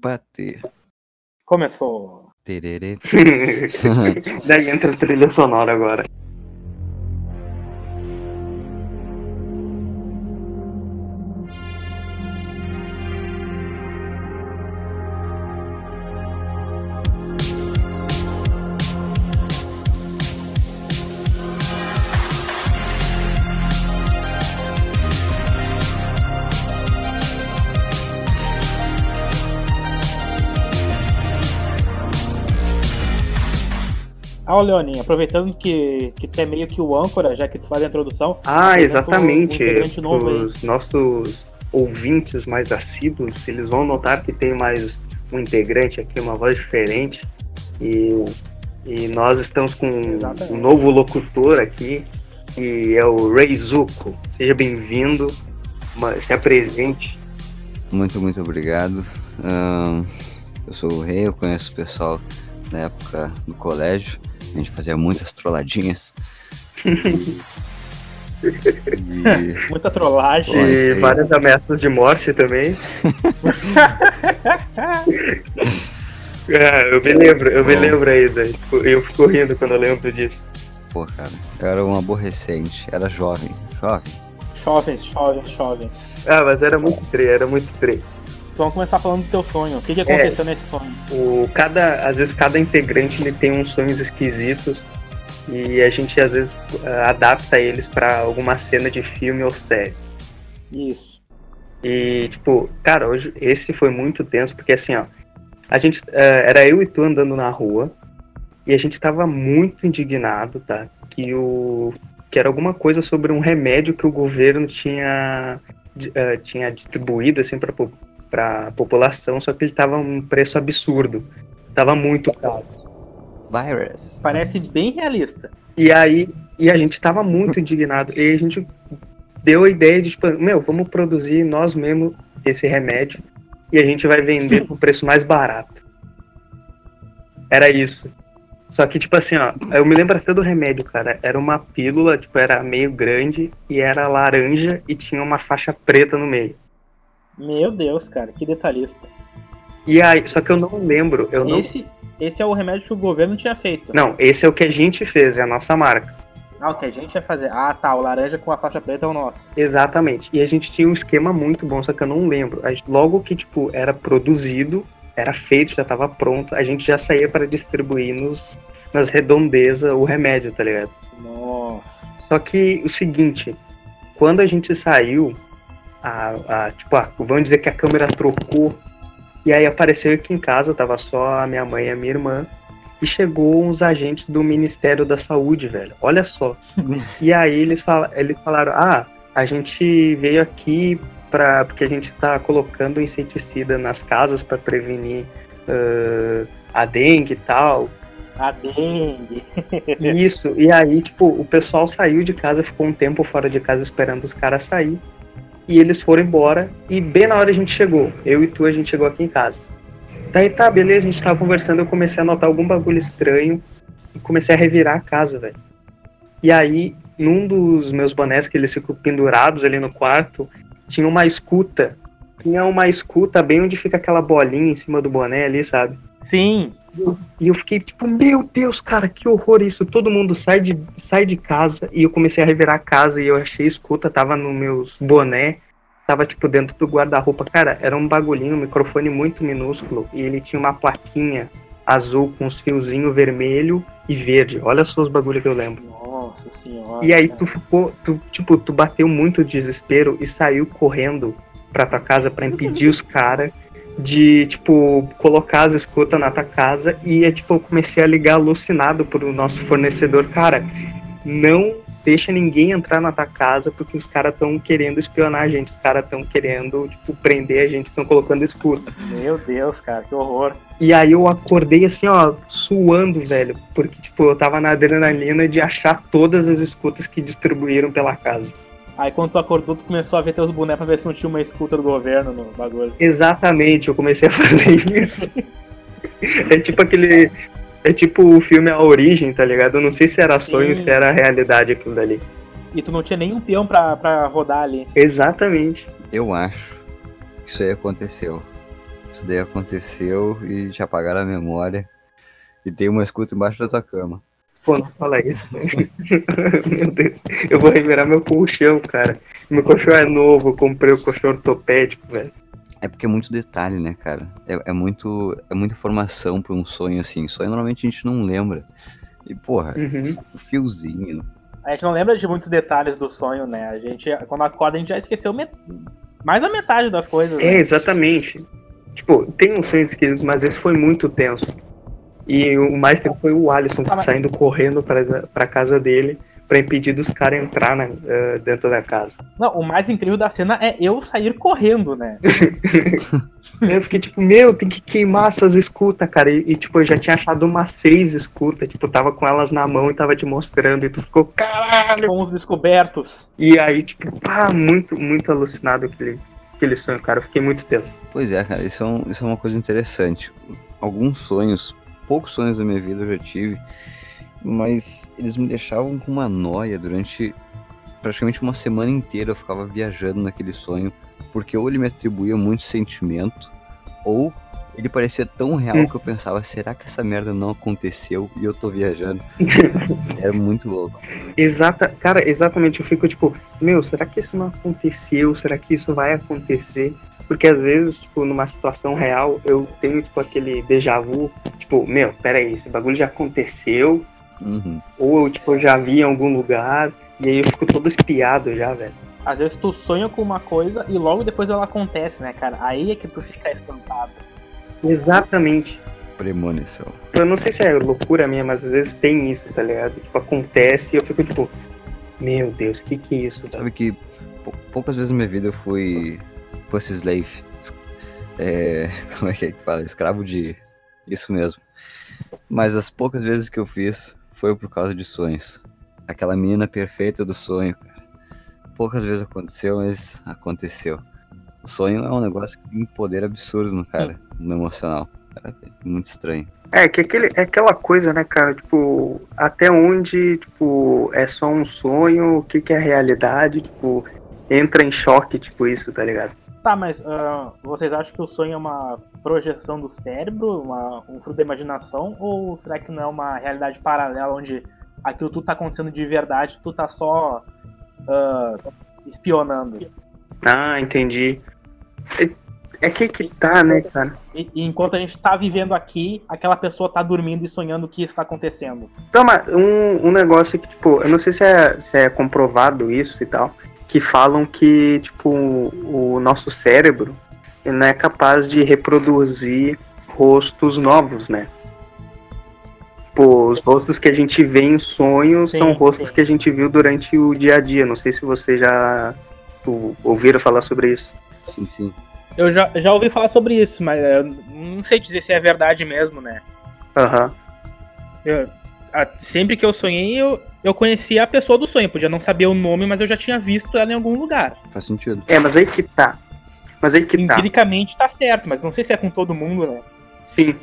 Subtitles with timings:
[0.00, 0.60] bater.
[1.44, 2.30] Começou.
[2.44, 2.98] Tererê.
[4.46, 6.04] Daí entra a trilha sonora agora.
[34.58, 37.80] Ô Leoninho, aproveitando que, que tu é meio que o âncora, já que tu faz
[37.80, 38.40] a introdução.
[38.44, 39.62] Ah, exatamente.
[39.62, 40.44] um aí.
[40.46, 46.34] Os nossos ouvintes mais assíduos, eles vão notar que tem mais um integrante aqui, uma
[46.34, 47.24] voz diferente.
[47.80, 48.24] E,
[48.84, 50.52] e nós estamos com Exatamente.
[50.52, 52.02] um novo locutor aqui,
[52.52, 54.12] que é o Reizuko.
[54.36, 55.32] Seja bem-vindo,
[56.18, 57.16] se apresente.
[57.92, 59.04] Muito, muito obrigado.
[59.40, 60.02] Ahn,
[60.66, 62.20] eu sou o Rei, eu conheço o pessoal
[62.72, 64.18] na época do colégio.
[64.54, 66.14] A gente fazia muitas trolladinhas.
[66.84, 67.38] e...
[69.68, 70.54] Muita trollagem.
[70.54, 72.76] Pô, E várias ameaças de morte também.
[74.76, 75.04] Ah,
[76.92, 77.80] eu me lembro, eu me Bom.
[77.80, 78.48] lembro ainda.
[78.72, 80.42] Eu fico rindo quando eu lembro disso.
[80.90, 82.86] Pô, cara, eu era um aborrecente.
[82.92, 84.12] Era jovem, jovem.
[84.54, 85.92] Jovens, jovens, jovens.
[86.26, 88.02] Ah, mas era muito tre, era muito tre.
[88.58, 89.78] Vamos começar falando do teu sonho.
[89.78, 90.92] O que, que aconteceu nesse sonho?
[91.12, 94.84] O, cada, às vezes cada integrante ele tem uns sonhos esquisitos
[95.48, 99.94] e a gente às vezes ah, adapta eles pra alguma cena de filme ou série.
[100.72, 101.22] Isso.
[101.82, 105.04] E tipo, cara, hoje esse foi muito tenso porque assim, ó,
[105.68, 107.92] a gente ah, era eu e tu andando na rua
[108.66, 110.88] e a gente tava muito indignado, tá?
[111.08, 111.94] Que o
[112.30, 115.60] que era alguma coisa sobre um remédio que o governo tinha
[116.14, 117.72] ah, tinha distribuído assim para
[118.30, 121.24] para população, só que ele tava um preço absurdo.
[121.74, 122.64] Tava muito caro.
[123.50, 124.20] Virus.
[124.22, 125.50] Parece bem realista.
[125.76, 128.12] E aí, e a gente tava muito indignado.
[128.18, 128.66] E a gente
[129.42, 133.22] deu a ideia de, tipo, meu, vamos produzir nós mesmos esse remédio
[133.72, 135.82] e a gente vai vender por preço mais barato.
[137.50, 138.12] Era isso.
[138.68, 141.18] Só que, tipo assim, ó, eu me lembro até do remédio, cara.
[141.22, 146.18] Era uma pílula, tipo, era meio grande e era laranja e tinha uma faixa preta
[146.18, 146.54] no meio.
[147.38, 149.06] Meu Deus, cara, que detalhista.
[149.86, 151.58] E aí, só que eu não lembro, eu não.
[151.58, 151.86] Esse,
[152.20, 153.92] esse é o remédio que o governo tinha feito.
[153.94, 156.14] Não, esse é o que a gente fez, é a nossa marca.
[156.60, 157.50] Ah, o que a gente ia fazer?
[157.52, 159.50] Ah, tá, o laranja com a faixa preta é o nosso.
[159.56, 160.28] Exatamente.
[160.32, 162.60] E a gente tinha um esquema muito bom, só que eu não lembro.
[162.68, 164.84] Gente- logo que, tipo, era produzido,
[165.14, 168.58] era feito, já tava pronto, a gente já saía para distribuir nos,
[168.92, 170.90] nas redondezas o remédio, tá ligado?
[171.20, 172.06] Nossa.
[172.28, 173.56] Só que o seguinte,
[174.16, 175.36] quando a gente saiu,
[176.08, 178.76] a, a- tipo, a- vamos dizer que a câmera trocou,
[179.44, 182.46] e aí apareceu aqui em casa, tava só a minha mãe e a minha irmã,
[183.00, 185.94] e chegou uns agentes do Ministério da Saúde, velho.
[186.00, 186.56] Olha só.
[187.20, 192.12] E aí eles, fala, eles falaram, ah, a gente veio aqui pra, porque a gente
[192.14, 195.24] tá colocando inseticida nas casas para prevenir
[195.68, 197.88] ah, a dengue e tal.
[198.38, 199.44] A dengue.
[200.00, 203.82] Isso, e aí, tipo, o pessoal saiu de casa, ficou um tempo fora de casa
[203.82, 204.98] esperando os caras sair.
[205.68, 208.10] E eles foram embora, e bem na hora a gente chegou.
[208.24, 209.60] Eu e tu, a gente chegou aqui em casa.
[210.32, 213.62] Daí tá, beleza, a gente tava conversando, eu comecei a notar algum bagulho estranho
[214.14, 215.56] e comecei a revirar a casa, velho.
[216.42, 220.48] E aí, num dos meus bonés que eles ficam pendurados ali no quarto,
[220.88, 221.96] tinha uma escuta.
[222.42, 225.98] Tinha uma escuta bem onde fica aquela bolinha em cima do boné ali, sabe?
[226.20, 226.72] Sim.
[227.40, 229.84] E eu fiquei tipo, meu Deus, cara, que horror isso.
[229.84, 233.26] Todo mundo sai de, sai de casa e eu comecei a revirar a casa e
[233.26, 235.58] eu achei escuta, tava nos meus boné,
[236.06, 237.44] tava tipo dentro do guarda-roupa.
[237.44, 241.50] Cara, era um bagulhinho, um microfone muito minúsculo e ele tinha uma plaquinha
[241.86, 244.60] azul com uns fiozinhos vermelho e verde.
[244.62, 245.84] Olha só os bagulhos que eu lembro.
[245.84, 247.04] Nossa senhora.
[247.04, 247.38] E aí cara.
[247.38, 251.34] tu ficou, tu, tipo, tu bateu muito desespero e saiu correndo
[251.72, 253.52] pra tua casa pra impedir os caras
[253.98, 258.34] de, tipo, colocar as escutas na tua casa e, é, tipo, eu comecei a ligar
[258.34, 260.64] alucinado pro nosso fornecedor, cara,
[261.24, 261.74] não
[262.04, 265.76] deixa ninguém entrar na tua casa porque os caras estão querendo espionar a gente, os
[265.76, 268.92] caras estão querendo, tipo, prender a gente, estão colocando escuta.
[269.10, 270.52] Meu Deus, cara, que horror.
[270.80, 275.60] E aí eu acordei assim, ó, suando, velho, porque, tipo, eu tava na adrenalina de
[275.60, 278.54] achar todas as escutas que distribuíram pela casa.
[278.98, 281.28] Aí quando tu acordou, tu começou a ver teus bonecos pra ver se não tinha
[281.28, 282.92] uma escuta do governo no bagulho.
[282.98, 285.30] Exatamente, eu comecei a fazer isso.
[286.20, 287.30] é tipo aquele.
[287.84, 289.76] É tipo o filme A Origem, tá ligado?
[289.76, 290.82] Eu não sei se era sonho, Sim.
[290.82, 292.20] se era realidade aquilo dali.
[292.74, 294.86] E tu não tinha nenhum peão pra, pra rodar ali.
[294.96, 295.88] Exatamente.
[296.12, 296.74] Eu acho
[297.44, 298.42] que isso aí aconteceu.
[299.10, 301.88] isso daí aconteceu e te apagaram a memória
[302.66, 304.20] e tem uma escuta embaixo da tua cama.
[304.68, 305.46] Pô, não fala isso.
[305.50, 307.22] meu Deus.
[307.48, 309.18] Eu vou revirar meu colchão, cara.
[309.48, 312.30] Meu colchão é novo, eu comprei o colchão ortopédico, velho.
[312.82, 314.28] É porque é muito detalhe, né, cara?
[314.46, 317.26] É, é muito, é muita informação pra um sonho assim.
[317.28, 318.62] Sonho normalmente a gente não lembra.
[319.26, 320.14] E, porra, Uhum.
[320.34, 321.24] o fiozinho.
[321.64, 323.70] A gente não lembra de muitos detalhes do sonho, né?
[323.70, 325.50] A gente, quando acorda, a gente já esqueceu met...
[326.22, 327.38] mais da metade das coisas.
[327.40, 327.56] É, né?
[327.56, 328.46] exatamente.
[328.94, 331.46] Tipo, tem uns sonhos esquisitos, mas esse foi muito tenso.
[332.28, 335.02] E o mais tempo foi o Alisson Ah, mas- saindo correndo pra,
[335.32, 339.14] pra casa dele pra impedir dos caras entrar na- eh, dentro da casa.
[339.38, 342.18] Não, o mais incrível da cena é eu sair correndo, né?
[343.60, 346.30] Eu fiquei tipo, meu, tem que queimar essas escutas, cara.
[346.30, 348.68] E, e, tipo, eu já tinha achado umas seis escutas.
[348.68, 350.84] Tipo, tava com elas na mão e tava te mostrando.
[350.86, 352.06] E tu ficou, caralho!
[352.06, 353.28] Com os descobertos.
[353.36, 356.20] E aí, tipo, pá, muito, muito alucinado aquele,
[356.54, 357.18] aquele sonho, cara.
[357.18, 357.92] Eu fiquei muito tenso.
[358.12, 360.30] Pois é, cara, isso é, um- isso é uma coisa interessante.
[360.80, 361.74] Alguns sonhos,
[362.08, 363.60] poucos sonhos da minha vida eu já tive,
[364.42, 367.34] mas eles me deixavam com uma noia durante
[368.02, 369.30] praticamente uma semana inteira.
[369.30, 370.92] Eu ficava viajando naquele sonho,
[371.32, 373.52] porque ou ele me atribuía muito sentimento,
[374.04, 374.32] ou
[374.78, 378.54] ele parecia tão real que eu pensava, será que essa merda não aconteceu e eu
[378.54, 379.20] tô viajando?
[380.22, 381.00] Era muito louco.
[381.36, 382.78] Exata, cara, exatamente.
[382.78, 385.34] Eu fico tipo, meu, será que isso não aconteceu?
[385.34, 386.94] Será que isso vai acontecer?
[387.28, 392.12] Porque às vezes, tipo, numa situação real, eu tenho, tipo, aquele déjà vu, tipo, meu,
[392.22, 394.02] peraí, esse bagulho já aconteceu,
[394.40, 394.80] Uhum.
[394.98, 396.90] ou eu, tipo, já vi em algum lugar,
[397.20, 398.94] e aí eu fico todo espiado já, velho.
[399.26, 402.56] Às vezes tu sonha com uma coisa e logo depois ela acontece, né, cara?
[402.60, 404.12] Aí é que tu fica espantado.
[404.82, 405.78] Exatamente.
[406.16, 406.86] Premonição.
[407.12, 409.94] Eu não sei se é loucura minha, mas às vezes tem isso, tá ligado?
[410.00, 411.50] Tipo, acontece e eu fico tipo,
[412.20, 413.40] meu Deus, que que é isso?
[413.42, 413.52] velho?
[413.52, 413.92] Sabe que
[414.44, 416.18] pou- poucas vezes na minha vida eu fui
[416.70, 417.44] pussy slave.
[418.38, 418.88] É,
[419.18, 419.82] como é que é que fala?
[419.82, 420.56] Escravo de.
[421.06, 421.62] Isso mesmo.
[422.48, 425.64] Mas as poucas vezes que eu fiz foi por causa de sonhos.
[426.06, 427.98] Aquela menina perfeita do sonho, cara.
[428.76, 431.00] Poucas vezes aconteceu, mas aconteceu.
[431.62, 435.08] O sonho é um negócio que tem um poder absurdo no cara, no emocional.
[435.44, 435.52] É
[435.84, 436.46] muito estranho.
[436.70, 438.54] É, que aquele, é aquela coisa, né, cara?
[438.54, 444.04] Tipo, até onde, tipo, é só um sonho, o que que é realidade, tipo,
[444.50, 446.36] entra em choque, tipo, isso, tá ligado?
[446.62, 451.20] Tá, mas ah, vocês acham que o sonho é uma projeção do cérebro, uma, um
[451.20, 454.62] fruto da imaginação, ou será que não é uma realidade paralela onde
[455.04, 457.44] aquilo tudo tá acontecendo de verdade, tu tá só
[458.08, 458.56] ah,
[459.06, 459.90] espionando?
[460.44, 461.40] Ah, entendi.
[462.20, 462.28] É,
[462.80, 464.16] é que que tá, né, cara?
[464.34, 467.88] E, e enquanto a gente tá vivendo aqui, aquela pessoa tá dormindo e sonhando o
[467.88, 468.88] que está acontecendo.
[469.08, 472.90] Então, mas um, um negócio que, tipo, eu não sei se é, se é comprovado
[472.90, 473.52] isso e tal,
[473.88, 477.16] que falam que, tipo, o, nosso cérebro
[477.64, 481.48] não é capaz de reproduzir rostos novos, né?
[483.06, 486.14] Tipo, os rostos que a gente vê em sonhos Sim, são rostos sim.
[486.14, 487.84] que a gente viu durante o dia a dia.
[487.86, 489.14] Não sei se você já
[489.58, 491.12] tipo, ouviram falar sobre isso.
[491.44, 491.94] Sim, sim.
[492.36, 495.84] Eu já, já ouvi falar sobre isso, mas eu não sei dizer se é verdade
[495.84, 496.40] mesmo, né?
[496.96, 497.34] Aham.
[498.24, 498.48] Eu- a-
[499.18, 501.88] sempre que eu sonhei, eu, eu conhecia a pessoa do sonho.
[501.88, 504.56] Podia não saber o nome, mas eu já tinha visto ela em algum lugar.
[504.70, 505.22] Faz sentido.
[505.26, 506.18] É, mas aí que tá.
[506.80, 507.34] Mas aí que tá.
[507.34, 509.80] Empiricamente tá certo, mas não sei se é com todo mundo, né?
[510.34, 510.54] Sim.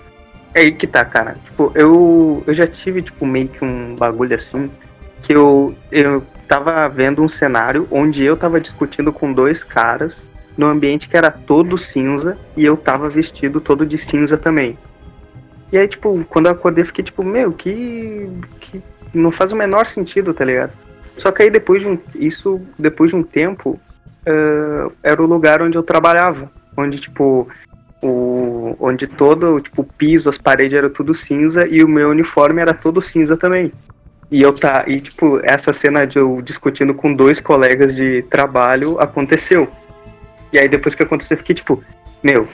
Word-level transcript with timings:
É 0.53 0.61
aí 0.61 0.71
que 0.71 0.87
tá, 0.87 1.03
cara. 1.03 1.37
Tipo, 1.43 1.71
eu, 1.75 2.43
eu 2.47 2.53
já 2.53 2.65
tive, 2.65 3.01
tipo, 3.01 3.25
meio 3.25 3.49
que 3.49 3.63
um 3.63 3.95
bagulho 3.95 4.33
assim, 4.33 4.71
que 5.21 5.33
eu, 5.33 5.75
eu 5.91 6.23
tava 6.47 6.87
vendo 6.87 7.21
um 7.21 7.27
cenário 7.27 7.87
onde 7.91 8.23
eu 8.23 8.37
tava 8.37 8.61
discutindo 8.61 9.11
com 9.11 9.33
dois 9.33 9.63
caras 9.63 10.23
num 10.57 10.67
ambiente 10.67 11.09
que 11.09 11.17
era 11.17 11.29
todo 11.29 11.77
cinza 11.77 12.37
e 12.55 12.63
eu 12.63 12.77
tava 12.77 13.09
vestido 13.09 13.59
todo 13.59 13.85
de 13.85 13.97
cinza 13.97 14.37
também. 14.37 14.77
E 15.75 15.77
aí, 15.77 15.89
tipo, 15.89 16.23
quando 16.29 16.45
eu 16.45 16.53
acordei, 16.53 16.85
fiquei 16.85 17.03
tipo, 17.03 17.21
meu, 17.21 17.51
que. 17.51 18.29
que 18.61 18.81
não 19.13 19.29
faz 19.29 19.51
o 19.51 19.57
menor 19.57 19.85
sentido, 19.85 20.33
tá 20.33 20.45
ligado? 20.45 20.71
Só 21.17 21.33
que 21.33 21.43
aí 21.43 21.49
depois 21.49 21.81
de 21.81 21.89
um. 21.89 21.99
Isso, 22.15 22.61
depois 22.79 23.09
de 23.09 23.17
um 23.17 23.23
tempo, 23.23 23.77
eh, 24.25 24.87
era 25.03 25.21
o 25.21 25.25
lugar 25.25 25.61
onde 25.61 25.77
eu 25.77 25.83
trabalhava. 25.83 26.49
Onde, 26.77 26.97
tipo, 26.97 27.49
o, 28.01 28.77
onde 28.79 29.05
todo 29.05 29.59
tipo, 29.59 29.81
o 29.81 29.85
piso, 29.85 30.29
as 30.29 30.37
paredes 30.37 30.77
eram 30.77 30.89
tudo 30.89 31.13
cinza 31.13 31.67
e 31.67 31.83
o 31.83 31.89
meu 31.89 32.09
uniforme 32.09 32.61
era 32.61 32.73
todo 32.73 33.01
cinza 33.01 33.35
também. 33.35 33.69
E 34.31 34.41
eu 34.41 34.57
tá, 34.57 34.85
e 34.87 35.01
tipo, 35.01 35.41
essa 35.43 35.73
cena 35.73 36.07
de 36.07 36.19
eu 36.19 36.41
discutindo 36.41 36.93
com 36.93 37.13
dois 37.13 37.41
colegas 37.41 37.93
de 37.93 38.21
trabalho 38.29 38.97
aconteceu. 38.97 39.67
E 40.53 40.57
aí 40.57 40.69
depois 40.69 40.95
que 40.95 41.03
aconteceu, 41.03 41.35
eu 41.35 41.39
fiquei 41.39 41.55
tipo, 41.55 41.83
meu, 42.23 42.47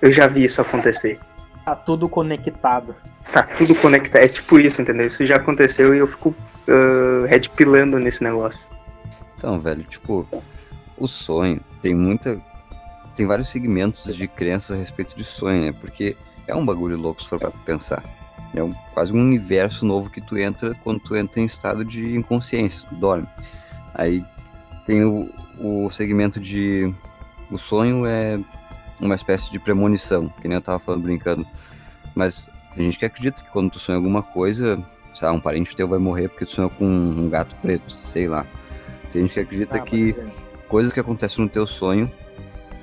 eu 0.00 0.10
já 0.10 0.26
vi 0.26 0.44
isso 0.44 0.62
acontecer. 0.62 1.20
Tá 1.64 1.74
tudo 1.76 2.08
conectado. 2.08 2.94
Tá 3.32 3.42
tudo 3.42 3.74
conectado. 3.74 4.22
É 4.22 4.28
tipo 4.28 4.58
isso, 4.58 4.80
entendeu? 4.80 5.06
Isso 5.06 5.24
já 5.24 5.36
aconteceu 5.36 5.94
e 5.94 5.98
eu 5.98 6.06
fico 6.06 6.30
uh, 6.30 7.26
redpilando 7.26 7.98
nesse 7.98 8.22
negócio. 8.22 8.64
Então, 9.36 9.60
velho, 9.60 9.82
tipo, 9.82 10.26
o 10.96 11.06
sonho 11.06 11.60
tem 11.80 11.94
muita. 11.94 12.40
Tem 13.14 13.26
vários 13.26 13.48
segmentos 13.48 14.14
de 14.14 14.28
crenças 14.28 14.76
a 14.76 14.80
respeito 14.80 15.16
de 15.16 15.24
sonho, 15.24 15.62
né? 15.62 15.72
Porque 15.72 16.16
é 16.46 16.54
um 16.54 16.64
bagulho 16.64 16.96
louco 16.96 17.22
se 17.22 17.28
for 17.28 17.38
pra 17.38 17.50
pensar. 17.50 18.02
É 18.54 18.62
um, 18.62 18.74
quase 18.94 19.12
um 19.12 19.20
universo 19.20 19.84
novo 19.84 20.10
que 20.10 20.20
tu 20.20 20.36
entra 20.36 20.74
quando 20.82 21.00
tu 21.00 21.14
entra 21.14 21.40
em 21.40 21.44
estado 21.44 21.84
de 21.84 22.16
inconsciência, 22.16 22.88
tu 22.88 22.96
dorme. 22.96 23.28
Aí 23.94 24.24
tem 24.84 25.04
o, 25.04 25.28
o 25.58 25.90
segmento 25.90 26.40
de. 26.40 26.92
O 27.50 27.58
sonho 27.58 28.06
é 28.06 28.38
uma 29.00 29.14
espécie 29.14 29.50
de 29.50 29.58
premonição, 29.58 30.28
que 30.40 30.48
nem 30.48 30.56
eu 30.56 30.62
tava 30.62 30.78
falando 30.78 31.02
brincando. 31.02 31.46
Mas 32.14 32.50
tem 32.74 32.84
gente 32.84 32.98
que 32.98 33.04
acredita 33.04 33.42
que 33.42 33.50
quando 33.50 33.70
tu 33.70 33.78
sonha 33.78 33.96
alguma 33.96 34.22
coisa, 34.22 34.82
sei 35.14 35.28
lá, 35.28 35.34
um 35.34 35.40
parente 35.40 35.74
teu 35.74 35.88
vai 35.88 35.98
morrer 35.98 36.28
porque 36.28 36.44
tu 36.44 36.52
sonhou 36.52 36.70
com 36.70 36.86
um 36.86 37.28
gato 37.28 37.56
preto, 37.56 37.96
sei 38.04 38.28
lá. 38.28 38.46
Tem 39.12 39.22
gente 39.22 39.34
que 39.34 39.40
acredita 39.40 39.76
Ah, 39.76 39.80
que 39.80 40.14
coisas 40.68 40.92
que 40.92 41.00
acontecem 41.00 41.44
no 41.44 41.50
teu 41.50 41.66
sonho 41.66 42.10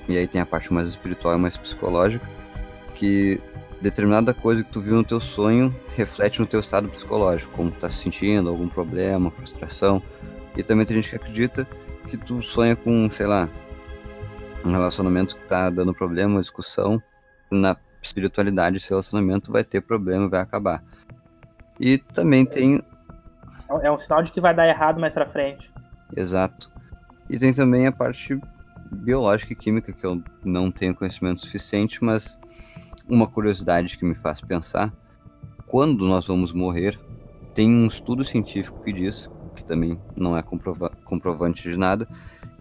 e 0.08 0.18
aí 0.18 0.28
tem 0.28 0.40
a 0.40 0.46
parte 0.46 0.74
mais 0.74 0.90
espiritual 0.90 1.36
e 1.36 1.38
mais 1.38 1.58
psicológica, 1.58 2.28
que 2.96 3.42
determinada 3.82 4.34
coisa 4.34 4.64
que 4.64 4.72
tu 4.72 4.80
viu 4.80 4.96
no 4.96 5.04
teu 5.04 5.20
sonho 5.20 5.74
reflete 5.96 6.40
no 6.40 6.48
teu 6.48 6.60
estado 6.60 6.88
psicológico, 6.88 7.54
como 7.54 7.72
tu 7.72 7.80
tá 7.80 7.90
se 7.90 8.04
sentindo, 8.04 8.50
algum 8.50 8.68
problema, 8.68 9.30
frustração. 9.30 10.02
E 10.56 10.64
também 10.64 10.86
tem 10.86 10.96
gente 10.96 11.10
que 11.10 11.16
acredita 11.18 11.68
que 12.10 12.18
tu 12.18 12.42
sonha 12.42 12.76
com, 12.76 13.10
sei 13.12 13.28
lá, 13.28 13.50
um 14.64 14.72
relacionamento 14.72 15.36
que 15.36 15.48
tá 15.48 15.70
dando 15.70 15.94
problema, 15.94 16.42
discussão, 16.42 17.02
na 17.52 17.76
espiritualidade 18.02 18.78
esse 18.78 18.90
relacionamento 18.90 19.52
vai 19.52 19.64
ter 19.64 19.82
problema, 19.82 20.30
vai 20.30 20.42
acabar. 20.42 20.84
E 21.80 21.98
também 21.98 22.46
tem 22.46 22.82
é 23.82 23.92
um 23.92 23.98
sinal 23.98 24.24
de 24.24 24.32
que 24.32 24.40
vai 24.40 24.54
dar 24.54 24.68
errado 24.68 25.00
mais 25.00 25.14
para 25.14 25.26
frente. 25.26 25.72
Exato. 26.16 26.72
E 27.30 27.38
tem 27.38 27.54
também 27.54 27.86
a 27.86 27.92
parte 27.92 28.40
biológica 28.92 29.52
e 29.52 29.56
química 29.56 29.92
que 29.92 30.06
eu 30.06 30.24
não 30.44 30.72
tenho 30.72 30.96
conhecimento 30.96 31.42
suficiente, 31.42 32.04
mas 32.04 32.40
uma 33.08 33.28
curiosidade 33.28 33.98
que 33.98 34.06
me 34.06 34.16
faz 34.16 34.40
pensar, 34.40 34.94
quando 35.66 36.06
nós 36.06 36.28
vamos 36.28 36.54
morrer, 36.54 36.98
tem 37.54 37.70
um 37.70 37.88
estudo 37.88 38.24
científico 38.24 38.82
que 38.84 38.94
diz, 38.94 39.30
que 39.56 39.66
também 39.66 40.00
não 40.16 40.38
é 40.38 40.42
comprova 40.42 40.90
comprovante 41.04 41.70
de 41.70 41.78
nada, 41.78 42.08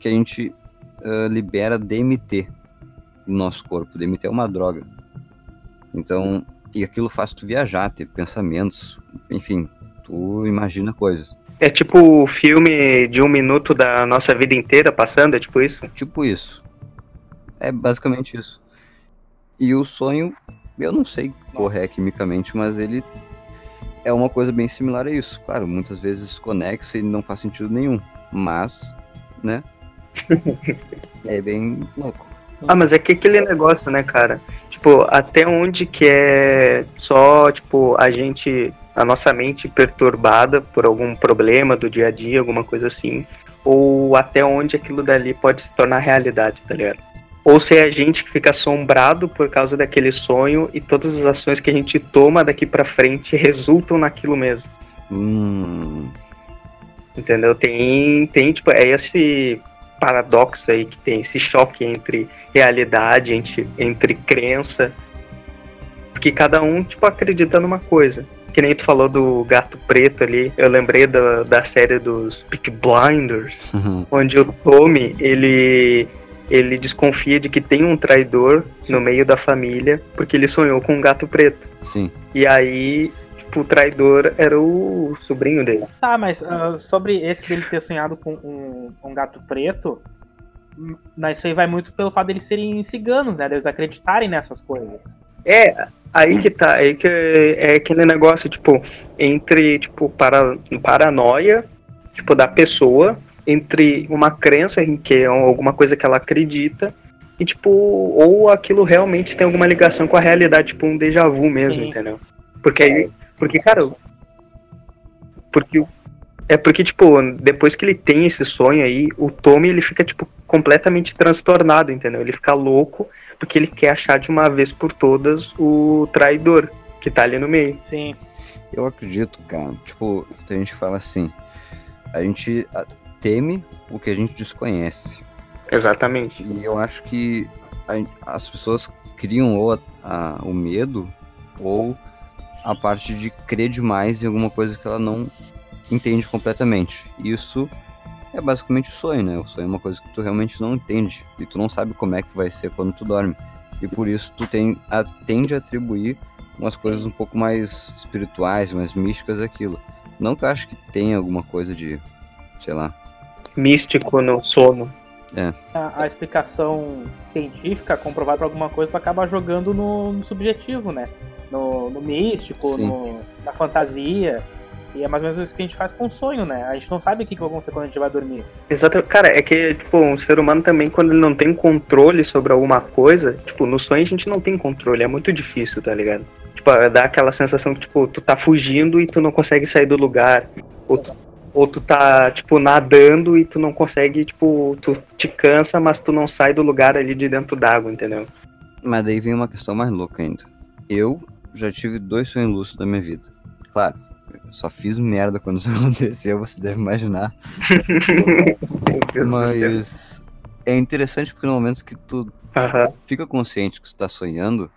que 0.01 0.09
a 0.09 0.11
gente 0.11 0.53
uh, 1.01 1.29
libera 1.29 1.79
DMT 1.79 2.49
no 3.27 3.37
nosso 3.37 3.65
corpo. 3.65 3.99
DMT 3.99 4.27
é 4.27 4.31
uma 4.31 4.49
droga. 4.49 4.83
Então, 5.95 6.45
e 6.75 6.85
aquilo 6.85 7.09
faz 7.09 7.33
tu 7.33 7.47
viajar, 7.47 7.91
ter 7.91 8.07
pensamentos, 8.07 9.01
enfim, 9.31 9.69
tu 10.05 10.47
imagina 10.47 10.93
coisas. 10.93 11.37
É 11.59 11.71
tipo 11.71 11.99
o 11.99 12.27
filme 12.27 13.09
de 13.09 13.23
um 13.23 13.29
minuto 13.29 13.73
da 13.73 14.05
nossa 14.05 14.35
vida 14.35 14.55
inteira 14.55 14.93
passando, 14.93 15.37
é 15.37 15.41
tipo 15.41 15.61
isso? 15.61 15.89
Tipo 15.95 16.25
isso. 16.25 16.63
É 17.59 17.73
basicamente 17.73 18.37
isso. 18.37 18.61
E 19.59 19.75
o 19.75 19.83
sonho, 19.83 20.37
eu 20.79 20.93
não 20.93 21.05
sei 21.05 21.33
correr 21.55 21.89
quimicamente, 21.89 22.55
mas 22.55 22.77
ele 22.77 23.03
é 24.05 24.13
uma 24.13 24.29
coisa 24.29 24.53
bem 24.53 24.69
similar 24.69 25.07
a 25.07 25.11
isso. 25.11 25.41
Claro, 25.47 25.67
muitas 25.67 25.99
vezes 25.99 26.39
conexa 26.39 26.99
e 26.99 27.03
não 27.03 27.23
faz 27.23 27.41
sentido 27.41 27.71
nenhum. 27.71 27.99
Mas, 28.31 28.95
né? 29.43 29.65
é 31.27 31.41
bem 31.41 31.87
louco. 31.97 32.27
Ah, 32.67 32.75
mas 32.75 32.93
é 32.93 32.99
que 32.99 33.13
aquele 33.13 33.41
negócio, 33.43 33.91
né, 33.91 34.03
cara? 34.03 34.41
Tipo, 34.71 35.07
até 35.09 35.47
onde 35.47 35.85
que 35.85 36.07
é 36.11 36.85
só, 36.97 37.51
tipo, 37.53 37.95
a 37.99 38.11
gente 38.11 38.73
a 38.95 39.05
nossa 39.05 39.31
mente 39.31 39.69
perturbada 39.69 40.63
por 40.63 40.87
algum 40.87 41.15
problema 41.15 41.77
do 41.77 41.91
dia 41.91 42.07
a 42.07 42.11
dia, 42.11 42.41
alguma 42.41 42.65
coisa 42.65 42.87
assim, 42.87 43.27
ou 43.63 44.17
até 44.17 44.43
onde 44.43 44.75
aquilo 44.75 45.03
dali 45.03 45.35
pode 45.35 45.63
se 45.63 45.73
tornar 45.75 45.99
realidade, 45.99 46.63
tá 46.67 46.75
ligado? 46.75 46.99
Ou 47.45 47.61
se 47.61 47.77
é 47.77 47.83
a 47.83 47.91
gente 47.91 48.25
que 48.25 48.31
fica 48.31 48.51
assombrado 48.51 49.29
por 49.29 49.51
causa 49.51 49.77
daquele 49.77 50.11
sonho 50.11 50.71
e 50.73 50.81
todas 50.81 51.17
as 51.19 51.25
ações 51.27 51.61
que 51.61 51.71
a 51.71 51.73
gente 51.73 51.99
toma 51.99 52.43
daqui 52.43 52.65
para 52.65 52.85
frente 52.85 53.37
resultam 53.37 53.99
naquilo 53.99 54.35
mesmo. 54.35 54.69
Hum. 55.13 56.09
Entendeu? 57.17 57.55
Tem, 57.55 58.27
tem, 58.29 58.53
tipo, 58.53 58.73
é 58.73 58.89
esse 58.89 59.61
paradoxo 60.01 60.71
aí 60.71 60.85
que 60.85 60.97
tem, 60.99 61.21
esse 61.21 61.39
choque 61.39 61.85
entre 61.85 62.29
realidade, 62.55 63.33
entre, 63.35 63.67
entre 63.79 64.15
crença, 64.15 64.93
porque 66.13 66.33
cada 66.33 66.63
um, 66.63 66.83
tipo, 66.83 67.05
acredita 67.07 67.61
numa 67.61 67.79
coisa 67.79 68.27
que 68.57 68.63
nem 68.63 68.75
tu 68.75 68.85
falou 68.85 69.07
do 69.07 69.45
gato 69.45 69.77
preto 69.87 70.25
ali, 70.25 70.51
eu 70.57 70.71
lembrei 70.71 71.07
da, 71.07 71.43
da 71.43 71.63
série 71.63 71.99
dos 71.99 72.43
Peak 72.49 72.71
Blinders, 72.71 73.71
Uhum. 73.75 74.07
onde 74.11 74.39
o 74.39 74.51
Tommy, 74.51 75.15
ele 75.21 76.09
ele 76.49 76.79
desconfia 76.79 77.39
de 77.41 77.49
que 77.49 77.61
tem 77.61 77.85
um 77.85 77.97
traidor 77.97 78.65
no 78.89 79.01
meio 79.01 79.27
da 79.27 79.37
família, 79.37 80.01
porque 80.15 80.37
ele 80.37 80.49
sonhou 80.49 80.81
com 80.81 80.95
um 80.95 81.01
gato 81.01 81.27
preto. 81.27 81.67
Sim. 81.83 82.11
E 82.33 82.47
aí, 82.47 83.11
o 83.61 83.65
traidor 83.65 84.33
era 84.37 84.59
o 84.59 85.17
sobrinho 85.23 85.65
dele. 85.65 85.87
Tá, 86.01 86.17
mas 86.17 86.43
ah, 86.43 86.79
sobre 86.79 87.21
esse 87.23 87.49
dele 87.49 87.65
ter 87.69 87.81
sonhado 87.81 88.17
com 88.17 88.35
um, 88.35 88.93
um 89.03 89.15
gato 89.15 89.41
preto, 89.47 90.01
hum, 90.79 90.97
mas 91.17 91.39
isso 91.39 91.47
aí 91.47 91.55
vai 91.55 91.67
muito 91.67 91.93
pelo 91.93 92.11
fato 92.11 92.29
deles 92.29 92.45
serem 92.45 92.83
ciganos, 92.83 93.37
né? 93.37 93.49
Deles 93.49 93.67
acreditarem 93.67 94.29
nessas 94.29 94.61
coisas. 94.61 95.17
É, 95.45 95.87
aí 96.13 96.39
que 96.41 96.51
tá, 96.51 96.75
aí 96.75 96.95
que 96.95 97.07
é 97.07 97.77
aquele 97.77 98.05
negócio, 98.05 98.51
tipo, 98.51 98.83
entre, 99.17 99.79
tipo, 99.79 100.09
para, 100.11 100.59
paranoia, 100.83 101.65
tipo, 102.13 102.35
da 102.35 102.49
pessoa, 102.49 103.17
entre 103.47 104.09
uma 104.11 104.29
crença 104.29 104.83
em 104.83 104.97
que 104.97 105.15
é 105.15 105.27
alguma 105.27 105.73
coisa 105.73 105.97
que 105.97 106.05
ela 106.05 106.17
acredita, 106.17 106.93
e, 107.39 107.45
tipo, 107.45 107.71
ou 107.71 108.51
aquilo 108.51 108.83
realmente 108.83 109.37
tem 109.37 109.45
alguma 109.45 109.67
ligação 109.67 110.09
com 110.09 110.17
a 110.17 110.21
realidade, 110.21 110.69
tipo, 110.69 110.85
um 110.85 110.97
déjà 110.97 111.29
vu 111.29 111.49
mesmo, 111.49 111.83
Sim. 111.83 111.91
entendeu? 111.91 112.19
Porque 112.61 112.83
aí, 112.83 113.11
porque, 113.39 113.59
cara, 113.59 113.89
porque 115.53 115.85
é 116.49 116.57
porque, 116.57 116.85
tipo, 116.85 117.21
depois 117.41 117.75
que 117.75 117.85
ele 117.85 117.95
tem 117.95 118.25
esse 118.27 118.45
sonho 118.45 118.85
aí, 118.85 119.09
o 119.17 119.31
Tommy, 119.31 119.69
ele 119.69 119.83
fica, 119.83 120.05
tipo, 120.05 120.29
completamente 120.47 121.15
transtornado, 121.15 121.91
entendeu? 121.91 122.21
Ele 122.21 122.33
fica 122.33 122.53
louco, 122.53 123.09
porque 123.39 123.59
ele 123.59 123.67
quer 123.67 123.91
achar 123.91 124.19
de 124.19 124.29
uma 124.31 124.49
vez 124.49 124.71
por 124.71 124.93
todas 124.93 125.53
o 125.59 126.09
traidor 126.13 126.71
que 127.01 127.11
tá 127.11 127.23
ali 127.23 127.39
no 127.39 127.49
meio. 127.49 127.79
Sim. 127.85 128.15
Eu 128.73 128.87
acredito, 128.87 129.39
cara. 129.49 129.73
Tipo, 129.85 130.27
a 130.49 130.53
gente 130.53 130.75
fala 130.75 130.97
assim. 130.99 131.33
A 132.13 132.23
gente 132.23 132.67
teme 133.21 133.65
o 133.91 133.99
que 133.99 134.11
a 134.11 134.15
gente 134.15 134.35
desconhece. 134.35 135.25
Exatamente. 135.71 136.43
E 136.43 136.65
eu 136.65 136.79
acho 136.79 137.03
que 137.03 137.49
a- 137.89 138.35
as 138.35 138.49
pessoas 138.49 138.91
criam 139.17 139.57
ou 139.57 139.73
a- 139.73 139.79
a- 140.05 140.39
o 140.43 140.53
medo 140.53 141.13
ou 141.59 141.97
a 142.65 142.75
parte 142.75 143.15
de 143.15 143.31
crer 143.31 143.69
demais 143.69 144.23
em 144.23 144.27
alguma 144.27 144.51
coisa 144.51 144.79
que 144.79 144.87
ela 144.87 144.99
não 144.99 145.29
entende 145.91 146.29
completamente. 146.29 147.11
Isso 147.19 147.69
é 148.33 148.41
basicamente 148.41 148.91
o 148.91 148.93
sonho, 148.93 149.23
né? 149.23 149.39
O 149.39 149.47
sonho 149.47 149.65
é 149.65 149.69
uma 149.69 149.79
coisa 149.79 150.01
que 150.01 150.09
tu 150.11 150.23
realmente 150.23 150.61
não 150.61 150.75
entende 150.75 151.25
e 151.39 151.47
tu 151.47 151.59
não 151.59 151.69
sabe 151.69 151.95
como 151.95 152.15
é 152.15 152.23
que 152.23 152.37
vai 152.37 152.51
ser 152.51 152.71
quando 152.71 152.93
tu 152.93 153.05
dorme. 153.05 153.37
E 153.81 153.87
por 153.87 154.09
isso 154.09 154.33
tu 154.37 154.47
tem, 154.47 154.77
a, 154.91 155.05
tende 155.05 155.55
a 155.55 155.59
atribuir 155.59 156.17
umas 156.59 156.77
coisas 156.77 157.05
um 157.05 157.11
pouco 157.11 157.37
mais 157.37 157.93
espirituais, 157.97 158.73
mais 158.73 158.95
místicas 158.95 159.41
àquilo. 159.41 159.79
Não 160.19 160.35
que 160.35 160.45
eu 160.45 160.49
acho 160.49 160.69
que 160.69 160.77
tenha 160.93 161.17
alguma 161.17 161.43
coisa 161.43 161.75
de, 161.75 162.01
sei 162.59 162.73
lá, 162.73 162.95
Místico 163.57 164.21
no 164.21 164.45
sono. 164.45 164.93
A, 165.75 166.03
a 166.03 166.07
explicação 166.07 167.05
científica 167.21 167.97
comprovada 167.97 168.39
pra 168.39 168.47
alguma 168.47 168.69
coisa, 168.69 168.91
tu 168.91 168.97
acaba 168.97 169.27
jogando 169.27 169.73
no, 169.73 170.13
no 170.13 170.25
subjetivo, 170.25 170.93
né? 170.93 171.09
No, 171.51 171.91
no 171.91 172.01
místico, 172.01 172.77
no- 172.77 173.21
na 173.45 173.53
fantasia. 173.53 174.43
E 174.95 175.05
é 175.05 175.09
mais 175.09 175.23
ou 175.23 175.29
menos 175.29 175.45
isso 175.45 175.55
que 175.55 175.61
a 175.61 175.65
gente 175.65 175.77
faz 175.77 175.93
com 175.93 176.07
o 176.07 176.11
sonho, 176.11 176.47
né? 176.47 176.65
A 176.65 176.73
gente 176.73 176.91
não 176.91 176.99
sabe 176.99 177.23
o 177.23 177.27
que 177.27 177.35
que 177.35 177.41
vai 177.41 177.51
acontecer 177.51 177.71
quando 177.71 177.83
a 177.85 177.87
gente 177.87 177.99
vai 177.99 178.09
dormir. 178.09 178.45
Exato. 178.71 179.03
Cara, 179.03 179.29
é 179.29 179.43
que, 179.43 179.75
tipo, 179.75 179.99
um 179.99 180.17
ser 180.17 180.39
humano 180.39 180.63
também, 180.63 180.87
quando 180.89 181.13
ele 181.13 181.21
não 181.21 181.35
tem 181.35 181.53
controle 181.53 182.25
sobre 182.25 182.53
alguma 182.53 182.81
coisa, 182.81 183.35
tipo, 183.45 183.67
no 183.67 183.79
sonho 183.79 184.03
a 184.03 184.07
gente 184.07 184.27
não 184.27 184.41
tem 184.41 184.57
controle, 184.57 185.03
é 185.03 185.07
muito 185.07 185.31
difícil, 185.33 185.83
tá 185.83 185.95
ligado? 185.95 186.25
Tipo, 186.55 186.71
dá 186.91 187.03
aquela 187.03 187.31
sensação 187.31 187.75
que, 187.75 187.81
tipo, 187.81 188.07
tu 188.09 188.23
tá 188.23 188.37
fugindo 188.37 188.99
e 188.99 189.07
tu 189.07 189.21
não 189.21 189.31
consegue 189.31 189.67
sair 189.67 189.85
do 189.87 189.97
lugar. 189.97 190.49
Ou 190.89 190.97
tu, 190.97 191.15
ou 191.53 191.67
tu 191.67 191.79
tá, 191.81 192.31
tipo, 192.31 192.59
nadando 192.59 193.37
e 193.37 193.45
tu 193.45 193.59
não 193.59 193.75
consegue, 193.75 194.25
tipo, 194.25 194.79
tu 194.81 194.97
te 195.19 195.29
cansa, 195.29 195.79
mas 195.79 195.99
tu 196.01 196.11
não 196.11 196.27
sai 196.27 196.55
do 196.55 196.63
lugar 196.63 196.97
ali 196.97 197.15
de 197.15 197.29
dentro 197.29 197.55
d'água, 197.55 197.93
entendeu? 197.93 198.27
Mas 198.83 199.05
daí 199.05 199.21
vem 199.21 199.35
uma 199.35 199.47
questão 199.49 199.75
mais 199.75 199.91
louca 199.91 200.23
ainda. 200.23 200.45
Eu 200.89 201.21
já 201.57 201.73
tive 201.73 201.99
dois 201.99 202.29
sonhos 202.29 202.51
lúcidos 202.51 202.79
da 202.79 202.87
minha 202.87 203.03
vida. 203.03 203.29
Claro, 203.73 203.99
eu 204.45 204.53
só 204.53 204.69
fiz 204.69 204.99
merda 204.99 205.39
quando 205.39 205.59
isso 205.59 205.71
aconteceu, 205.75 206.39
você 206.39 206.61
deve 206.61 206.81
imaginar. 206.81 207.35
Mas 209.27 210.23
é 210.65 210.77
interessante 210.77 211.33
porque 211.33 211.47
no 211.47 211.55
momento 211.55 211.85
que 211.85 211.97
tu 211.97 212.31
fica 213.07 213.27
consciente 213.27 213.81
que 213.81 213.89
tu 213.89 213.97
tá 213.97 214.09
sonhando, 214.09 214.71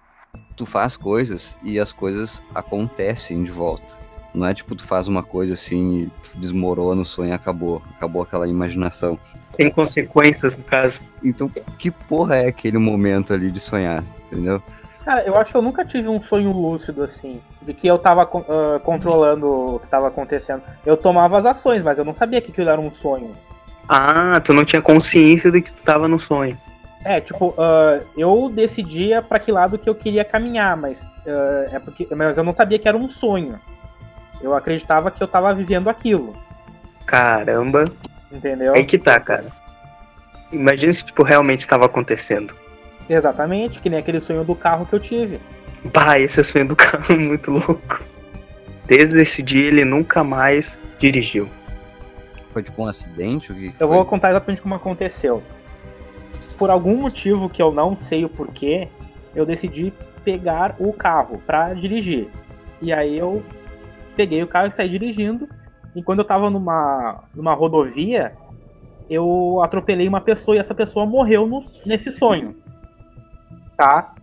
tu 0.56 0.66
faz 0.66 0.98
coisas 0.98 1.58
e 1.64 1.80
as 1.80 1.94
coisas 1.94 2.44
acontecem 2.54 3.44
de 3.44 3.52
volta. 3.52 3.98
Não 4.34 4.46
é 4.46 4.54
tipo 4.54 4.76
tu 4.76 4.84
faz 4.84 5.08
uma 5.08 5.24
coisa 5.24 5.54
assim 5.54 6.12
e 6.36 6.38
desmorona 6.38 7.02
o 7.02 7.06
sonho 7.06 7.30
e 7.30 7.34
acabou. 7.34 7.82
Acabou 7.96 8.22
aquela 8.22 8.48
imaginação. 8.48 9.18
Tem 9.58 9.72
consequências, 9.72 10.56
no 10.56 10.64
caso. 10.64 11.02
Então, 11.24 11.50
que 11.78 11.90
porra 11.90 12.36
é 12.36 12.48
aquele 12.48 12.78
momento 12.78 13.34
ali 13.34 13.50
de 13.50 13.60
sonhar, 13.60 14.04
entendeu? 14.32 14.62
Cara, 15.10 15.24
eu 15.24 15.36
acho 15.38 15.50
que 15.50 15.58
eu 15.58 15.62
nunca 15.64 15.84
tive 15.84 16.08
um 16.08 16.22
sonho 16.22 16.52
lúcido 16.52 17.04
assim, 17.04 17.42
de 17.64 17.74
que 17.74 17.88
eu 17.88 17.98
tava 17.98 18.22
ah, 18.22 18.80
controlando 18.84 19.48
o 19.48 19.80
que 19.80 19.88
tava 19.88 20.08
acontecendo. 20.08 20.62
Eu 20.86 20.96
tomava 20.96 21.36
as 21.36 21.48
ações, 21.48 21.82
mas 21.82 21.98
eu 21.98 22.06
não 22.06 22.14
sabia 22.14 22.40
que 22.40 22.52
aquilo 22.52 22.70
era 22.70 22.80
um 22.80 22.94
sonho. 22.94 23.36
Ah, 23.88 24.40
tu 24.40 24.54
não 24.54 24.64
tinha 24.64 24.84
consciência 24.84 25.50
de 25.50 25.64
que 25.64 25.72
tu 25.72 25.82
tava 25.82 26.08
no 26.08 26.20
sonho. 26.20 26.56
É, 27.04 27.20
tipo, 27.20 27.56
ah, 27.58 28.02
eu 28.16 28.52
decidia 28.54 29.20
pra 29.20 29.40
que 29.40 29.52
lado 29.52 29.80
que 29.80 29.90
eu 29.90 29.96
queria 29.96 30.24
caminhar, 30.24 30.78
mas 30.78 31.10
ah, 31.26 31.70
é 31.72 31.80
porque, 31.80 32.08
mas 32.16 32.38
eu 32.38 32.44
não 32.44 32.54
sabia 32.54 32.78
que 32.78 32.88
era 32.88 32.96
um 32.96 33.10
sonho. 33.10 33.60
Eu 34.40 34.54
acreditava 34.54 35.10
que 35.10 35.24
eu 35.24 35.28
tava 35.28 35.52
vivendo 35.56 35.90
aquilo, 35.90 36.36
Caramba. 37.08 37.86
entendeu? 38.32 38.76
Aí 38.76 38.86
que 38.86 39.00
tá, 39.00 39.20
cara. 39.20 39.48
Imagina 40.52 40.94
se, 40.94 41.04
tipo, 41.04 41.24
realmente 41.24 41.62
estava 41.62 41.88
acontecendo. 41.88 42.54
Exatamente, 43.10 43.80
que 43.82 43.90
nem 43.90 44.00
aquele 44.00 44.22
sonho 44.22 44.44
do 44.44 44.56
carro 44.56 44.86
que 44.86 44.94
eu 44.94 45.00
tive. 45.00 45.40
Bah, 45.94 46.20
esse 46.20 46.44
sonho 46.44 46.68
do 46.68 46.76
carro 46.76 47.06
é 47.14 47.16
muito 47.18 47.50
louco. 47.52 48.04
Desde 48.86 49.22
esse 49.22 49.42
dia 49.42 49.68
ele 49.68 49.84
nunca 49.86 50.24
mais 50.24 50.78
dirigiu. 51.00 51.50
Foi 52.50 52.64
tipo 52.64 52.84
um 52.84 52.88
acidente? 52.88 53.52
O 53.52 53.56
que 53.56 53.68
Eu 53.80 53.88
foi? 53.88 53.88
vou 53.88 54.06
contar 54.06 54.30
exatamente 54.32 54.62
como 54.62 54.76
aconteceu. 54.76 55.42
Por 56.58 56.70
algum 56.70 56.98
motivo 56.98 57.50
que 57.50 57.62
eu 57.62 57.72
não 57.72 57.98
sei 57.98 58.26
o 58.26 58.30
porquê, 58.30 58.88
eu 59.36 59.46
decidi 59.46 59.94
pegar 60.24 60.76
o 60.80 60.92
carro 60.92 61.42
pra 61.46 61.74
dirigir. 61.74 62.28
E 62.82 62.92
aí 62.92 63.18
eu 63.18 63.44
peguei 64.16 64.42
o 64.44 64.48
carro 64.48 64.68
e 64.68 64.72
saí 64.72 64.90
dirigindo. 64.90 65.48
E 65.96 66.04
quando 66.04 66.20
eu 66.20 66.26
tava 66.26 66.50
numa, 66.50 67.24
numa 67.34 67.54
rodovia, 67.54 68.34
eu 69.10 69.62
atropelei 69.64 70.08
uma 70.08 70.22
pessoa 70.22 70.56
e 70.58 70.60
essa 70.60 70.76
pessoa 70.76 71.06
morreu 71.06 71.48
no- 71.48 71.64
nesse 71.86 72.12
sonho. 72.12 72.56
Tá? 73.80 74.14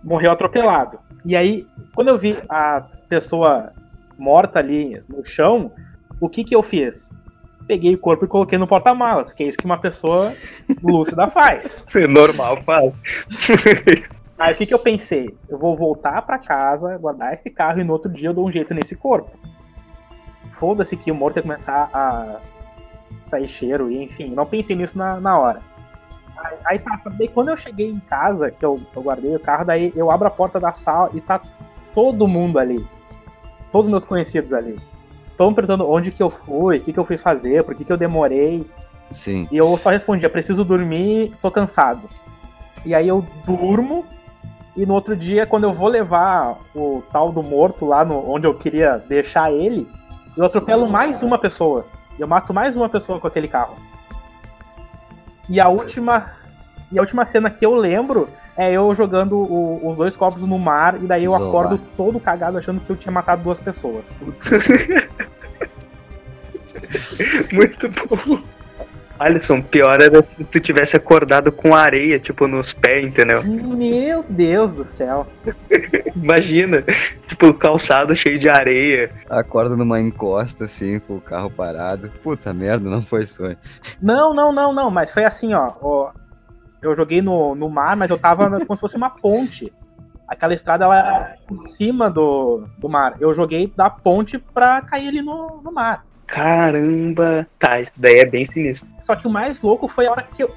Morreu 0.00 0.30
atropelado. 0.30 1.00
E 1.24 1.34
aí, 1.34 1.66
quando 1.92 2.06
eu 2.06 2.16
vi 2.16 2.38
a 2.48 2.86
pessoa 3.08 3.72
morta 4.16 4.60
ali 4.60 5.02
no 5.08 5.24
chão, 5.24 5.72
o 6.20 6.28
que 6.28 6.44
que 6.44 6.54
eu 6.54 6.62
fiz? 6.62 7.10
Peguei 7.66 7.96
o 7.96 7.98
corpo 7.98 8.24
e 8.24 8.28
coloquei 8.28 8.58
no 8.58 8.68
porta-malas, 8.68 9.32
que 9.32 9.42
é 9.42 9.48
isso 9.48 9.58
que 9.58 9.64
uma 9.64 9.80
pessoa 9.80 10.32
lúcida 10.84 11.28
faz. 11.28 11.84
Normal, 12.08 12.62
faz. 12.62 13.02
Aí 14.38 14.54
o 14.54 14.56
que, 14.56 14.66
que 14.66 14.74
eu 14.74 14.78
pensei? 14.78 15.36
Eu 15.48 15.58
vou 15.58 15.74
voltar 15.74 16.22
pra 16.22 16.38
casa, 16.38 16.96
guardar 16.98 17.34
esse 17.34 17.50
carro 17.50 17.80
e 17.80 17.84
no 17.84 17.92
outro 17.92 18.08
dia 18.08 18.28
eu 18.28 18.34
dou 18.34 18.46
um 18.46 18.52
jeito 18.52 18.72
nesse 18.72 18.94
corpo. 18.94 19.36
Foda-se 20.52 20.96
que 20.96 21.10
o 21.10 21.14
morto 21.14 21.38
ia 21.38 21.42
começar 21.42 21.90
a 21.92 22.38
sair 23.24 23.48
cheiro 23.48 23.90
e 23.90 24.00
enfim, 24.00 24.30
não 24.30 24.46
pensei 24.46 24.76
nisso 24.76 24.96
na, 24.96 25.18
na 25.18 25.36
hora. 25.36 25.60
Aí, 26.38 26.56
aí 26.64 26.78
tá, 26.78 27.00
daí 27.18 27.28
quando 27.28 27.48
eu 27.48 27.56
cheguei 27.56 27.90
em 27.90 28.00
casa, 28.00 28.50
que 28.50 28.64
eu, 28.64 28.80
eu 28.94 29.02
guardei 29.02 29.34
o 29.34 29.40
carro, 29.40 29.64
daí 29.64 29.92
eu 29.96 30.10
abro 30.10 30.28
a 30.28 30.30
porta 30.30 30.60
da 30.60 30.74
sala 30.74 31.10
e 31.14 31.20
tá 31.20 31.40
todo 31.94 32.28
mundo 32.28 32.58
ali. 32.58 32.86
Todos 33.72 33.86
os 33.86 33.90
meus 33.90 34.04
conhecidos 34.04 34.52
ali. 34.52 34.78
Estão 35.30 35.52
perguntando 35.52 35.88
onde 35.90 36.10
que 36.10 36.22
eu 36.22 36.30
fui, 36.30 36.78
o 36.78 36.80
que, 36.80 36.92
que 36.92 36.98
eu 36.98 37.04
fui 37.04 37.18
fazer, 37.18 37.64
por 37.64 37.74
que, 37.74 37.84
que 37.84 37.92
eu 37.92 37.96
demorei. 37.96 38.68
Sim. 39.12 39.48
E 39.50 39.56
eu 39.56 39.76
só 39.76 39.90
respondia, 39.90 40.28
preciso 40.28 40.64
dormir, 40.64 41.32
tô 41.40 41.50
cansado. 41.50 42.08
E 42.84 42.94
aí 42.94 43.08
eu 43.08 43.24
durmo, 43.44 44.04
e 44.76 44.84
no 44.84 44.94
outro 44.94 45.16
dia, 45.16 45.46
quando 45.46 45.64
eu 45.64 45.72
vou 45.72 45.88
levar 45.88 46.58
o 46.74 47.02
tal 47.10 47.32
do 47.32 47.42
morto 47.42 47.86
lá 47.86 48.04
no, 48.04 48.30
onde 48.30 48.46
eu 48.46 48.54
queria 48.54 48.98
deixar 49.08 49.52
ele, 49.52 49.88
eu 50.36 50.44
atropelo 50.44 50.88
mais 50.88 51.22
uma 51.22 51.38
pessoa. 51.38 51.86
Eu 52.18 52.28
mato 52.28 52.52
mais 52.52 52.76
uma 52.76 52.88
pessoa 52.88 53.18
com 53.18 53.26
aquele 53.26 53.48
carro. 53.48 53.76
E 55.48 55.60
a 55.60 55.68
última. 55.68 56.32
E 56.90 56.98
a 56.98 57.02
última 57.02 57.24
cena 57.24 57.50
que 57.50 57.64
eu 57.66 57.74
lembro 57.74 58.28
é 58.56 58.72
eu 58.72 58.94
jogando 58.94 59.36
o- 59.36 59.80
os 59.90 59.98
dois 59.98 60.16
copos 60.16 60.42
no 60.42 60.58
mar, 60.58 61.02
e 61.02 61.06
daí 61.06 61.24
eu 61.24 61.32
Isolar. 61.32 61.48
acordo 61.48 61.78
todo 61.96 62.20
cagado 62.20 62.56
achando 62.58 62.80
que 62.80 62.90
eu 62.90 62.96
tinha 62.96 63.12
matado 63.12 63.42
duas 63.42 63.60
pessoas. 63.60 64.06
Muito 67.52 67.88
bom. 67.88 68.42
Alisson, 69.18 69.62
pior 69.62 70.00
era 70.00 70.22
se 70.22 70.44
tu 70.44 70.60
tivesse 70.60 70.96
acordado 70.96 71.50
com 71.50 71.74
areia, 71.74 72.18
tipo, 72.18 72.46
nos 72.46 72.72
pés, 72.72 73.06
entendeu? 73.06 73.42
Meu 73.44 74.22
Deus 74.28 74.72
do 74.72 74.84
céu. 74.84 75.26
Imagina, 76.14 76.82
tipo, 77.26 77.52
calçado 77.54 78.14
cheio 78.14 78.38
de 78.38 78.48
areia. 78.48 79.10
Acorda 79.28 79.76
numa 79.76 80.00
encosta, 80.00 80.64
assim, 80.64 80.98
com 81.00 81.16
o 81.16 81.20
carro 81.20 81.50
parado. 81.50 82.10
Puta 82.22 82.52
merda, 82.52 82.88
não 82.88 83.02
foi 83.02 83.24
sonho. 83.26 83.56
Não, 84.00 84.34
não, 84.34 84.52
não, 84.52 84.72
não, 84.72 84.90
mas 84.90 85.10
foi 85.10 85.24
assim, 85.24 85.54
ó. 85.54 85.70
ó, 85.80 86.10
eu 86.82 86.94
joguei 86.94 87.22
no, 87.22 87.54
no 87.54 87.68
mar, 87.68 87.96
mas 87.96 88.10
eu 88.10 88.18
tava 88.18 88.48
na- 88.48 88.64
como 88.64 88.76
se 88.76 88.80
fosse 88.80 88.96
uma 88.96 89.10
ponte. 89.10 89.72
Aquela 90.28 90.54
estrada 90.54 90.84
ela 90.84 90.98
era 90.98 91.36
por 91.46 91.60
cima 91.60 92.10
do, 92.10 92.64
do 92.78 92.88
mar. 92.88 93.14
Eu 93.20 93.32
joguei 93.32 93.72
da 93.76 93.88
ponte 93.88 94.38
pra 94.38 94.82
cair 94.82 95.08
ali 95.08 95.22
no, 95.22 95.60
no 95.62 95.72
mar. 95.72 96.04
Caramba. 96.26 97.46
Tá, 97.58 97.80
isso 97.80 98.00
daí 98.00 98.18
é 98.18 98.24
bem 98.24 98.44
sinistro. 98.44 98.88
Só 99.00 99.14
que 99.14 99.26
o 99.26 99.30
mais 99.30 99.60
louco 99.60 99.86
foi 99.88 100.06
a 100.06 100.10
hora 100.10 100.22
que 100.22 100.42
eu, 100.42 100.54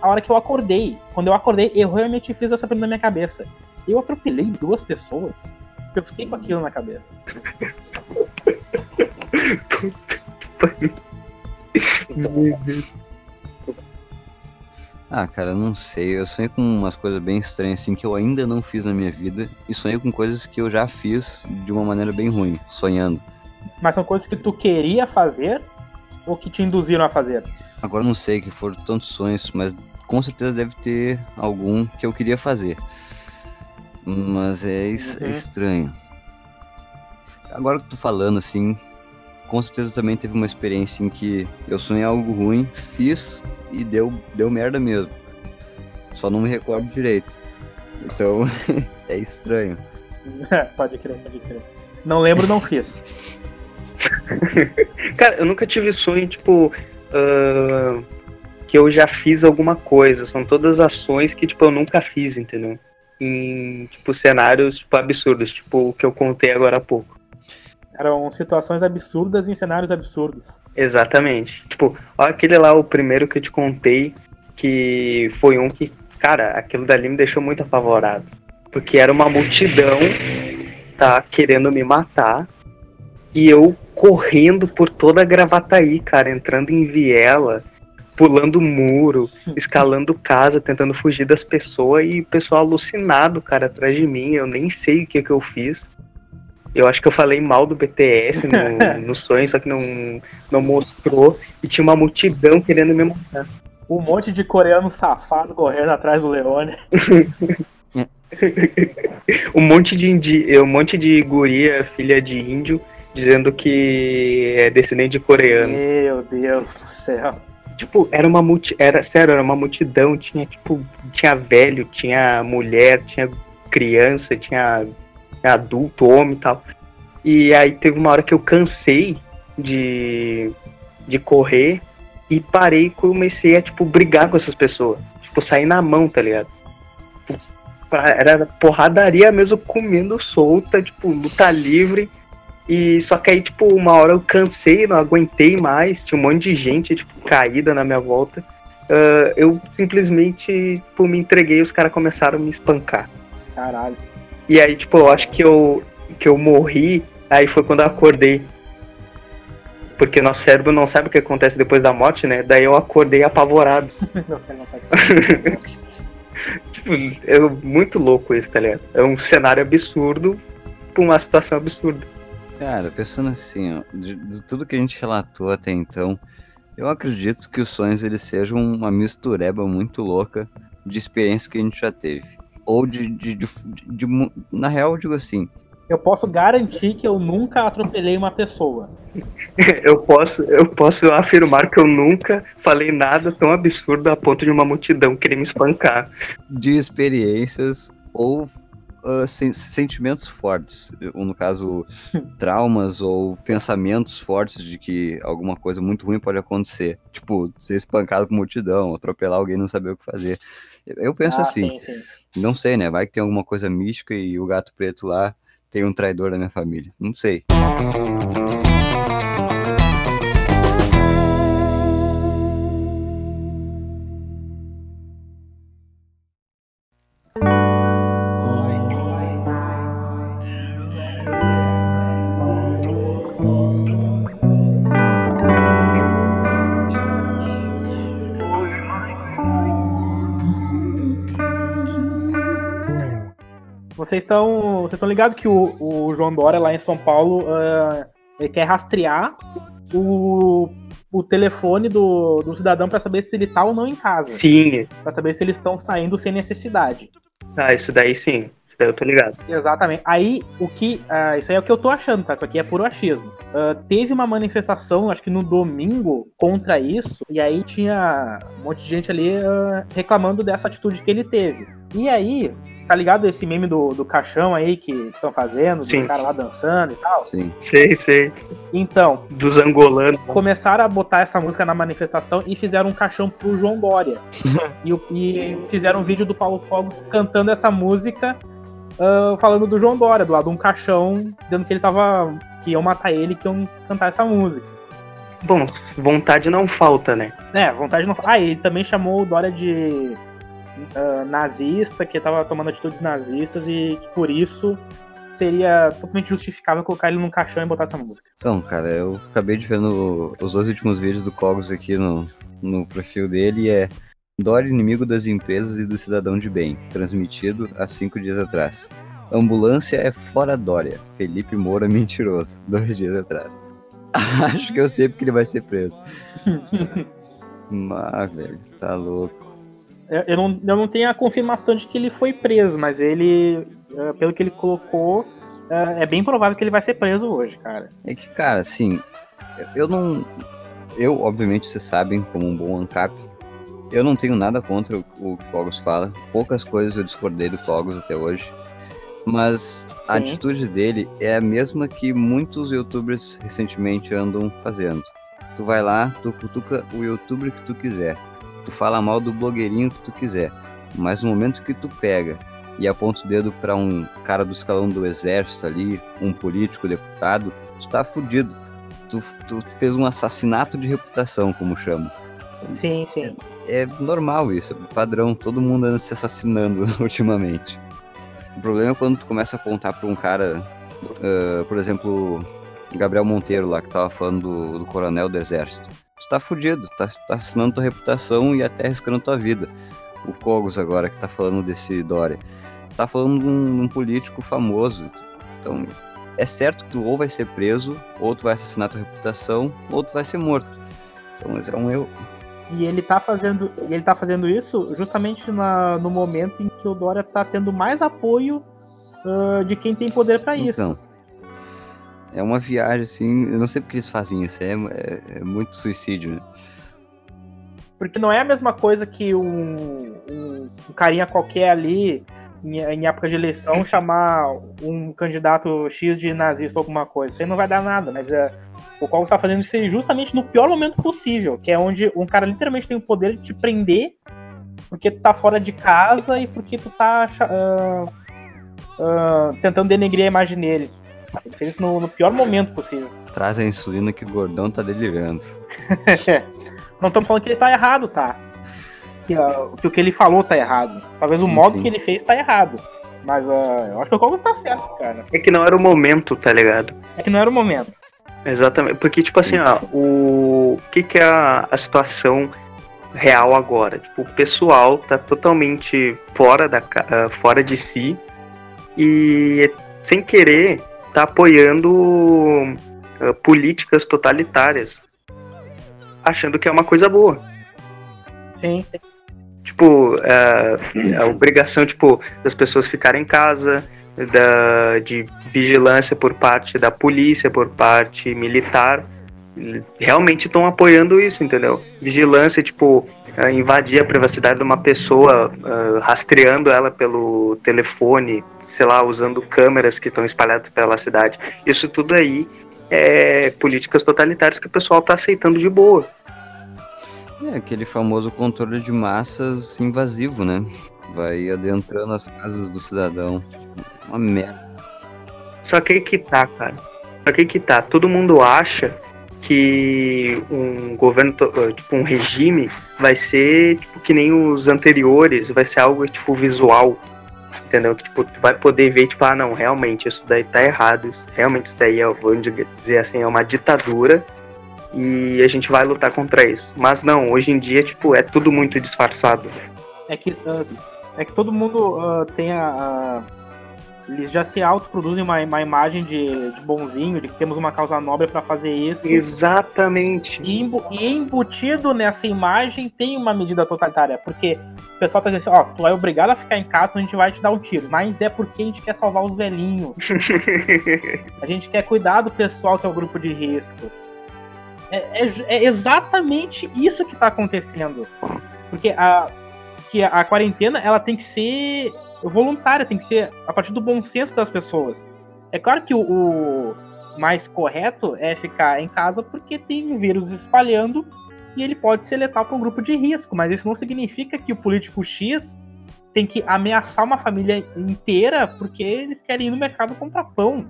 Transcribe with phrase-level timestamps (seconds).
[0.00, 0.98] a hora que eu acordei.
[1.14, 3.46] Quando eu acordei, eu realmente fiz essa pergunta na minha cabeça.
[3.86, 5.34] Eu atropelei duas pessoas?
[5.94, 7.20] Eu fiquei com aquilo na cabeça.
[15.14, 16.18] Ah, cara, eu não sei.
[16.18, 19.12] Eu sonhei com umas coisas bem estranhas, assim, que eu ainda não fiz na minha
[19.12, 19.50] vida.
[19.68, 23.22] E sonhei com coisas que eu já fiz de uma maneira bem ruim, sonhando.
[23.82, 25.60] Mas são coisas que tu queria fazer
[26.24, 27.42] ou que te induziram a fazer?
[27.82, 32.12] Agora não sei que foram tantos sonhos, mas com certeza deve ter algum que eu
[32.12, 32.78] queria fazer.
[34.06, 35.30] Mas é, es- é Uhum.
[35.30, 35.94] estranho.
[37.50, 38.78] Agora que tu falando assim,
[39.48, 43.42] com certeza também teve uma experiência em que eu sonhei algo ruim, fiz
[43.72, 45.10] e deu, deu merda mesmo.
[46.14, 47.40] Só não me recordo direito.
[48.04, 48.40] Então
[49.08, 49.76] é estranho.
[50.76, 51.60] pode crer, pode crer.
[52.04, 53.40] Não lembro, não fiz.
[55.16, 56.72] Cara, eu nunca tive sonho, tipo,
[57.12, 58.02] ah,
[58.66, 60.24] que eu já fiz alguma coisa.
[60.24, 62.78] São todas ações que, tipo, eu nunca fiz, entendeu?
[63.20, 67.20] Em, tipo, cenários, tipo, absurdos, tipo, o que eu contei agora há pouco.
[67.98, 70.42] Eram situações absurdas em cenários absurdos.
[70.74, 71.68] Exatamente.
[71.68, 74.14] Tipo, ó, aquele lá, o primeiro que eu te contei,
[74.56, 78.24] que foi um que, cara, aquilo dali me deixou muito apavorado.
[78.70, 79.98] Porque era uma multidão,
[80.96, 82.48] tá, querendo me matar.
[83.34, 87.62] E eu correndo por toda a Gravataí, cara, entrando em viela,
[88.16, 94.06] pulando muro, escalando casa, tentando fugir das pessoas e o pessoal alucinado, cara, atrás de
[94.06, 94.32] mim.
[94.32, 95.88] Eu nem sei o que que eu fiz.
[96.74, 100.62] Eu acho que eu falei mal do BTS no, no sonho, só que não, não
[100.62, 101.38] mostrou.
[101.62, 103.46] E tinha uma multidão querendo me matar.
[103.88, 106.76] Um monte de coreano safado correndo atrás do Leone.
[109.54, 112.80] um monte de indi, um monte de guria, filha de índio,
[113.14, 115.72] dizendo que é descendente de coreano.
[115.72, 117.36] Meu Deus do céu.
[117.76, 123.02] Tipo, era uma multi, era sério, era uma multidão, tinha tipo, tinha velho, tinha mulher,
[123.04, 123.28] tinha
[123.70, 124.86] criança, tinha,
[125.40, 126.62] tinha adulto, homem e tal.
[127.24, 129.16] E aí teve uma hora que eu cansei
[129.58, 130.50] de
[131.06, 131.80] de correr
[132.30, 136.22] e parei e comecei a tipo brigar com essas pessoas, tipo sair na mão, tá
[136.22, 136.46] ligado?
[137.90, 142.08] Pra- Era porradaria mesmo comendo solta, tipo, luta livre.
[142.74, 146.44] E só que aí, tipo, uma hora eu cansei, não aguentei mais, tinha um monte
[146.44, 148.42] de gente, tipo, caída na minha volta.
[148.88, 153.10] Ah, eu simplesmente, tipo, me entreguei e os caras começaram a me espancar.
[153.54, 153.94] Caralho.
[154.48, 155.82] E aí, tipo, eu acho que eu,
[156.18, 158.40] que eu morri, aí foi quando eu acordei.
[159.98, 162.42] Porque nosso cérebro não sabe o que acontece depois da morte, né?
[162.42, 163.90] Daí eu acordei apavorado.
[164.28, 164.82] Você não sabe.
[166.72, 166.94] tipo,
[167.26, 168.80] é muito louco isso, tá ligado?
[168.94, 170.40] É um cenário absurdo
[170.94, 172.06] pra uma situação absurda.
[172.62, 176.16] Cara, pensando assim, ó, de, de tudo que a gente relatou até então,
[176.76, 180.48] eu acredito que os sonhos eles sejam uma mistureba muito louca
[180.86, 182.22] de experiência que a gente já teve.
[182.64, 185.48] Ou de, de, de, de- de- Na real, eu digo assim,
[185.88, 188.88] Eu posso garantir que eu nunca atropelei uma pessoa.
[189.84, 194.50] Eu posso, eu posso afirmar que eu nunca falei nada tão absurdo a ponto de
[194.50, 196.10] uma multidão querer me espancar.
[196.48, 198.48] de experiências ou
[199.04, 200.92] ah, sen- sentimentos fortes.
[201.14, 201.86] Ou, no caso,
[202.38, 206.98] traumas ou pensamentos fortes de que alguma coisa muito ruim pode acontecer.
[207.12, 210.38] Tipo, ser espancado por multidão, atropelar alguém e não saber o que fazer.
[210.86, 212.40] Eu penso ah, assim, sim, sim.
[212.40, 212.90] não sei, né?
[212.90, 215.34] Vai que tem alguma coisa mística e o gato preto lá
[215.70, 216.92] tem um traidor da minha família.
[216.98, 217.44] Não sei.
[244.02, 244.80] Vocês estão.
[244.82, 248.04] Vocês estão ligados que o, o João Dória lá em São Paulo ah,
[248.40, 249.36] ele quer rastrear
[249.94, 250.68] o,
[251.12, 254.30] o telefone do, do cidadão pra saber se ele tá ou não em casa.
[254.30, 257.10] Sim, Pra saber se eles estão saindo sem necessidade.
[257.56, 258.50] ah, isso daí sim.
[258.66, 259.34] Isso daí eu tô ligado.
[259.48, 260.02] Exatamente.
[260.04, 261.00] Aí, o que.
[261.08, 262.34] ah, isso aí é o que eu tô achando, tá?
[262.34, 263.30] Isso aqui é puro achismo.
[263.54, 268.82] Ah, teve uma manifestação, acho que no domingo, contra isso, e aí tinha um monte
[268.82, 271.68] de gente ali ah, reclamando dessa atitude que ele teve.
[271.94, 272.52] E aí,
[272.92, 276.00] tá ligado esse meme do, do caixão aí que estão fazendo, Sim.
[276.00, 277.18] dos caras lá dançando e tal?
[277.20, 277.50] Sim.
[277.58, 278.30] Sei, sei.
[278.70, 280.20] Então, Dos angolanos.
[280.26, 284.18] começaram a botar essa música na manifestação e fizeram um caixão pro João Dória.
[284.84, 288.36] e, o- e fizeram um vídeo do Paulo Fogos cantando essa música,
[289.00, 292.34] ah, falando do João Dória, do lado de um caixão, dizendo que ele tava.
[292.62, 294.66] que iam matar ele, que iam cantar essa música.
[295.44, 295.64] Bom,
[295.96, 297.32] vontade não falta, né?
[297.54, 298.14] É, vontade não.
[298.22, 300.14] Ah, ele também chamou o Dória de
[300.94, 304.76] ah, nazista, que tava tomando atitudes nazistas e que por isso
[305.30, 308.28] seria totalmente justificável colocar ele num caixão e botar essa música.
[308.36, 312.26] Então, cara, eu acabei de ver no- os dois últimos vídeos do Cogos aqui no,
[312.60, 313.88] no perfil dele e é
[314.40, 318.88] Dória inimigo das empresas e do cidadão de bem, transmitido há cinco dias atrás.
[319.30, 323.58] Ambulância é fora Dória, Felipe Moura mentiroso, dois dias atrás.
[324.44, 325.96] Acho que eu sei porque ele vai ser preso.
[327.70, 329.51] Mas, velho, tá louco.
[330.12, 333.66] Eu, eu não, eu não tenho a confirmação de que ele foi preso, mas ele,
[333.96, 335.24] eh, pelo que ele colocou,
[335.70, 337.90] eh, é bem provável que ele vai ser preso hoje, cara.
[338.06, 339.00] É que, cara, assim,
[339.74, 340.22] eu- não.
[340.98, 343.14] Eu, obviamente, vocês sabem, como um bom ANCAP,
[343.90, 346.12] eu não tenho nada contra o, o que o Cogos fala.
[346.30, 348.52] Poucas coisas eu discordei do Cogos até hoje.
[349.24, 350.18] Mas a Sim.
[350.18, 355.02] atitude dele é a mesma que muitos youtubers recentemente andam fazendo.
[355.56, 358.18] Tu vai lá, tu cutuca o youtuber que tu quiser.
[358.64, 360.52] Tu fala mal do blogueirinho que tu quiser.
[360.94, 362.38] Mas no momento que tu pega
[362.78, 367.52] e aponta o dedo pra um cara do escalão do exército ali, um político, deputado,
[367.80, 368.56] tu tá fudido.
[369.08, 372.10] Tu, tu fez um assassinato de reputação, como chama.
[372.70, 373.36] Sim, sim.
[373.68, 377.78] É normal isso, é padrão, todo mundo anda se assassinando ultimamente.
[378.56, 380.66] O problema é quando tu começa a apontar pra um cara,
[381.22, 382.44] ah, por exemplo,
[382.94, 385.90] Gabriel Monteiro lá, que tava falando do, do coronel do exército.
[386.22, 389.68] Tu tá fudido, tá, tá assassinando tua reputação e até arriscando tua vida.
[390.24, 392.38] O Cogos agora, que tá falando desse Dória,
[392.96, 395.10] tá falando de um, um político famoso.
[395.60, 395.84] Então,
[396.38, 400.02] é certo que tu ou vai ser preso, ou tu vai assassinar tua reputação, ou
[400.04, 400.80] tu vai ser morto.
[401.36, 402.08] Então, é um erro.
[402.70, 406.94] E ele tá fazendo, ele tá fazendo isso justamente na- no momento em que o
[406.94, 408.62] Dória tá tendo mais apoio
[409.26, 410.96] ah, de quem tem poder pra isso.
[412.34, 415.76] É uma viagem assim, eu não sei porque eles fazem isso, é, é- é muito
[415.76, 416.40] suicídio, né?
[417.98, 422.24] Porque não é a mesma coisa que um, um, um carinha qualquer ali,
[422.64, 427.34] em, em época de eleição, chamar um candidato X de nazista ou alguma coisa.
[427.34, 428.52] Isso aí não vai dar nada, mas é,
[429.00, 432.26] o qual está fazendo isso aí justamente no pior momento possível, que é onde um
[432.26, 434.14] cara literalmente tem o poder de te prender
[434.92, 438.04] porque tu tá fora de casa e porque tu tá ah,
[439.00, 440.90] ah, tentando denegrir a imagem dele.
[441.44, 443.10] Ele fez isso no, no pior momento possível.
[443.32, 445.44] Traz a insulina que o gordão tá delirando.
[447.00, 448.36] Não estamos falando que ele tá errado, tá?
[449.26, 451.02] Que, ah, que o que ele falou tá errado.
[451.18, 451.82] Talvez o Sim, modo sim.
[451.82, 452.80] que ele fez tá errado.
[453.24, 455.24] Mas ah, eu acho que o Cogos tá certo, cara.
[455.32, 456.94] É que não era o momento, tá ligado?
[457.16, 457.92] É que não era o momento.
[458.44, 459.58] Exatamente, porque tipo Sim.
[459.58, 462.50] assim, ó, o, o que que é a, a situação
[463.14, 463.98] real agora?
[463.98, 468.18] Tipo, o pessoal tá totalmente fora, da, uh, fora de si
[468.98, 469.70] e
[470.02, 470.82] sem querer
[471.12, 475.02] tá apoiando uh, políticas totalitárias,
[476.24, 477.40] achando que é uma coisa boa.
[478.56, 478.84] Sim.
[479.64, 483.84] Tipo, uh, a obrigação tipo, das pessoas ficarem em casa,
[484.16, 489.04] da, de vigilância por parte da polícia, por parte militar,
[489.98, 491.82] realmente estão apoiando isso, entendeu?
[492.00, 493.06] Vigilância, tipo,
[493.38, 499.42] uh, invadir a privacidade de uma pessoa, uh, rastreando ela pelo telefone, sei lá, usando
[499.42, 501.38] câmeras que estão espalhadas pela cidade.
[501.66, 502.48] Isso tudo aí
[502.90, 506.08] é políticas totalitárias que o pessoal está aceitando de boa.
[507.44, 510.64] É aquele famoso controle de massas invasivo, né?
[511.14, 513.44] Vai adentrando as casas do cidadão.
[514.08, 514.70] Uma merda.
[515.62, 516.76] Só que aí que tá, cara.
[517.26, 517.82] Só que aí que tá.
[517.82, 518.96] Todo mundo acha
[519.42, 525.64] que um governo, eh, tipo, um regime vai ser tipo, que nem os anteriores, vai
[525.64, 526.96] ser algo tipo visual,
[527.66, 527.94] entendeu?
[527.94, 531.66] Que tipo, tu vai poder ver, tipo, ah não, realmente isso daí tá errado, realmente
[531.66, 532.42] isso daí é, vamos
[532.78, 534.24] dizer assim, é uma ditadura
[534.92, 536.72] e a gente vai lutar contra isso.
[536.76, 539.48] Mas não, hoje em dia, tipo, é tudo muito disfarçado.
[540.08, 540.66] É que, uh,
[541.16, 543.22] é que todo mundo uh, tem a, a
[544.08, 548.00] eles já se autoproduzem uma, uma imagem de, de bonzinho, de que temos uma causa
[548.00, 549.06] nobre para fazer isso.
[549.06, 550.42] Exatamente.
[550.42, 554.58] E, e, embutido nessa imagem tem uma medida totalitária, porque
[554.96, 557.14] o pessoal tá dizendo assim, ó, tu é obrigado a ficar em casa, a gente
[557.14, 557.88] vai te dar um tiro.
[557.90, 559.96] Mas é porque a gente quer salvar os velhinhos.
[561.40, 563.90] a gente quer cuidar do pessoal que é o grupo de risco.
[564.90, 568.06] É, é, é exatamente isso que tá acontecendo.
[568.68, 569.28] Porque a,
[569.90, 571.92] que a quarentena ela tem que ser
[572.30, 575.04] voluntária, tem que ser a partir do bom senso das pessoas.
[575.50, 576.74] É claro que o, o
[577.18, 581.06] mais correto é ficar em casa porque tem um vírus espalhando
[581.56, 584.52] e ele pode ser letal para um grupo de risco, mas isso não significa que
[584.52, 585.58] o político X
[586.14, 590.66] tem que ameaçar uma família inteira porque eles querem ir no mercado comprar pão.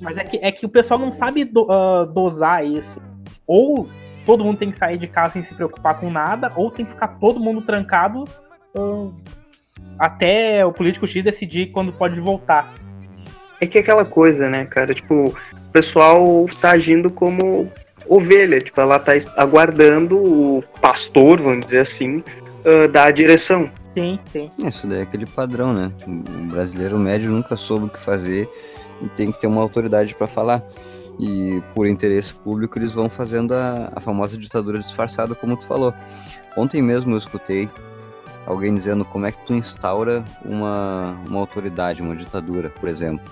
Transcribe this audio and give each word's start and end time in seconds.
Mas 0.00 0.16
é 0.16 0.24
que, 0.24 0.38
é 0.38 0.50
que 0.50 0.64
o 0.64 0.68
pessoal 0.68 0.98
não 0.98 1.12
sabe 1.12 1.44
do, 1.44 1.64
uh, 1.64 2.06
dosar 2.06 2.64
isso. 2.64 3.00
Ou 3.46 3.88
todo 4.24 4.44
mundo 4.44 4.58
tem 4.58 4.70
que 4.70 4.76
sair 4.76 4.96
de 4.96 5.06
casa 5.06 5.34
sem 5.34 5.42
se 5.42 5.54
preocupar 5.54 5.98
com 6.00 6.10
nada, 6.10 6.52
ou 6.56 6.70
tem 6.70 6.84
que 6.84 6.92
ficar 6.92 7.08
todo 7.18 7.40
mundo 7.40 7.62
trancado 7.62 8.24
uh, 8.74 9.14
até 9.98 10.64
o 10.64 10.72
político 10.72 11.06
X 11.06 11.22
decidir 11.22 11.66
quando 11.66 11.92
pode 11.92 12.18
voltar. 12.20 12.72
É 13.60 13.66
que 13.66 13.76
é 13.76 13.80
aquela 13.82 14.04
coisa, 14.06 14.48
né, 14.48 14.64
cara? 14.64 14.94
Tipo, 14.94 15.28
o 15.28 15.72
pessoal 15.72 16.46
tá 16.60 16.70
agindo 16.70 17.10
como 17.10 17.70
ovelha, 18.08 18.58
tipo, 18.58 18.80
ela 18.80 18.98
tá 18.98 19.12
aguardando 19.36 20.16
o 20.16 20.64
pastor, 20.80 21.40
vamos 21.40 21.66
dizer 21.66 21.80
assim, 21.80 22.24
uh, 22.64 22.88
dar 22.90 23.04
a 23.04 23.10
direção. 23.10 23.70
Sim, 23.86 24.18
sim. 24.26 24.50
Isso 24.58 24.86
daí 24.86 25.00
é 25.00 25.02
aquele 25.02 25.26
padrão, 25.26 25.74
né? 25.74 25.92
O 26.06 26.50
brasileiro 26.50 26.98
médio 26.98 27.30
nunca 27.30 27.56
soube 27.56 27.86
o 27.86 27.88
que 27.88 28.00
fazer 28.00 28.48
e 29.02 29.08
tem 29.10 29.30
que 29.30 29.40
ter 29.40 29.46
uma 29.46 29.60
autoridade 29.60 30.14
para 30.14 30.26
falar. 30.26 30.64
E 31.18 31.62
por 31.74 31.86
interesse 31.86 32.32
público 32.32 32.78
eles 32.78 32.92
vão 32.92 33.10
fazendo 33.10 33.52
a, 33.52 33.92
a 33.94 34.00
famosa 34.00 34.38
ditadura 34.38 34.78
disfarçada, 34.78 35.34
como 35.34 35.56
tu 35.56 35.66
falou. 35.66 35.92
Ontem 36.56 36.80
mesmo 36.80 37.12
eu 37.12 37.18
escutei 37.18 37.68
alguém 38.46 38.74
dizendo 38.74 39.04
como 39.04 39.26
é 39.26 39.32
que 39.32 39.44
tu 39.46 39.54
instaura 39.54 40.24
uma, 40.44 41.16
uma 41.26 41.40
autoridade, 41.40 42.02
uma 42.02 42.16
ditadura, 42.16 42.70
por 42.70 42.88
exemplo. 42.88 43.30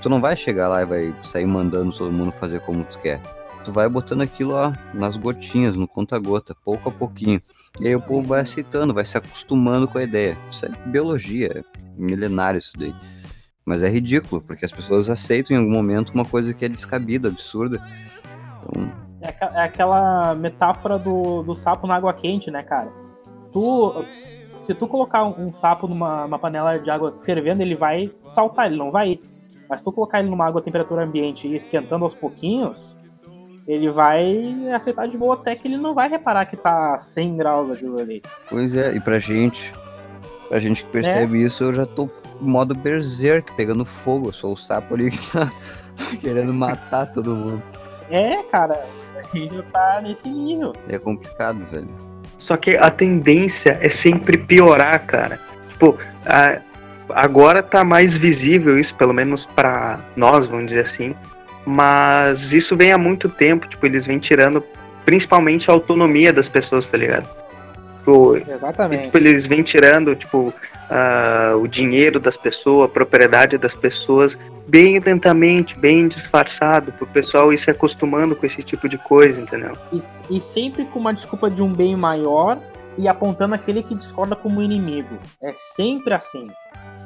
Tu 0.00 0.08
não 0.08 0.20
vai 0.20 0.36
chegar 0.36 0.68
lá 0.68 0.82
e 0.82 0.86
vai 0.86 1.14
sair 1.22 1.46
mandando 1.46 1.92
todo 1.92 2.12
mundo 2.12 2.32
fazer 2.32 2.60
como 2.60 2.84
tu 2.84 2.98
quer. 2.98 3.20
Tu 3.64 3.72
vai 3.72 3.88
botando 3.88 4.22
aquilo 4.22 4.54
ó, 4.54 4.72
nas 4.94 5.16
gotinhas, 5.16 5.76
no 5.76 5.88
conta-gota, 5.88 6.54
pouco 6.64 6.88
a 6.88 6.92
pouquinho. 6.92 7.42
E 7.80 7.88
aí 7.88 7.94
o 7.94 8.00
povo 8.00 8.28
vai 8.28 8.40
aceitando, 8.40 8.94
vai 8.94 9.04
se 9.04 9.18
acostumando 9.18 9.88
com 9.88 9.98
a 9.98 10.02
ideia. 10.02 10.38
Isso 10.50 10.66
é 10.66 10.70
biologia, 10.86 11.50
é 11.52 11.62
milenário 11.96 12.58
isso 12.58 12.78
daí. 12.78 12.94
Mas 13.66 13.82
é 13.82 13.88
ridículo, 13.88 14.40
porque 14.40 14.64
as 14.64 14.72
pessoas 14.72 15.10
aceitam 15.10 15.56
em 15.56 15.60
algum 15.60 15.72
momento 15.72 16.14
uma 16.14 16.24
coisa 16.24 16.54
que 16.54 16.64
é 16.64 16.68
descabida, 16.68 17.28
absurda. 17.28 17.80
Então... 18.62 18.90
É, 19.20 19.34
é 19.40 19.62
aquela 19.64 20.34
metáfora 20.36 20.96
do, 20.96 21.42
do 21.42 21.56
sapo 21.56 21.86
na 21.86 21.96
água 21.96 22.14
quente, 22.14 22.50
né, 22.50 22.62
cara? 22.62 23.07
Tu, 23.52 24.04
se 24.60 24.74
tu 24.74 24.86
colocar 24.86 25.24
um, 25.24 25.52
sapo 25.52 25.86
numa 25.86 26.38
panela 26.38 26.78
de 26.78 26.90
água 26.90 27.18
fervendo, 27.24 27.62
ele 27.62 27.74
vai 27.74 28.10
saltar, 28.26 28.66
ele 28.66 28.76
não 28.76 28.90
vai 28.90 29.12
ir. 29.12 29.22
Mas 29.68 29.80
se 29.80 29.84
tu 29.84 29.92
colocar 29.92 30.20
ele 30.20 30.30
numa 30.30 30.46
água 30.46 30.60
a 30.60 30.64
temperatura 30.64 31.04
ambiente 31.04 31.46
e 31.46 31.54
esquentando 31.54 32.04
aos 32.04 32.14
pouquinhos, 32.14 32.96
ele 33.66 33.90
vai 33.90 34.70
aceitar 34.74 35.06
de 35.06 35.18
boa 35.18 35.34
até 35.34 35.54
que 35.54 35.68
ele 35.68 35.76
não 35.76 35.94
vai 35.94 36.08
reparar 36.08 36.46
que 36.46 36.56
tá 36.56 36.96
100 36.96 37.36
graus 37.36 37.70
aquilo 37.70 38.00
ali. 38.00 38.22
Pois 38.48 38.74
é, 38.74 38.94
e 38.94 39.00
pra 39.00 39.18
gente, 39.18 39.74
pra 40.48 40.58
gente 40.58 40.84
que 40.84 40.90
percebe 40.90 41.42
é. 41.42 41.46
isso, 41.46 41.64
eu 41.64 41.72
já 41.74 41.84
tô 41.84 42.08
em 42.40 42.48
modo 42.48 42.74
berserk, 42.74 43.54
pegando 43.54 43.84
fogo. 43.84 44.28
Eu 44.28 44.32
sou 44.32 44.54
o 44.54 44.56
sapo 44.56 44.94
ali 44.94 45.10
que 45.10 45.32
tá 45.32 45.52
querendo 46.20 46.54
matar 46.54 47.12
todo 47.12 47.34
mundo. 47.34 47.62
É, 48.08 48.42
cara, 48.44 48.86
a 49.16 49.36
gente 49.36 49.62
tá 49.70 50.00
nesse 50.00 50.26
nível. 50.26 50.72
É 50.88 50.98
complicado, 50.98 51.58
velho. 51.66 52.07
Só 52.48 52.56
que 52.56 52.78
a 52.78 52.90
tendência 52.90 53.78
é 53.78 53.90
sempre 53.90 54.38
piorar, 54.38 55.04
cara. 55.04 55.38
Tipo, 55.68 55.98
a, 56.24 56.58
agora 57.10 57.62
tá 57.62 57.84
mais 57.84 58.16
visível 58.16 58.78
isso, 58.78 58.94
pelo 58.94 59.12
menos 59.12 59.44
para 59.44 60.00
nós, 60.16 60.46
vamos 60.46 60.68
dizer 60.68 60.80
assim. 60.80 61.14
Mas 61.66 62.54
isso 62.54 62.74
vem 62.74 62.90
há 62.90 62.96
muito 62.96 63.28
tempo, 63.28 63.68
tipo, 63.68 63.84
eles 63.84 64.06
vêm 64.06 64.18
tirando 64.18 64.64
principalmente 65.04 65.70
a 65.70 65.74
autonomia 65.74 66.32
das 66.32 66.48
pessoas, 66.48 66.90
tá 66.90 66.96
ligado? 66.96 67.28
Tipo, 67.98 68.38
Exatamente. 68.38 69.04
Tipo, 69.04 69.18
eles 69.18 69.46
vêm 69.46 69.62
tirando, 69.62 70.16
tipo, 70.16 70.50
uh, 70.88 71.56
o 71.56 71.66
dinheiro 71.68 72.18
das 72.18 72.36
pessoas, 72.36 72.90
a 72.90 72.92
propriedade 72.92 73.56
das 73.58 73.74
pessoas, 73.74 74.38
bem 74.66 74.98
lentamente, 74.98 75.78
bem 75.78 76.08
disfarçado, 76.08 76.92
para 76.92 77.04
o 77.04 77.06
pessoal 77.06 77.52
ir 77.52 77.58
se 77.58 77.70
acostumando 77.70 78.34
com 78.34 78.44
esse 78.44 78.62
tipo 78.62 78.88
de 78.88 78.98
coisa, 78.98 79.40
entendeu? 79.40 79.76
E, 79.92 80.02
e 80.36 80.40
sempre 80.40 80.84
com 80.86 80.98
uma 80.98 81.12
desculpa 81.12 81.50
de 81.50 81.62
um 81.62 81.72
bem 81.72 81.96
maior 81.96 82.58
e 82.96 83.06
apontando 83.06 83.54
aquele 83.54 83.82
que 83.82 83.94
discorda 83.94 84.34
como 84.34 84.60
inimigo. 84.60 85.18
É 85.42 85.52
sempre 85.54 86.14
assim. 86.14 86.48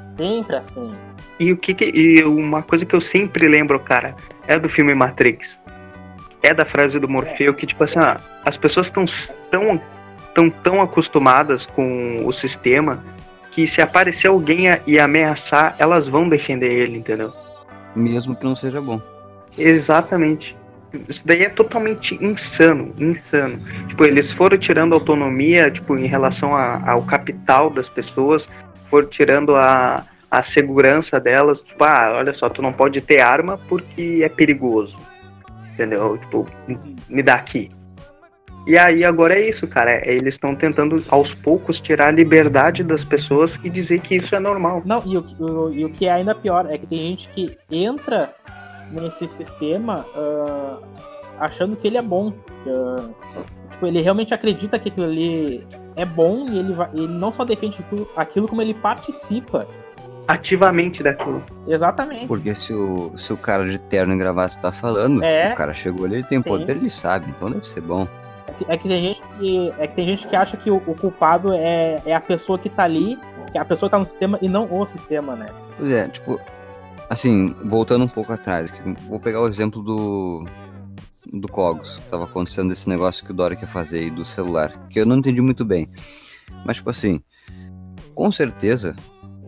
Sempre 0.09 0.57
assim. 0.57 0.93
E 1.39 1.53
o 1.53 1.57
que, 1.57 1.75
que, 1.75 1.85
e 1.85 2.25
uma 2.25 2.63
coisa 2.63 2.85
que 2.85 2.95
eu 2.95 3.01
sempre 3.01 3.47
lembro, 3.49 3.79
cara, 3.79 4.15
é 4.47 4.59
do 4.59 4.69
filme 4.69 4.95
Matrix. 4.95 5.61
É 6.43 6.53
da 6.53 6.65
frase 6.65 6.99
do 6.99 7.09
Morfeu 7.09 7.55
que 7.55 7.67
tipo 7.67 7.85
assim, 7.85 8.01
ah, 8.01 8.21
as 8.45 8.57
pessoas 8.57 8.87
estão 8.87 9.05
tão 9.51 9.81
tão 10.35 10.51
tão 10.51 10.81
acostumadas 10.81 11.67
com 11.67 12.27
o 12.27 12.33
sistema 12.33 13.05
que 13.53 13.67
se 13.67 13.81
aparecer 13.81 14.29
alguém 14.29 14.65
e 14.87 14.99
ameaçar, 14.99 15.77
elas 15.79 16.09
vão 16.09 16.29
defender 16.29 16.73
ele, 16.73 16.99
entendeu? 16.99 17.33
Mesmo 17.95 18.35
que 18.35 18.45
não 18.45 18.57
seja 18.57 18.81
bom. 18.81 19.01
Exatamente. 19.57 20.57
Isso 21.09 21.27
daí 21.27 21.45
é 21.45 21.49
totalmente 21.49 22.23
insano, 22.23 22.95
insano. 22.99 23.59
Tipo, 23.89 24.05
eles 24.05 24.31
foram 24.31 24.59
tirando 24.59 24.95
autonomia, 24.95 25.71
tipo, 25.71 25.97
em 25.97 26.07
relação 26.07 26.55
a, 26.55 26.91
ao 26.91 27.03
capital 27.03 27.71
das 27.71 27.89
pessoas, 27.89 28.49
foram 28.91 29.09
tirando 29.09 29.55
a, 29.55 30.05
a 30.31 30.43
segurança 30.43 31.21
delas, 31.21 31.63
tipo, 31.63 31.85
ah, 31.85 32.15
olha 32.17 32.33
só, 32.33 32.49
tu 32.49 32.61
não 32.63 32.73
pode 32.73 33.01
ter 33.01 33.21
arma 33.21 33.59
porque 33.69 34.21
é 34.23 34.29
perigoso. 34.29 34.99
entendeu? 35.75 36.19
Tipo, 36.19 36.47
me 37.09 37.23
dá 37.23 37.35
aqui. 37.35 37.71
E 38.67 38.79
aí 38.79 39.05
agora 39.05 39.35
é 39.35 39.49
isso, 39.49 39.67
cara. 39.67 39.93
É, 39.93 40.15
eles 40.15 40.35
estão 40.35 40.55
tentando 40.55 41.03
aos 41.09 41.35
poucos 41.35 41.81
tirar 41.81 42.09
a 42.09 42.11
liberdade 42.13 42.85
das 42.85 43.05
pessoas 43.05 43.59
e 43.63 43.69
dizer 43.69 44.01
que 44.01 44.17
isso 44.17 44.35
é 44.35 44.41
normal. 44.41 44.83
Não, 44.85 45.03
e 45.05 45.17
o, 45.17 45.25
o, 45.39 45.73
e 45.73 45.85
o 45.85 45.93
que 45.93 46.07
é 46.07 46.13
ainda 46.13 46.35
pior 46.35 46.67
é 46.71 46.79
que 46.79 46.87
tem 46.87 46.99
gente 46.99 47.29
que 47.29 47.57
entra 47.71 48.33
nesse 48.93 49.27
sistema 49.27 50.07
uh, 50.15 50.83
achando 51.41 51.77
que 51.77 51.89
ele 51.89 51.99
é 51.99 52.03
bom. 52.03 52.29
Uh, 52.29 53.15
tipo, 53.71 53.87
ele 53.87 54.01
realmente 54.01 54.33
acredita 54.33 54.79
que 54.79 54.89
aquilo 54.89 55.07
ali 55.07 55.67
é 55.97 56.05
bom 56.05 56.47
e 56.49 56.59
ele, 56.59 56.73
vai, 56.73 56.89
ele 56.95 57.09
não 57.09 57.33
só 57.33 57.45
defende 57.45 57.85
aquilo, 58.17 58.47
como 58.47 58.63
ele 58.63 58.75
participa 58.75 59.67
ativamente 60.29 61.03
daquilo. 61.03 61.43
Exatamente. 61.67 62.27
Porque 62.27 62.55
se 62.55 62.73
o, 62.73 63.13
se 63.17 63.33
o 63.33 63.37
cara 63.37 63.65
de 63.65 63.79
terno 63.81 64.15
e 64.15 64.19
gravata 64.19 64.57
tá 64.61 64.71
falando, 64.71 65.23
é. 65.25 65.53
o 65.53 65.57
cara 65.57 65.75
chegou 65.75 66.07
ali, 66.07 66.17
ele 66.17 66.25
tem 66.25 66.39
Sim. 66.41 66.49
poder, 66.49 66.77
ele 66.77 66.89
sabe, 66.89 67.31
então 67.31 67.51
deve 67.51 67.67
ser 67.67 67.81
bom. 67.81 68.07
É 68.69 68.77
que, 68.77 68.89
tem 68.89 69.03
gente 69.03 69.23
que 69.39 69.73
é 69.79 69.87
que 69.87 69.95
tem 69.95 70.07
gente 70.07 70.27
que 70.27 70.37
acha 70.37 70.57
que 70.57 70.71
o, 70.71 70.77
o, 70.77 70.95
culpado 70.95 71.53
é, 71.53 72.03
é 72.05 72.15
a 72.15 72.21
pessoa 72.21 72.59
que 72.59 72.69
tá 72.69 72.85
ali, 72.85 73.19
que 73.51 73.59
a 73.59 73.65
pessoa 73.65 73.89
que 73.89 73.93
tá 73.93 73.99
no 73.99 74.07
sistema 74.07 74.39
e 74.43 74.49
não 74.49 74.73
o 74.73 74.87
sistema, 74.87 75.37
né? 75.37 75.49
Pois 75.77 75.91
é, 75.91 76.09
tipo, 76.09 76.41
assim, 77.09 77.55
voltando 77.65 78.05
um 78.05 78.09
pouco 78.09 78.33
atrás, 78.33 78.73
vou 79.09 79.21
pegar 79.21 79.41
o 79.41 79.49
exemplo 79.49 79.83
do 79.83 80.45
do 81.33 81.49
Cogos, 81.49 81.99
que 81.99 82.11
tava 82.11 82.25
acontecendo 82.25 82.73
esse 82.73 82.89
negócio 82.89 83.25
que 83.25 83.31
o 83.31 83.35
Dora 83.35 83.57
quer 83.57 83.69
fazer 83.69 84.01
aí 84.01 84.11
do 84.11 84.25
celular, 84.25 84.89
que 84.89 85.01
eu 85.01 85.07
não 85.07 85.17
entendi 85.17 85.41
muito 85.41 85.65
bem. 85.65 85.89
Mas 86.65 86.77
tipo 86.77 86.91
assim, 86.91 87.21
com 88.15 88.31
certeza 88.31 88.95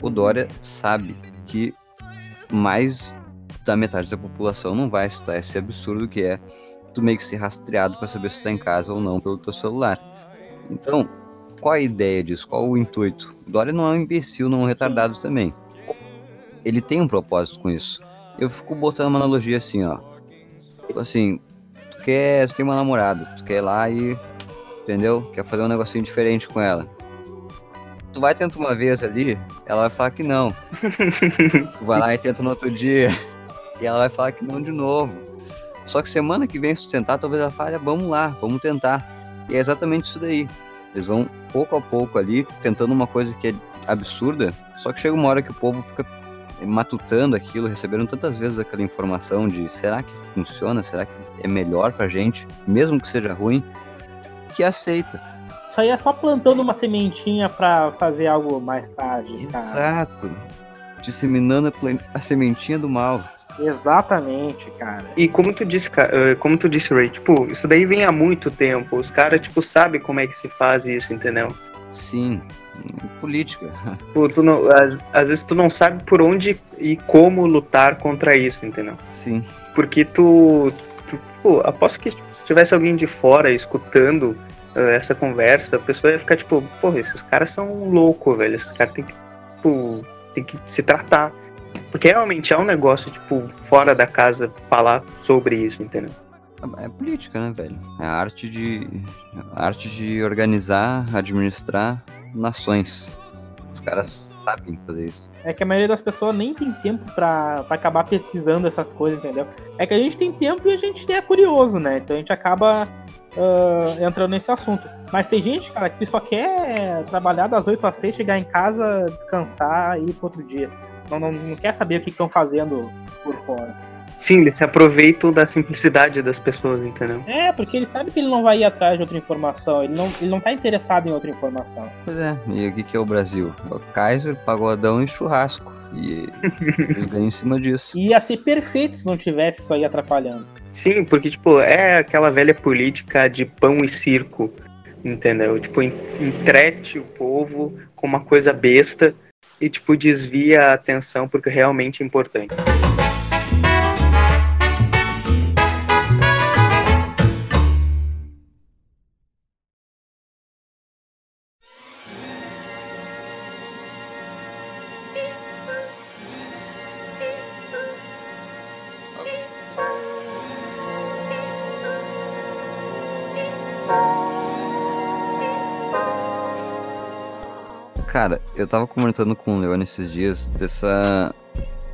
o 0.03 0.09
Dória 0.09 0.49
sabe 0.63 1.17
que 1.47 1.75
mais 2.51 3.17
da 3.65 3.77
metade 3.77 4.11
da 4.11 4.17
população 4.17 4.75
não 4.75 4.89
vai 4.89 5.07
estar 5.07 5.39
esse 5.39 5.57
absurdo 5.59 6.09
que 6.09 6.23
é 6.23 6.39
tu 6.95 7.03
meio 7.03 7.19
que 7.19 7.25
ser 7.25 7.37
rastreado 7.37 7.97
para 7.97 8.09
saber 8.09 8.31
se 8.31 8.41
tu 8.41 8.45
tá 8.45 8.51
em 8.51 8.59
casa 8.59 8.93
ou 8.93 9.01
não 9.01 9.21
pelo 9.21 9.39
teu 9.39 9.53
celular. 9.53 10.01
Então, 10.71 11.09
qual 11.61 11.75
a 11.75 11.81
ideia 11.81 12.23
disso? 12.23 12.49
Qual 12.49 12.69
o 12.69 12.77
intuito? 12.77 13.35
O 13.47 13.51
Dória 13.51 13.73
não 13.73 13.85
é 13.85 13.97
um 13.97 14.03
imbecil, 14.03 14.49
não 14.49 14.61
é 14.61 14.63
um 14.65 14.67
retardado 14.67 15.19
também. 15.21 15.55
Ele 16.65 16.81
tem 16.81 17.01
um 17.01 17.09
propósito 17.09 17.61
com 17.61 17.71
isso. 17.71 18.01
Eu 18.39 18.49
fico 18.49 18.75
botando 18.75 19.09
uma 19.09 19.19
analogia 19.19 19.59
assim, 19.59 19.85
ó. 19.85 20.01
Tipo 20.87 21.01
assim, 21.01 21.41
tu 21.91 22.03
quer, 22.03 22.49
tu 22.49 22.55
tem 22.55 22.65
uma 22.65 22.75
namorada, 22.75 23.27
tu 23.37 23.45
quer 23.45 23.59
ir 23.59 23.61
lá 23.61 23.89
e, 23.91 24.19
entendeu? 24.83 25.23
Quer 25.35 25.45
fazer 25.45 25.63
um 25.63 25.69
negocinho 25.69 26.05
diferente 26.05 26.49
com 26.49 26.61
ela 26.61 26.89
tu 28.15 28.21
vai 28.21 28.35
tentar 28.35 28.59
uma 28.59 28.75
vez 28.75 29.03
ali, 29.03 29.39
ela 29.67 29.83
vai 29.83 29.91
falar 29.91 30.11
que 30.13 30.23
não. 30.23 30.55
tu 31.79 31.85
vai 31.85 31.99
lá 31.99 32.15
e 32.15 32.19
tenta 32.19 32.43
no 32.43 32.51
outro 32.51 32.71
dia, 32.71 33.11
e 33.81 33.87
ela 33.87 33.99
vai 33.99 34.09
falar 34.09 34.33
que 34.33 34.45
não 34.45 34.63
de 34.63 34.71
novo. 34.71 35.13
Só 35.87 36.03
que 36.03 36.09
semana 36.09 36.47
que 36.47 36.59
vem, 36.59 36.75
se 36.75 36.89
tentar, 36.89 37.19
talvez 37.19 37.43
ela 37.43 37.51
fale, 37.51 37.79
vamos 37.79 38.07
lá, 38.07 38.29
vamos 38.41 38.61
tentar. 38.61 39.07
E 39.49 39.55
é 39.55 39.59
exatamente 39.59 40.07
isso 40.07 40.19
daí. 40.19 40.49
Eles 40.95 41.07
vão 41.07 41.29
pouco 41.53 41.77
a 41.77 41.81
pouco 41.81 42.19
ali, 42.19 42.47
tentando 42.63 42.93
uma 42.93 43.07
coisa 43.07 43.35
que 43.37 43.49
é 43.49 43.55
absurda, 43.87 44.55
só 44.77 44.93
que 44.93 45.01
chega 45.01 45.15
uma 45.15 45.29
hora 45.29 45.43
que 45.43 45.51
o 45.51 45.55
povo 45.55 45.83
fica 45.83 46.07
matutando 46.63 47.37
aquilo, 47.37 47.69
recebendo 47.69 48.07
tantas 48.07 48.39
vezes 48.39 48.59
aquela 48.59 48.83
informação 48.83 49.49
de 49.49 49.71
será 49.71 50.03
que 50.03 50.17
funciona, 50.29 50.83
será 50.83 51.05
que 51.05 51.13
é 51.43 51.49
melhor 51.49 51.93
pra 51.93 52.09
gente, 52.09 52.47
mesmo 52.67 53.01
que 53.01 53.09
seja 53.09 53.33
ruim, 53.33 53.63
que 54.55 54.63
aceita. 54.63 55.21
Isso 55.67 55.81
aí 55.81 55.89
é 55.89 55.97
só 55.97 56.13
plantando 56.13 56.61
uma 56.61 56.75
sementinha 56.75 57.49
para 57.49 57.93
fazer 57.93 58.27
algo 58.27 58.61
mais 58.61 58.89
tarde. 58.89 59.35
Exato. 59.45 60.29
Cara. 60.29 60.64
Disseminando 61.05 61.69
a, 61.69 62.17
a 62.17 62.21
sementinha 62.21 62.79
do 62.79 62.89
mal. 62.89 63.23
Exatamente, 63.59 64.71
cara. 64.79 65.05
E 65.17 65.29
como 65.29 65.53
tu 65.53 65.65
disse, 65.65 65.91
eh, 65.97 66.35
como 66.37 66.57
tu 66.57 66.69
disse, 66.69 66.93
Ray, 66.93 67.11
tipo, 67.11 67.47
isso 67.47 67.69
daí 67.69 67.85
vem 67.85 68.05
há 68.05 68.11
muito 68.11 68.51
tempo. 68.51 68.97
Os 68.97 69.11
caras, 69.11 69.41
tipo, 69.41 69.63
sabem 69.63 70.01
como 70.01 70.21
é 70.21 70.27
que 70.27 70.37
se 70.37 70.49
faz 70.49 70.85
isso, 70.87 71.13
entendeu? 71.13 71.55
Sim, 71.93 72.43
política. 73.21 73.71
Pô, 74.13 74.29
tu 74.29 74.43
não, 74.43 74.69
às, 74.69 74.99
às, 75.13 75.29
vezes 75.29 75.45
tu 75.45 75.55
não 75.55 75.71
sabe 75.71 76.03
por 76.05 76.21
onde 76.21 76.59
e 76.79 76.97
como 76.97 77.47
lutar 77.47 77.97
contra 77.99 78.37
isso, 78.37 78.67
entendeu? 78.67 78.97
Sim. 79.13 79.45
Porque 79.75 80.05
tu, 80.05 80.73
tu 81.07 81.19
pô, 81.43 81.61
aposto 81.61 82.01
que 82.01 82.11
se 82.11 82.45
tivesse 82.45 82.75
alguém 82.75 82.97
de 82.97 83.07
fora 83.07 83.53
escutando 83.53 84.37
eh, 84.75 84.97
essa 84.97 85.15
conversa, 85.15 85.77
a 85.77 85.79
pessoa 85.79 86.13
ia 86.13 86.19
ficar 86.19 86.37
tipo, 86.37 86.63
porra, 86.81 86.99
esses 86.99 87.23
caras 87.23 87.51
são 87.51 87.89
loucos, 87.89 88.37
velho. 88.37 88.57
Esses 88.57 88.71
caras 88.73 88.95
tem 88.95 89.05
que, 89.05 89.15
tipo, 89.57 90.05
tem 90.35 90.45
que 90.45 90.59
se 90.67 90.83
tratar. 90.83 91.33
Porque 91.91 92.09
realmente 92.09 92.53
é 92.53 92.59
um 92.59 92.65
negócio, 92.65 93.11
tipo, 93.11 93.49
fora 93.65 93.95
da 93.95 94.07
casa 94.07 94.53
falar 94.69 95.03
sobre 95.23 95.57
isso, 95.57 95.83
entendeu? 95.83 96.11
É 96.79 96.89
política, 96.89 97.39
né, 97.39 97.53
velho? 97.55 97.79
É 98.01 98.05
a 98.05 98.13
arte 98.13 98.49
de. 98.49 98.89
A 99.55 99.67
arte 99.67 99.89
de 99.89 100.23
organizar, 100.23 101.07
administrar 101.15 102.03
nações. 102.35 103.17
Os 103.73 103.81
caras 103.81 104.31
sabem 104.45 104.79
fazer 104.87 105.09
isso. 105.09 105.31
É 105.43 105.53
que 105.53 105.63
a 105.63 105.67
maioria 105.67 105.89
das 105.89 106.01
pessoas 106.01 106.35
nem 106.35 106.55
tem 106.55 106.73
tempo 106.75 107.11
para 107.13 107.67
acabar 107.69 108.05
pesquisando 108.05 108.67
essas 108.67 108.93
coisas, 108.93 109.19
entendeu? 109.19 109.47
É 109.79 109.87
que 109.87 109.95
a 109.95 109.99
gente 109.99 110.17
tem 110.17 110.33
tempo 110.33 110.69
e 110.69 110.73
a 110.73 110.77
gente 110.77 111.11
é 111.13 111.21
curioso, 111.21 111.79
né? 111.79 111.99
Então 111.99 112.15
a 112.15 112.19
gente 112.19 112.33
acaba 112.33 112.89
uh, 113.37 114.05
entrando 114.05 114.31
nesse 114.31 114.51
assunto. 114.51 114.89
Mas 115.13 115.27
tem 115.27 115.41
gente, 115.41 115.71
cara, 115.73 115.89
que 115.89 116.05
só 116.07 116.21
quer 116.21 117.05
trabalhar 117.05 117.47
das 117.47 117.67
8 117.67 117.87
às 117.87 117.97
6, 117.97 118.15
chegar 118.15 118.39
em 118.39 118.45
casa, 118.45 119.07
descansar 119.11 119.99
e 119.99 120.11
ir 120.11 120.13
pro 120.15 120.27
outro 120.27 120.43
dia. 120.43 120.71
Não, 121.11 121.21
não, 121.21 121.31
não 121.31 121.57
quer 121.57 121.73
saber 121.73 121.97
o 121.97 122.01
que 122.01 122.11
estão 122.11 122.29
fazendo 122.29 122.91
por 123.23 123.35
fora. 123.45 123.94
Sim, 124.19 124.41
eles 124.41 124.55
se 124.55 124.65
aproveitam 124.65 125.33
da 125.33 125.47
simplicidade 125.47 126.23
das 126.23 126.39
pessoas, 126.39 126.85
entendeu? 126.85 127.23
É, 127.27 127.53
porque 127.53 127.77
ele 127.77 127.87
sabe 127.87 128.11
que 128.11 128.21
ele 128.21 128.29
não 128.29 128.43
vai 128.43 128.61
ir 128.61 128.65
atrás 128.65 128.97
de 128.97 129.03
outra 129.03 129.19
informação, 129.19 129.83
ele 129.85 129.95
não, 129.95 130.11
ele 130.21 130.31
não 130.31 130.41
tá 130.41 130.53
interessado 130.53 131.09
em 131.09 131.13
outra 131.13 131.31
informação. 131.31 131.91
Pois 132.05 132.17
é, 132.17 132.37
e 132.49 132.69
o 132.69 132.75
que 132.75 132.97
é 132.97 133.01
o 133.01 133.05
Brasil? 133.05 133.53
O 133.71 133.79
Kaiser, 133.79 134.37
pagodão 134.37 135.03
e 135.03 135.09
churrasco. 135.09 135.73
E 135.93 136.29
eles 136.91 137.07
ganham 137.07 137.29
em 137.29 137.31
cima 137.31 137.61
disso. 137.61 137.97
Ia 137.97 138.21
ser 138.21 138.39
perfeito 138.39 138.97
se 138.97 139.07
não 139.07 139.17
tivesse 139.17 139.61
isso 139.61 139.73
aí 139.73 139.85
atrapalhando. 139.85 140.47
Sim, 140.73 141.05
porque, 141.05 141.31
tipo, 141.31 141.61
é 141.61 141.99
aquela 141.99 142.31
velha 142.31 142.55
política 142.55 143.29
de 143.29 143.45
pão 143.45 143.79
e 143.83 143.89
circo, 143.89 144.53
entendeu? 145.05 145.59
Tipo, 145.61 145.83
entrete 145.83 146.99
o 146.99 147.05
povo 147.05 147.79
com 147.95 148.07
uma 148.07 148.21
coisa 148.21 148.53
besta 148.53 149.15
e, 149.61 149.69
tipo, 149.69 149.97
desvia 149.97 150.63
a 150.63 150.75
atenção 150.75 151.29
porque 151.29 151.49
realmente 151.49 152.03
é 152.03 152.07
importante. 152.07 152.55
Eu 178.57 178.67
tava 178.67 178.87
comentando 178.87 179.35
com 179.35 179.57
o 179.57 179.61
Leon 179.61 179.83
esses 179.83 180.13
dias 180.13 180.47
dessa 180.47 181.35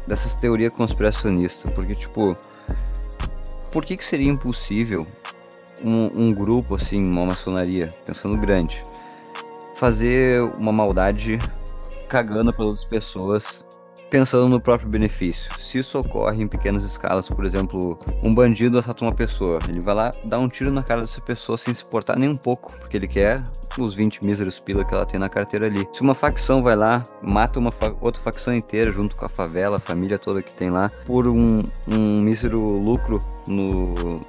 dessas 0.06 0.34
teorias 0.34 0.72
conspiracionistas, 0.72 1.70
porque 1.72 1.94
tipo, 1.94 2.36
por 3.70 3.84
que 3.84 3.96
que 3.96 4.04
seria 4.04 4.30
impossível 4.30 5.06
um, 5.84 6.26
um 6.26 6.34
grupo 6.34 6.74
assim, 6.74 7.06
uma 7.06 7.26
maçonaria, 7.26 7.94
pensando 8.04 8.36
grande, 8.36 8.82
fazer 9.74 10.42
uma 10.58 10.72
maldade 10.72 11.38
cagando 12.08 12.52
pelas 12.52 12.70
outras 12.70 12.84
pessoas 12.84 13.64
pensando 14.10 14.48
no 14.48 14.60
próprio 14.60 14.88
benefício. 14.88 15.50
Se 15.58 15.78
isso 15.78 15.98
ocorre 15.98 16.42
em 16.42 16.48
pequenas 16.48 16.82
escalas, 16.82 17.28
por 17.28 17.44
exemplo, 17.44 17.98
um 18.22 18.34
bandido 18.34 18.78
assalta 18.78 19.04
uma 19.04 19.14
pessoa, 19.14 19.60
ele 19.68 19.80
vai 19.80 19.94
lá 19.94 20.10
dar 20.24 20.38
um 20.38 20.48
tiro 20.48 20.70
na 20.70 20.82
cara 20.82 21.02
dessa 21.02 21.20
pessoa 21.20 21.56
sem 21.56 21.72
se 21.72 21.84
importar 21.84 22.18
nem 22.18 22.28
um 22.28 22.36
pouco, 22.36 22.76
porque 22.78 22.96
ele 22.96 23.06
quer 23.06 23.42
os 23.78 23.94
20 23.94 24.24
míseros 24.24 24.58
pila 24.58 24.84
que 24.84 24.92
ela 24.92 25.06
tem 25.06 25.18
na 25.18 25.28
carteira 25.28 25.66
ali. 25.66 25.88
Se 25.92 26.02
uma 26.02 26.14
facção 26.14 26.62
vai 26.62 26.74
lá, 26.74 27.02
mata 27.22 27.58
uma 27.58 27.70
fa 27.70 27.94
outra 28.00 28.20
facção 28.20 28.52
inteira 28.52 28.90
junto 28.90 29.16
com 29.16 29.24
a 29.24 29.28
favela, 29.28 29.76
a 29.76 29.80
família 29.80 30.18
toda 30.18 30.42
que 30.42 30.52
tem 30.52 30.70
lá, 30.70 30.90
por 31.06 31.26
um, 31.28 31.62
um 31.88 32.20
mísero 32.20 32.60
lucro 32.60 33.18
no, 33.46 34.20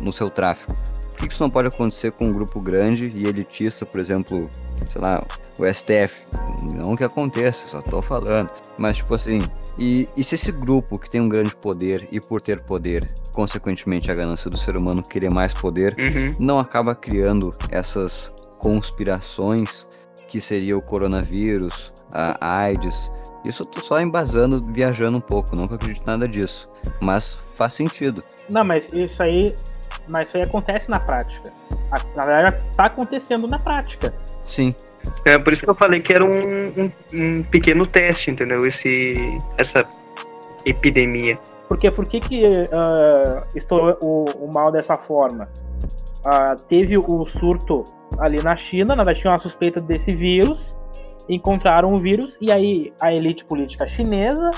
no 0.00 0.12
seu 0.12 0.30
tráfico. 0.30 0.74
Por 1.10 1.26
que 1.26 1.32
isso 1.32 1.42
não 1.42 1.50
pode 1.50 1.68
acontecer 1.68 2.12
com 2.12 2.26
um 2.26 2.32
grupo 2.32 2.60
grande 2.60 3.08
e 3.14 3.26
elitista, 3.26 3.84
por 3.84 3.98
exemplo, 3.98 4.48
sei 4.86 5.00
lá, 5.00 5.20
o 5.58 5.66
STF? 5.66 6.26
Não 6.62 6.94
que 6.94 7.02
aconteça, 7.02 7.68
só 7.68 7.82
tô 7.82 8.00
falando. 8.00 8.50
Mas, 8.78 8.98
tipo 8.98 9.14
assim, 9.14 9.40
e, 9.76 10.08
e 10.16 10.22
se 10.22 10.36
esse 10.36 10.52
grupo 10.60 10.98
que 10.98 11.10
tem 11.10 11.20
um 11.20 11.28
grande 11.28 11.54
poder 11.56 12.06
e 12.12 12.20
por 12.20 12.40
ter 12.40 12.60
poder, 12.60 13.04
consequentemente 13.32 14.10
a 14.10 14.14
ganância 14.14 14.48
do 14.48 14.56
ser 14.56 14.76
humano 14.76 15.02
querer 15.02 15.30
mais 15.30 15.52
poder, 15.52 15.96
uhum. 15.98 16.30
não 16.38 16.58
acaba 16.58 16.94
criando 16.94 17.50
essas 17.70 18.32
conspirações 18.58 19.88
que 20.28 20.40
seria 20.40 20.76
o 20.76 20.82
coronavírus, 20.82 21.92
a 22.12 22.60
AIDS 22.60 23.10
Isso 23.44 23.62
eu 23.62 23.66
tô 23.66 23.80
só 23.80 24.00
embasando, 24.00 24.64
viajando 24.72 25.16
um 25.16 25.20
pouco, 25.20 25.56
nunca 25.56 25.76
acredito 25.76 26.06
nada 26.06 26.28
disso. 26.28 26.68
Mas 27.00 27.40
faz 27.54 27.74
sentido. 27.74 28.22
Não, 28.48 28.64
mas 28.64 28.92
isso 28.92 29.22
aí. 29.22 29.54
Mas 30.08 30.28
isso 30.28 30.36
aí 30.36 30.42
acontece 30.42 30.90
na 30.90 30.98
prática. 30.98 31.52
Na 32.14 32.24
verdade, 32.24 32.56
tá 32.76 32.86
acontecendo 32.86 33.46
na 33.46 33.58
prática. 33.58 34.12
Sim. 34.44 34.74
É 35.24 35.38
por 35.38 35.52
isso 35.52 35.62
que 35.62 35.70
eu 35.70 35.74
falei 35.74 36.00
que 36.00 36.12
era 36.12 36.24
um, 36.24 36.28
um, 36.28 36.92
um 37.14 37.42
pequeno 37.44 37.86
teste, 37.86 38.30
entendeu? 38.30 38.66
Esse, 38.66 39.12
essa 39.56 39.86
epidemia. 40.64 41.38
Porque 41.68 41.90
por 41.90 42.08
que, 42.08 42.20
que 42.20 42.44
uh, 42.44 43.56
estourou 43.56 43.98
o, 44.02 44.24
o, 44.44 44.50
mal 44.52 44.72
dessa 44.72 44.96
forma? 44.96 45.48
Uh, 46.26 46.62
teve 46.66 46.96
o 46.98 47.24
surto 47.26 47.84
ali 48.18 48.42
na 48.42 48.56
China, 48.56 48.96
na 48.96 49.04
verdade 49.04 49.20
tinha 49.20 49.32
uma 49.32 49.38
suspeita 49.38 49.80
desse 49.80 50.14
vírus, 50.14 50.76
encontraram 51.28 51.92
o 51.92 51.96
vírus 51.96 52.38
e 52.40 52.50
aí 52.50 52.92
a 53.00 53.12
elite 53.12 53.44
política 53.44 53.86
chinesa 53.86 54.50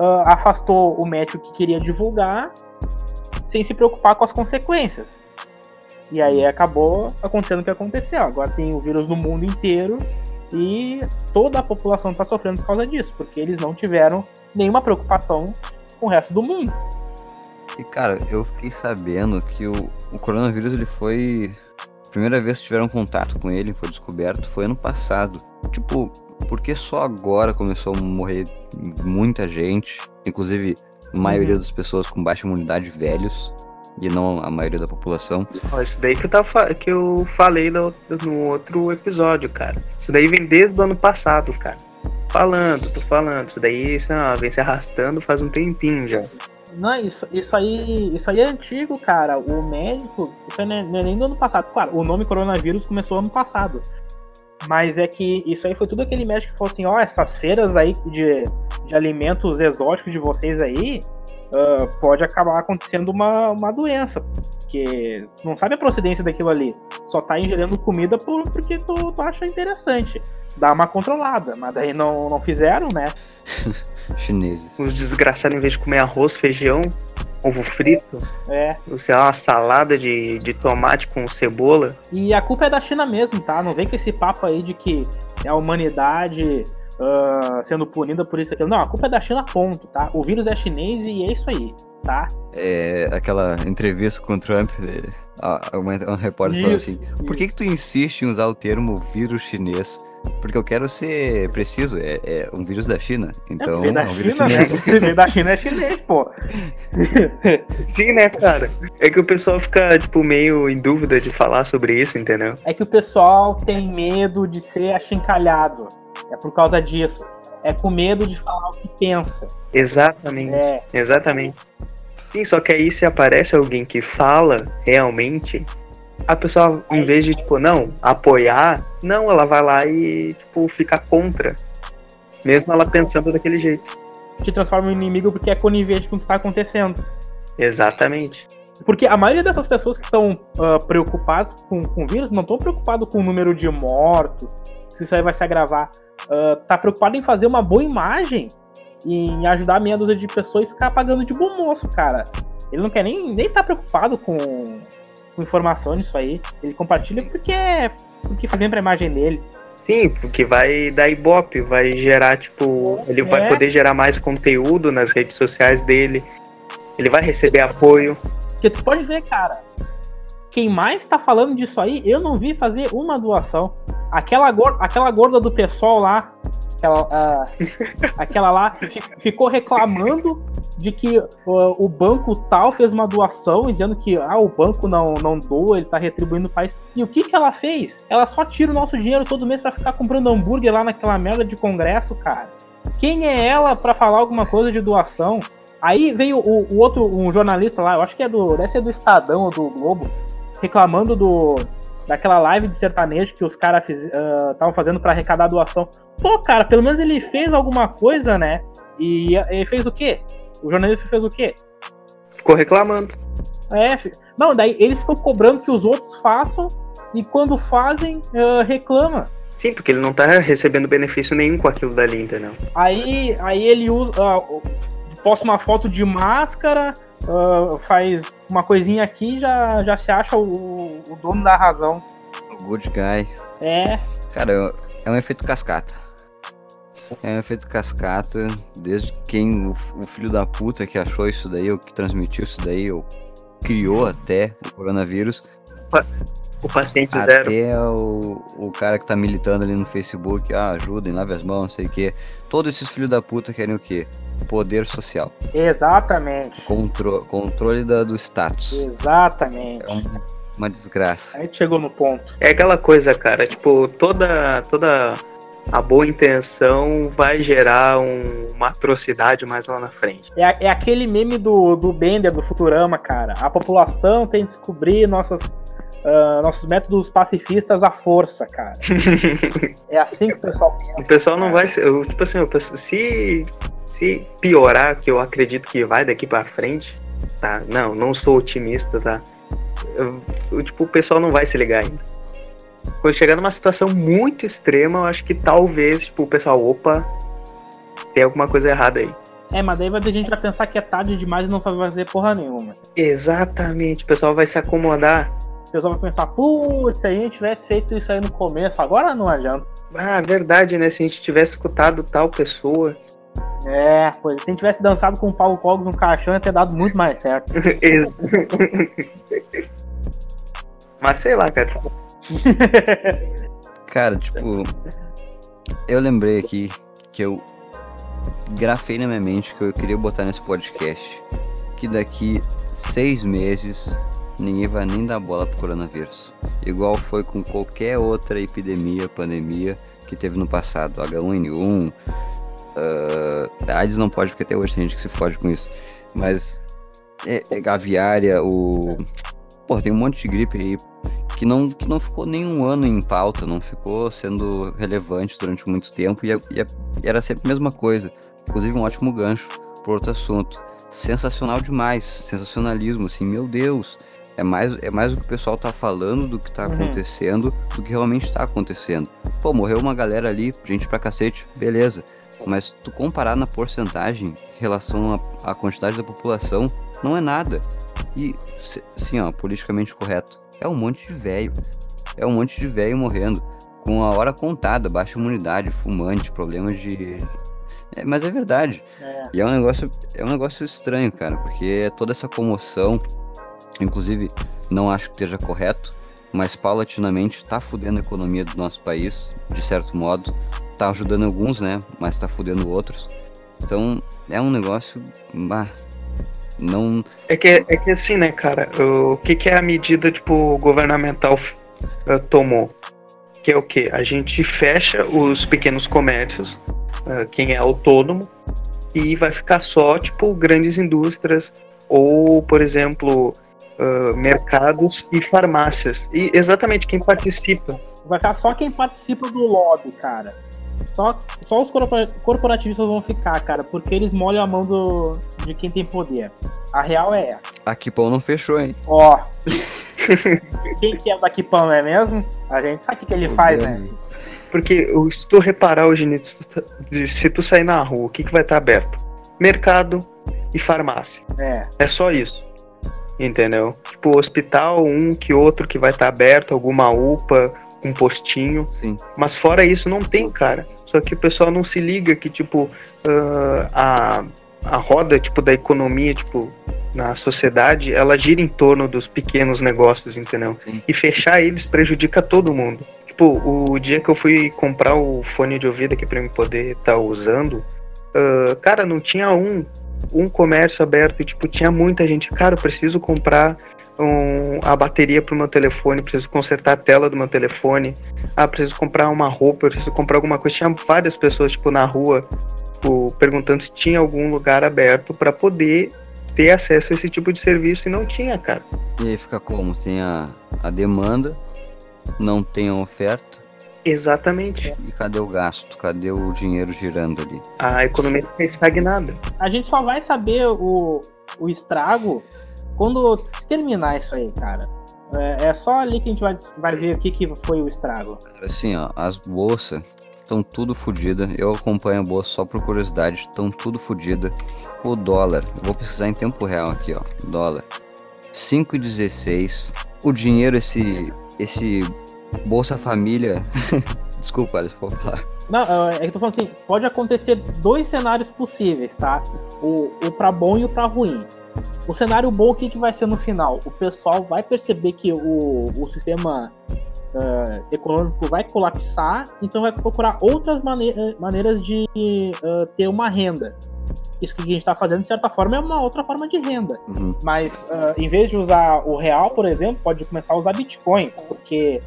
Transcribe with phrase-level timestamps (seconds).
[0.00, 2.52] uh, afastou o médico que queria divulgar
[3.48, 5.20] sem se preocupar com as consequências.
[6.10, 8.20] E aí acabou acontecendo o que aconteceu.
[8.20, 9.98] Agora tem o vírus no mundo inteiro
[10.52, 11.00] e
[11.32, 15.44] toda a população está sofrendo por causa disso, porque eles não tiveram nenhuma preocupação
[15.98, 16.72] com o resto do mundo.
[17.78, 21.52] E cara, eu fiquei sabendo que o, o coronavírus ele foi.
[22.06, 25.36] A primeira vez que tiveram contato com ele, foi descoberto, foi ano passado.
[25.70, 26.10] Tipo,
[26.48, 28.44] por que só agora começou a morrer
[29.04, 30.00] muita gente?
[30.26, 30.74] Inclusive,
[31.12, 31.60] a maioria uhum.
[31.60, 33.52] das pessoas com baixa imunidade velhos
[34.00, 35.46] e não a maioria da população.
[35.82, 37.92] Isso daí que eu, tava, que eu falei no,
[38.24, 39.78] no outro episódio, cara.
[39.98, 41.76] Isso daí vem desde o ano passado, cara.
[42.30, 43.48] Falando, tô falando.
[43.48, 46.24] Isso daí isso, ah, vem se arrastando faz um tempinho já.
[46.76, 48.10] Não, isso, isso aí.
[48.14, 49.38] Isso aí é antigo, cara.
[49.38, 50.22] O médico.
[50.48, 51.70] Isso não é, não é nem do ano passado.
[51.72, 53.80] Claro, o nome coronavírus começou ano passado.
[54.66, 57.36] Mas é que isso aí foi tudo aquele médico que falou assim: ó, oh, essas
[57.36, 58.44] feiras aí de,
[58.86, 61.00] de alimentos exóticos de vocês aí,
[61.52, 64.20] uh, pode acabar acontecendo uma, uma doença.
[64.20, 66.74] Porque não sabe a procedência daquilo ali.
[67.06, 70.20] Só tá ingerindo comida por, porque tu, tu acha interessante.
[70.56, 73.04] Dá uma controlada, mas daí não, não fizeram, né?
[74.16, 74.78] Chineses.
[74.78, 76.80] Os desgraçados, em vez de comer arroz, feijão,
[77.44, 78.18] ovo frito.
[78.50, 78.70] É.
[78.96, 81.96] Sei lá, uma salada de, de tomate com cebola.
[82.12, 83.62] E a culpa é da China mesmo, tá?
[83.62, 85.02] Não vem com esse papo aí de que
[85.46, 86.64] a humanidade
[86.98, 88.64] uh, sendo punida por isso aqui.
[88.64, 90.10] Não, a culpa é da China, ponto, tá?
[90.12, 92.28] O vírus é chinês e é isso aí, tá?
[92.56, 94.68] É, aquela entrevista com o Trump,
[95.74, 100.04] um repórter falou assim, por que que tu insiste em usar o termo vírus chinês?
[100.40, 103.32] Porque eu quero ser preciso, é, é um vírus da China.
[103.50, 104.86] Então, é, da um vírus China, chinês.
[105.02, 105.14] Né?
[105.14, 106.30] da China é chinês, pô.
[107.84, 108.70] Sim, né, cara?
[109.00, 112.54] É que o pessoal fica, tipo, meio em dúvida de falar sobre isso, entendeu?
[112.64, 115.88] É que o pessoal tem medo de ser achincalhado.
[116.30, 117.24] É por causa disso.
[117.64, 119.48] É com medo de falar o que pensa.
[119.72, 120.54] Exatamente.
[120.54, 120.82] É.
[120.92, 121.58] Exatamente.
[122.30, 125.64] Sim, só que aí se aparece alguém que fala realmente,
[126.26, 130.98] a pessoa, em vez de, tipo, não, apoiar, não, ela vai lá e, tipo, fica
[130.98, 131.54] contra.
[132.44, 133.98] Mesmo ela pensando daquele jeito.
[134.42, 137.00] Te transforma em inimigo porque é conivente com o que está acontecendo.
[137.58, 138.46] Exatamente.
[138.84, 142.58] Porque a maioria dessas pessoas que estão uh, preocupadas com, com o vírus não estão
[142.58, 144.56] preocupadas com o número de mortos,
[144.88, 145.90] se isso aí vai se agravar.
[146.24, 148.48] Uh, tá preocupado em fazer uma boa imagem
[149.06, 152.24] em ajudar meia dúzia de pessoas e ficar pagando de bom moço, cara.
[152.72, 156.40] Ele não quer nem, nem tá preocupado com, com informação nisso aí.
[156.62, 157.90] Ele compartilha porque é
[158.22, 159.42] porque faz bem pra imagem dele.
[159.76, 163.24] Sim, porque vai dar ibope, vai gerar, tipo, ele é.
[163.24, 166.22] vai poder gerar mais conteúdo nas redes sociais dele.
[166.98, 168.16] Ele vai receber apoio.
[168.52, 169.62] Porque tu pode ver, cara,
[170.50, 173.74] quem mais tá falando disso aí, eu não vi fazer uma doação.
[174.12, 176.34] Aquela, gorda, aquela gorda do pessoal lá,
[176.78, 177.44] aquela, uh,
[178.18, 178.72] aquela lá,
[179.18, 180.42] ficou reclamando
[180.78, 185.38] de que o banco tal fez uma doação, dizendo que ah, o banco não, não
[185.38, 186.78] doa, ele tá retribuindo o país.
[186.94, 188.06] E o que que ela fez?
[188.08, 191.44] Ela só tira o nosso dinheiro todo mês para ficar comprando hambúrguer lá naquela merda
[191.44, 192.48] de congresso, cara.
[192.98, 195.40] Quem é ela para falar alguma coisa de doação?
[195.82, 198.56] Aí veio o, o, outro, um jornalista lá, eu acho que é do.
[198.56, 200.10] Deve ser do Estadão ou do Globo,
[200.60, 201.56] reclamando do
[202.08, 205.88] daquela live de sertanejo que os caras estavam uh, fazendo para arrecadar doação.
[206.20, 208.62] Pô, cara, pelo menos ele fez alguma coisa, né?
[208.98, 210.20] E ele fez o quê?
[210.62, 211.54] O jornalista fez o quê?
[212.34, 213.14] Ficou reclamando.
[213.72, 213.96] É,
[214.40, 216.66] não, daí ele ficou cobrando que os outros façam
[217.14, 219.26] e quando fazem, uh, reclama.
[219.58, 222.52] Sim, porque ele não tá recebendo benefício nenhum com aquilo dali, entendeu?
[222.74, 224.12] Aí, aí ele usa.
[224.36, 224.62] Uh,
[225.22, 226.94] posta uma foto de máscara,
[227.24, 232.02] uh, faz uma coisinha aqui já já se acha o, o dono da razão.
[232.60, 233.28] O good guy.
[233.60, 233.96] É.
[234.32, 235.94] Cara, é um efeito cascata.
[237.22, 238.46] É um efeito cascata,
[238.80, 242.60] desde quem o, o, filho da puta que achou isso daí, ou que transmitiu isso
[242.60, 243.04] daí, ou
[243.62, 245.48] criou até o coronavírus,
[246.62, 247.94] o paciente Até zero.
[247.96, 251.68] o, o cara que tá militando ali no Facebook, ah, ajudem, lave as mãos, não
[251.68, 252.14] sei o quê.
[252.48, 254.06] Todos esses filhos da puta querem o quê?
[254.48, 255.32] Poder social.
[255.54, 256.60] Exatamente.
[256.62, 258.72] Contro controle da, do status.
[258.72, 259.84] Exatamente.
[259.84, 260.00] É um,
[260.56, 261.38] uma desgraça.
[261.38, 262.24] Aí chegou no ponto.
[262.40, 264.62] É aquela coisa, cara, tipo, toda.
[264.62, 265.14] toda
[265.70, 268.20] a boa intenção vai gerar um,
[268.54, 270.28] uma atrocidade mais lá na frente.
[270.36, 273.34] É, é aquele meme do, do Bender, do Futurama, cara.
[273.38, 278.72] A população tem que descobrir nossas, uh, nossos métodos pacifistas à força, cara.
[279.90, 281.00] é assim que o pessoal pensa.
[281.00, 281.68] O pessoal não vai.
[281.68, 282.38] Tipo assim,
[282.76, 283.42] se,
[283.84, 286.94] se piorar, que eu acredito que vai daqui para frente,
[287.40, 287.60] tá?
[287.72, 289.20] Não, não sou otimista, tá?
[289.96, 290.20] Eu,
[290.52, 292.17] eu, tipo, o pessoal não vai se ligar ainda
[293.00, 297.04] quando chegar numa situação muito extrema, eu acho que talvez, tipo, o pessoal, opa,
[298.14, 299.14] tem alguma coisa errada aí.
[299.52, 301.74] É, mas daí vai ter gente vai pensar que é tarde demais e não vai
[301.82, 302.76] fazer porra nenhuma.
[302.94, 305.32] Exatamente, o pessoal vai se acomodar.
[305.68, 309.14] O pessoal vai pensar, putz, se a gente tivesse feito isso aí no começo, agora
[309.14, 309.66] não adianta.
[309.94, 310.90] Ah, verdade, né?
[310.90, 312.96] Se a gente tivesse escutado tal pessoa.
[313.66, 316.52] É, pois se a gente tivesse dançado com o Paulo Cogos no caixão, ia ter
[316.52, 317.52] dado muito mais certo.
[321.00, 321.70] mas sei lá, cara.
[323.86, 324.62] Cara, tipo,
[325.88, 326.70] eu lembrei aqui
[327.12, 327.42] que eu
[328.58, 331.22] grafei na minha mente que eu queria botar nesse podcast
[331.76, 336.32] que daqui seis meses ninguém vai nem dar bola pro coronavírus.
[336.66, 339.74] Igual foi com qualquer outra epidemia, pandemia
[340.06, 341.00] que teve no passado.
[341.02, 341.92] H1N1, uh,
[343.72, 345.72] AIDS não pode porque até hoje tem gente que se fode com isso.
[346.16, 346.62] Mas
[347.26, 348.96] é, é aviária, o.
[349.66, 350.76] Pô, tem um monte de gripe aí
[351.38, 355.92] que não, que não ficou nenhum ano em pauta, não ficou sendo relevante durante muito
[355.92, 358.12] tempo e, e, e era sempre a mesma coisa.
[358.48, 359.48] Inclusive um ótimo gancho
[359.84, 360.60] por outro assunto.
[360.90, 364.00] Sensacional demais, sensacionalismo, assim, meu Deus.
[364.36, 366.74] É mais, é mais o que o pessoal tá falando do que tá uhum.
[366.74, 369.08] acontecendo do que realmente tá acontecendo.
[369.40, 372.02] Pô, morreu uma galera ali, gente pra cacete, beleza.
[372.46, 375.14] Mas tu comparar na porcentagem em relação
[375.44, 376.66] à quantidade da população,
[377.00, 377.60] não é nada.
[378.16, 378.34] E,
[378.96, 381.52] assim, ó, politicamente correto é um monte de velho.
[382.16, 383.42] É um monte de velho morrendo.
[383.84, 387.16] Com a hora contada, baixa imunidade, fumante, problemas de.
[387.96, 388.84] É, mas é verdade.
[389.00, 389.22] É.
[389.32, 389.90] E é um negócio.
[390.14, 393.00] É um negócio estranho, cara, porque toda essa comoção,
[393.80, 394.28] inclusive,
[394.70, 395.96] não acho que esteja correto,
[396.32, 400.36] mas paulatinamente está fudendo a economia do nosso país, de certo modo.
[400.76, 401.78] Tá ajudando alguns, né?
[401.98, 403.08] Mas tá fudendo outros.
[403.62, 405.02] Então é um negócio.
[405.50, 405.66] Ah,
[406.60, 407.04] não.
[407.28, 408.68] É que, é que assim, né, cara?
[408.78, 412.70] O que, que é a medida, tipo, governamental uh, tomou?
[413.42, 413.88] Que é o que?
[413.92, 416.54] A gente fecha os pequenos comércios,
[417.06, 418.28] uh, quem é autônomo,
[418.94, 421.52] e vai ficar só, tipo, grandes indústrias
[421.88, 423.32] ou, por exemplo,
[423.78, 426.08] uh, mercados e farmácias.
[426.12, 427.80] E exatamente quem participa.
[428.06, 430.36] Vai ficar só quem participa do lobby, cara.
[430.86, 431.10] Só,
[431.42, 435.12] só os corporativistas vão ficar, cara, porque eles molham a mão do,
[435.44, 436.30] de quem tem poder.
[436.72, 437.52] A real é essa.
[437.64, 438.72] Aqui pão não fechou, hein?
[438.86, 439.16] Ó.
[440.80, 442.24] quem que é o daqui pão, não é mesmo?
[442.50, 443.82] A gente sabe o que, ele faz, né?
[444.50, 446.06] Porque se tu reparar hoje,
[447.06, 449.06] se tu sair na rua, o que, que vai estar aberto?
[449.38, 449.98] Mercado
[450.54, 451.22] e farmácia.
[451.40, 451.62] É.
[451.78, 452.46] É só isso.
[453.18, 453.76] Entendeu?
[453.82, 457.52] Tipo, hospital, um que outro que vai estar aberto, alguma UPA,
[457.84, 458.66] um postinho.
[458.68, 458.96] Sim.
[459.16, 460.66] Mas fora isso, não tem, cara.
[460.86, 464.24] Só que o pessoal não se liga que, tipo, uh, a,
[464.64, 466.52] a roda, tipo, da economia, tipo,
[466.94, 470.52] na sociedade, ela gira em torno dos pequenos negócios, entendeu?
[470.52, 470.76] Sim.
[470.86, 472.80] E fechar eles prejudica todo mundo.
[473.06, 476.70] Tipo, o dia que eu fui comprar o fone de ouvido aqui pra me poder
[476.70, 479.64] estar tá usando, uh, cara, não tinha um,
[480.14, 483.56] um comércio aberto, e, tipo, tinha muita gente, cara, eu preciso comprar
[483.98, 487.94] um, a bateria pro meu telefone, preciso consertar a tela do meu telefone,
[488.36, 490.56] ah, preciso comprar uma roupa, preciso comprar alguma coisa.
[490.56, 492.26] Tinha várias pessoas, tipo, na rua,
[492.74, 495.88] tipo, perguntando se tinha algum lugar aberto para poder
[496.34, 498.62] ter acesso a esse tipo de serviço e não tinha, cara.
[499.02, 499.76] E aí fica como?
[499.76, 500.24] Tem a,
[500.62, 501.36] a demanda,
[502.20, 503.47] não tem a oferta.
[503.90, 504.68] Exatamente.
[504.86, 505.76] E cadê o gasto?
[505.78, 507.40] Cadê o dinheiro girando ali?
[507.58, 509.12] A economia fica estagnada.
[509.38, 511.00] A gente só vai saber o,
[511.38, 512.22] o estrago
[512.76, 513.16] quando
[513.48, 514.60] terminar isso aí, cara,
[515.16, 517.66] é, é, só ali que a gente vai, vai ver o que, que foi o
[517.66, 518.18] estrago.
[518.42, 519.82] Assim, ó, as bolsas
[520.22, 521.26] estão tudo fodida.
[521.36, 524.32] Eu acompanho a bolsa só por curiosidade, estão tudo fodida.
[524.84, 527.02] O dólar, vou pesquisar em tempo real aqui, ó.
[527.28, 527.64] Dólar
[528.32, 529.72] 5,16.
[530.04, 531.80] O dinheiro, esse esse
[532.46, 533.34] Bolsa Família.
[534.20, 535.24] Desculpa, Alisson, vou falar.
[535.48, 539.22] Não, é, é que eu tô falando assim, pode acontecer dois cenários possíveis, tá?
[539.62, 541.24] O, o pra bom e o pra ruim.
[541.88, 543.58] O cenário bom, o que, que vai ser no final?
[543.64, 546.52] O pessoal vai perceber que o, o sistema
[547.14, 551.86] uh, econômico vai colapsar, então vai procurar outras mane maneiras de
[552.44, 553.56] uh, ter uma renda.
[554.20, 556.78] Isso que a gente está fazendo, de certa forma, é uma outra forma de renda.
[556.96, 557.14] Uhum.
[557.22, 561.10] Mas uh, em vez de usar o real, por exemplo, pode começar a usar Bitcoin,
[561.28, 561.80] porque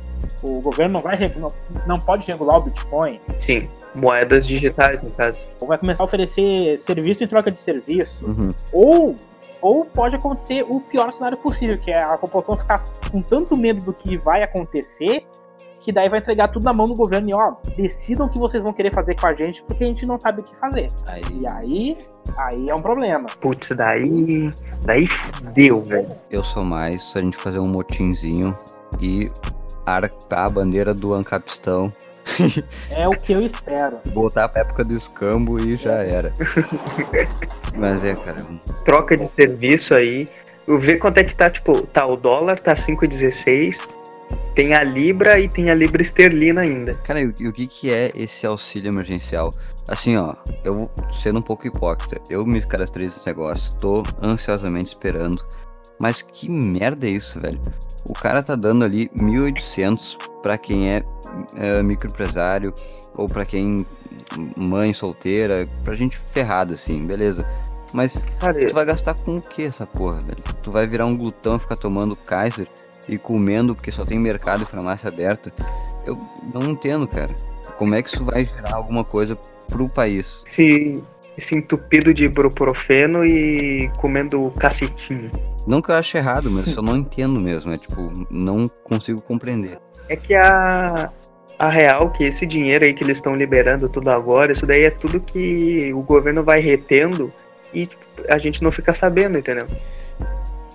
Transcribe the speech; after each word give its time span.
o 0.44 0.62
governo 0.62 0.96
não 0.96 1.02
vai 1.02 1.18
não, 1.36 1.48
não 1.88 2.00
pode 2.00 2.26
regular 2.28 2.58
o 2.58 2.62
Bitcoin. 2.62 3.20
Sim, 3.40 3.70
moedas 3.96 4.48
digitais, 4.48 5.02
no 5.02 5.12
caso. 5.14 5.44
Ou 5.62 5.68
vai 5.68 5.78
começar 5.78 6.04
a 6.04 6.06
oferecer 6.06 6.78
serviço 6.80 7.24
em 7.24 7.28
troca 7.28 7.52
de 7.52 7.60
serviço. 7.60 8.26
Uhum. 8.26 8.48
Ou 8.74 9.16
ou 9.62 9.86
pode 9.86 10.16
acontecer 10.16 10.66
o 10.68 10.82
pior 10.82 11.14
cenário 11.14 11.38
possível, 11.38 11.80
que 11.80 11.92
é 11.92 12.04
a 12.04 12.18
população 12.18 12.58
ficar 12.58 12.84
com 13.12 13.22
tanto 13.22 13.56
medo 13.56 13.86
do 13.86 13.94
que 13.94 14.18
vai 14.18 14.42
acontecer, 14.42 15.24
que 15.82 15.92
daí 15.92 16.08
vai 16.08 16.20
entregar 16.20 16.48
tudo 16.48 16.64
na 16.64 16.74
mão 16.74 16.86
do 16.86 16.94
governo 16.94 17.30
e 17.30 17.34
ó, 17.34 17.56
decidam 17.76 18.28
o 18.28 18.30
que 18.30 18.40
vocês 18.40 18.64
vão 18.64 18.72
querer 18.72 18.94
fazer 18.94 19.20
com 19.20 19.28
a 19.28 19.34
gente, 19.34 19.64
porque 19.64 19.84
a 19.84 19.88
gente 19.88 20.06
não 20.06 20.18
sabe 20.18 20.42
o 20.42 20.44
que 20.44 20.56
fazer. 20.56 20.88
E 21.32 21.46
aí, 21.52 21.98
aí 22.38 22.70
é 22.70 22.76
um 22.76 22.82
problema. 22.82 23.26
Putz, 23.40 23.70
daí. 23.76 24.54
Daí 24.86 25.08
fudeu, 25.08 25.84
velho. 25.84 26.08
Eu 26.30 26.44
sou 26.44 26.64
mais 26.64 27.14
a 27.16 27.22
gente 27.22 27.36
fazer 27.36 27.60
um 27.60 27.68
motinzinho 27.68 28.58
e 29.02 29.30
arcar 29.86 30.46
a 30.46 30.50
bandeira 30.50 30.94
do 30.94 31.14
Ancapistão. 31.14 31.92
É 32.90 33.08
o 33.08 33.12
que 33.12 33.34
eu 33.34 33.42
espero. 33.42 34.00
Voltar 34.14 34.48
pra 34.50 34.62
época 34.62 34.86
do 34.86 34.94
escambo 34.94 35.60
e 35.60 35.76
já 35.76 36.04
era. 36.04 36.34
Mas 37.76 38.04
é, 38.04 38.16
cara. 38.16 38.40
Troca 38.86 39.18
de 39.18 39.28
serviço 39.28 39.94
aí. 39.94 40.30
Eu 40.68 40.80
ver 40.80 41.00
quanto 41.00 41.18
é 41.18 41.24
que 41.24 41.36
tá, 41.36 41.50
tipo, 41.50 41.82
tá 41.88 42.06
o 42.06 42.16
dólar, 42.16 42.60
tá 42.60 42.76
5,16. 42.76 43.88
Tem 44.56 44.74
a 44.74 44.82
Libra 44.82 45.40
e 45.40 45.48
tem 45.48 45.70
a 45.70 45.76
Libra 45.76 46.02
esterlina 46.02 46.62
ainda. 46.62 46.94
Cara, 47.06 47.22
e 47.22 47.28
o, 47.28 47.36
e 47.40 47.48
o 47.48 47.54
que 47.54 47.68
que 47.68 47.94
é 47.94 48.12
esse 48.16 48.46
auxílio 48.46 48.90
emergencial? 48.90 49.50
Assim, 49.88 50.18
ó, 50.18 50.36
eu 50.64 50.90
sendo 51.22 51.40
um 51.40 51.42
pouco 51.42 51.68
hipócrita. 51.68 52.22
Eu 52.30 52.46
me 52.46 52.62
cadastrei 52.62 53.06
nesse 53.06 53.26
negócio, 53.26 53.78
tô 53.78 54.04
ansiosamente 54.22 54.90
esperando. 54.90 55.46
Mas 55.98 56.22
que 56.22 56.50
merda 56.50 57.06
é 57.06 57.12
isso, 57.12 57.40
velho? 57.40 57.62
O 58.10 58.14
cara 58.14 58.42
tá 58.42 58.56
dando 58.56 58.84
ali 58.84 59.08
1.800 59.10 60.18
para 60.42 60.58
quem 60.58 60.92
é, 60.92 61.04
é 61.56 61.84
microempresário 61.84 62.74
ou 63.16 63.28
para 63.28 63.46
quem 63.46 63.86
mãe 64.58 64.94
solteira, 64.94 65.70
pra 65.84 65.94
gente 65.94 66.18
ferrada 66.18 66.74
assim, 66.74 67.06
beleza. 67.06 67.46
Mas 67.94 68.26
Cara, 68.40 68.66
tu 68.66 68.74
vai 68.74 68.86
gastar 68.86 69.14
com 69.14 69.38
o 69.38 69.42
que 69.42 69.64
essa 69.64 69.86
porra, 69.86 70.20
velho? 70.22 70.44
Tu 70.64 70.72
vai 70.72 70.88
virar 70.88 71.06
um 71.06 71.16
glutão 71.16 71.56
e 71.56 71.60
ficar 71.60 71.76
tomando 71.76 72.16
Kaiser 72.16 72.68
e 73.08 73.18
comendo 73.18 73.76
porque 73.76 73.92
só 73.92 74.06
tem 74.06 74.20
mercado 74.20 74.64
e 74.64 74.66
farmácia 74.66 75.10
aberta? 75.10 75.52
Eu 76.06 76.20
não 76.54 76.72
entendo, 76.72 77.08
cara. 77.08 77.36
Como 77.78 77.96
é 77.96 78.02
que 78.02 78.10
isso 78.10 78.24
vai 78.24 78.46
gerar 78.46 78.76
alguma 78.76 79.04
coisa 79.04 79.38
pro 79.68 79.90
país? 79.90 80.44
esse, 80.48 80.96
esse 81.38 81.56
entupido 81.56 82.14
de 82.14 82.26
ibuprofeno 82.26 83.26
e 83.26 83.90
comendo 83.98 84.52
cacetinho. 84.60 85.30
Não 85.66 85.82
que 85.82 85.92
eu 85.92 85.96
ache 85.96 86.18
errado, 86.18 86.50
mas 86.52 86.76
eu 86.76 86.82
não 86.82 86.98
entendo 86.98 87.40
mesmo. 87.40 87.72
É 87.74 87.78
tipo, 87.78 88.26
não 88.30 88.68
consigo 88.84 89.22
compreender. 89.22 89.80
É 90.10 90.16
que 90.16 90.34
a, 90.34 91.12
a 91.58 91.70
real 91.70 92.12
que 92.12 92.24
esse 92.24 92.46
dinheiro 92.46 92.86
aí 92.86 92.94
que 92.94 93.04
eles 93.04 93.18
estão 93.18 93.36
liberando 93.36 93.88
tudo 93.88 94.10
agora, 94.10 94.52
isso 94.52 94.66
daí 94.66 94.84
é 94.84 94.92
tudo 94.92 95.20
que 95.20 95.94
o 95.94 96.02
governo 96.02 96.44
vai 96.44 96.60
retendo 96.60 97.32
e 97.74 97.88
a 98.30 98.38
gente 98.38 98.62
não 98.62 98.72
fica 98.72 98.92
sabendo, 98.92 99.38
entendeu? 99.38 99.66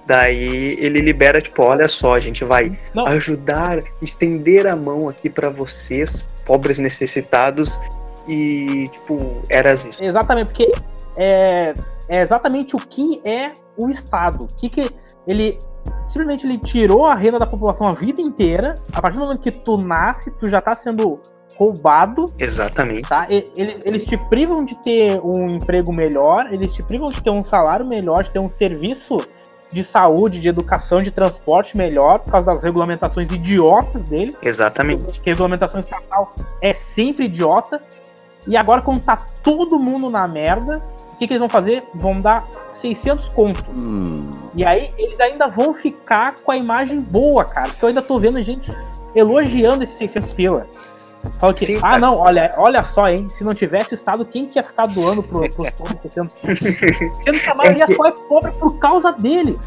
Daí 0.06 0.76
ele 0.78 1.00
libera, 1.00 1.40
tipo, 1.40 1.62
olha 1.62 1.88
só, 1.88 2.14
a 2.14 2.18
gente 2.18 2.44
vai 2.44 2.74
Não. 2.94 3.06
ajudar, 3.06 3.78
estender 4.00 4.66
a 4.66 4.76
mão 4.76 5.08
aqui 5.08 5.28
pra 5.28 5.50
vocês, 5.50 6.26
pobres 6.46 6.78
necessitados, 6.78 7.78
e, 8.28 8.88
tipo, 8.88 9.16
era 9.48 9.72
isso. 9.72 10.02
Exatamente, 10.02 10.46
porque 10.46 10.70
é, 11.16 11.72
é 12.08 12.20
exatamente 12.20 12.74
o 12.74 12.78
que 12.78 13.20
é 13.24 13.52
o 13.76 13.88
Estado. 13.88 14.44
O 14.44 14.56
que, 14.56 14.68
que 14.68 14.90
ele 15.26 15.56
simplesmente 16.06 16.46
ele 16.46 16.58
tirou 16.58 17.06
a 17.06 17.14
renda 17.14 17.38
da 17.38 17.46
população 17.46 17.86
a 17.86 17.92
vida 17.92 18.20
inteira. 18.20 18.74
A 18.92 19.00
partir 19.00 19.18
do 19.18 19.24
momento 19.24 19.40
que 19.40 19.50
tu 19.50 19.76
nasce, 19.76 20.30
tu 20.32 20.46
já 20.48 20.60
tá 20.60 20.74
sendo 20.74 21.20
roubado, 21.56 22.26
Exatamente. 22.38 23.02
tá? 23.02 23.26
Eles, 23.30 23.84
eles 23.84 24.04
te 24.04 24.16
privam 24.28 24.64
de 24.64 24.74
ter 24.82 25.18
um 25.24 25.48
emprego 25.50 25.92
melhor, 25.92 26.52
eles 26.52 26.74
te 26.74 26.82
privam 26.82 27.10
de 27.10 27.22
ter 27.22 27.30
um 27.30 27.40
salário 27.40 27.86
melhor, 27.86 28.22
de 28.22 28.32
ter 28.32 28.38
um 28.38 28.50
serviço 28.50 29.16
de 29.72 29.82
saúde, 29.82 30.40
de 30.40 30.48
educação, 30.48 30.98
de 30.98 31.10
transporte 31.10 31.76
melhor, 31.76 32.20
por 32.20 32.30
causa 32.32 32.46
das 32.46 32.62
regulamentações 32.62 33.30
idiotas 33.30 34.04
deles. 34.04 34.36
Exatamente. 34.42 35.20
que 35.20 35.30
a 35.30 35.32
regulamentação 35.32 35.80
estatal 35.80 36.32
é 36.62 36.74
sempre 36.74 37.24
idiota. 37.24 37.80
E 38.48 38.56
agora, 38.56 38.80
quando 38.80 39.04
tá 39.04 39.16
todo 39.42 39.78
mundo 39.78 40.08
na 40.08 40.28
merda, 40.28 40.80
o 41.12 41.16
que, 41.16 41.26
que 41.26 41.32
eles 41.32 41.40
vão 41.40 41.48
fazer? 41.48 41.82
Vão 41.94 42.20
dar 42.20 42.46
600 42.72 43.28
conto. 43.28 43.64
Hum, 43.70 44.30
E 44.54 44.64
aí, 44.64 44.92
eles 44.96 45.18
ainda 45.18 45.48
vão 45.48 45.74
ficar 45.74 46.36
com 46.44 46.52
a 46.52 46.56
imagem 46.56 47.00
boa, 47.00 47.44
cara. 47.44 47.68
Porque 47.68 47.84
eu 47.84 47.88
ainda 47.88 48.02
tô 48.02 48.18
vendo 48.18 48.40
gente 48.40 48.70
elogiando 49.16 49.82
esses 49.82 49.96
600 49.96 50.30
pila. 50.34 50.66
Fala 51.38 51.54
que, 51.54 51.66
Sim, 51.66 51.78
ah, 51.82 51.98
não, 51.98 52.16
olha, 52.16 52.50
olha 52.56 52.82
só, 52.82 53.08
hein? 53.08 53.28
Se 53.28 53.44
não 53.44 53.54
tivesse 53.54 53.92
o 53.92 53.94
Estado, 53.94 54.24
quem 54.24 54.46
que 54.46 54.58
ia 54.58 54.62
ficar 54.62 54.86
doando 54.86 55.22
pro, 55.22 55.40
pros 55.40 55.70
pobres 55.74 55.98
600 56.02 56.40
conto? 56.40 57.14
Sendo 57.14 57.38
que 57.38 57.50
a 57.50 57.54
maioria 57.54 57.86
só 57.88 58.06
é 58.06 58.12
pobre 58.28 58.52
por 58.52 58.78
causa 58.78 59.12
deles. 59.12 59.58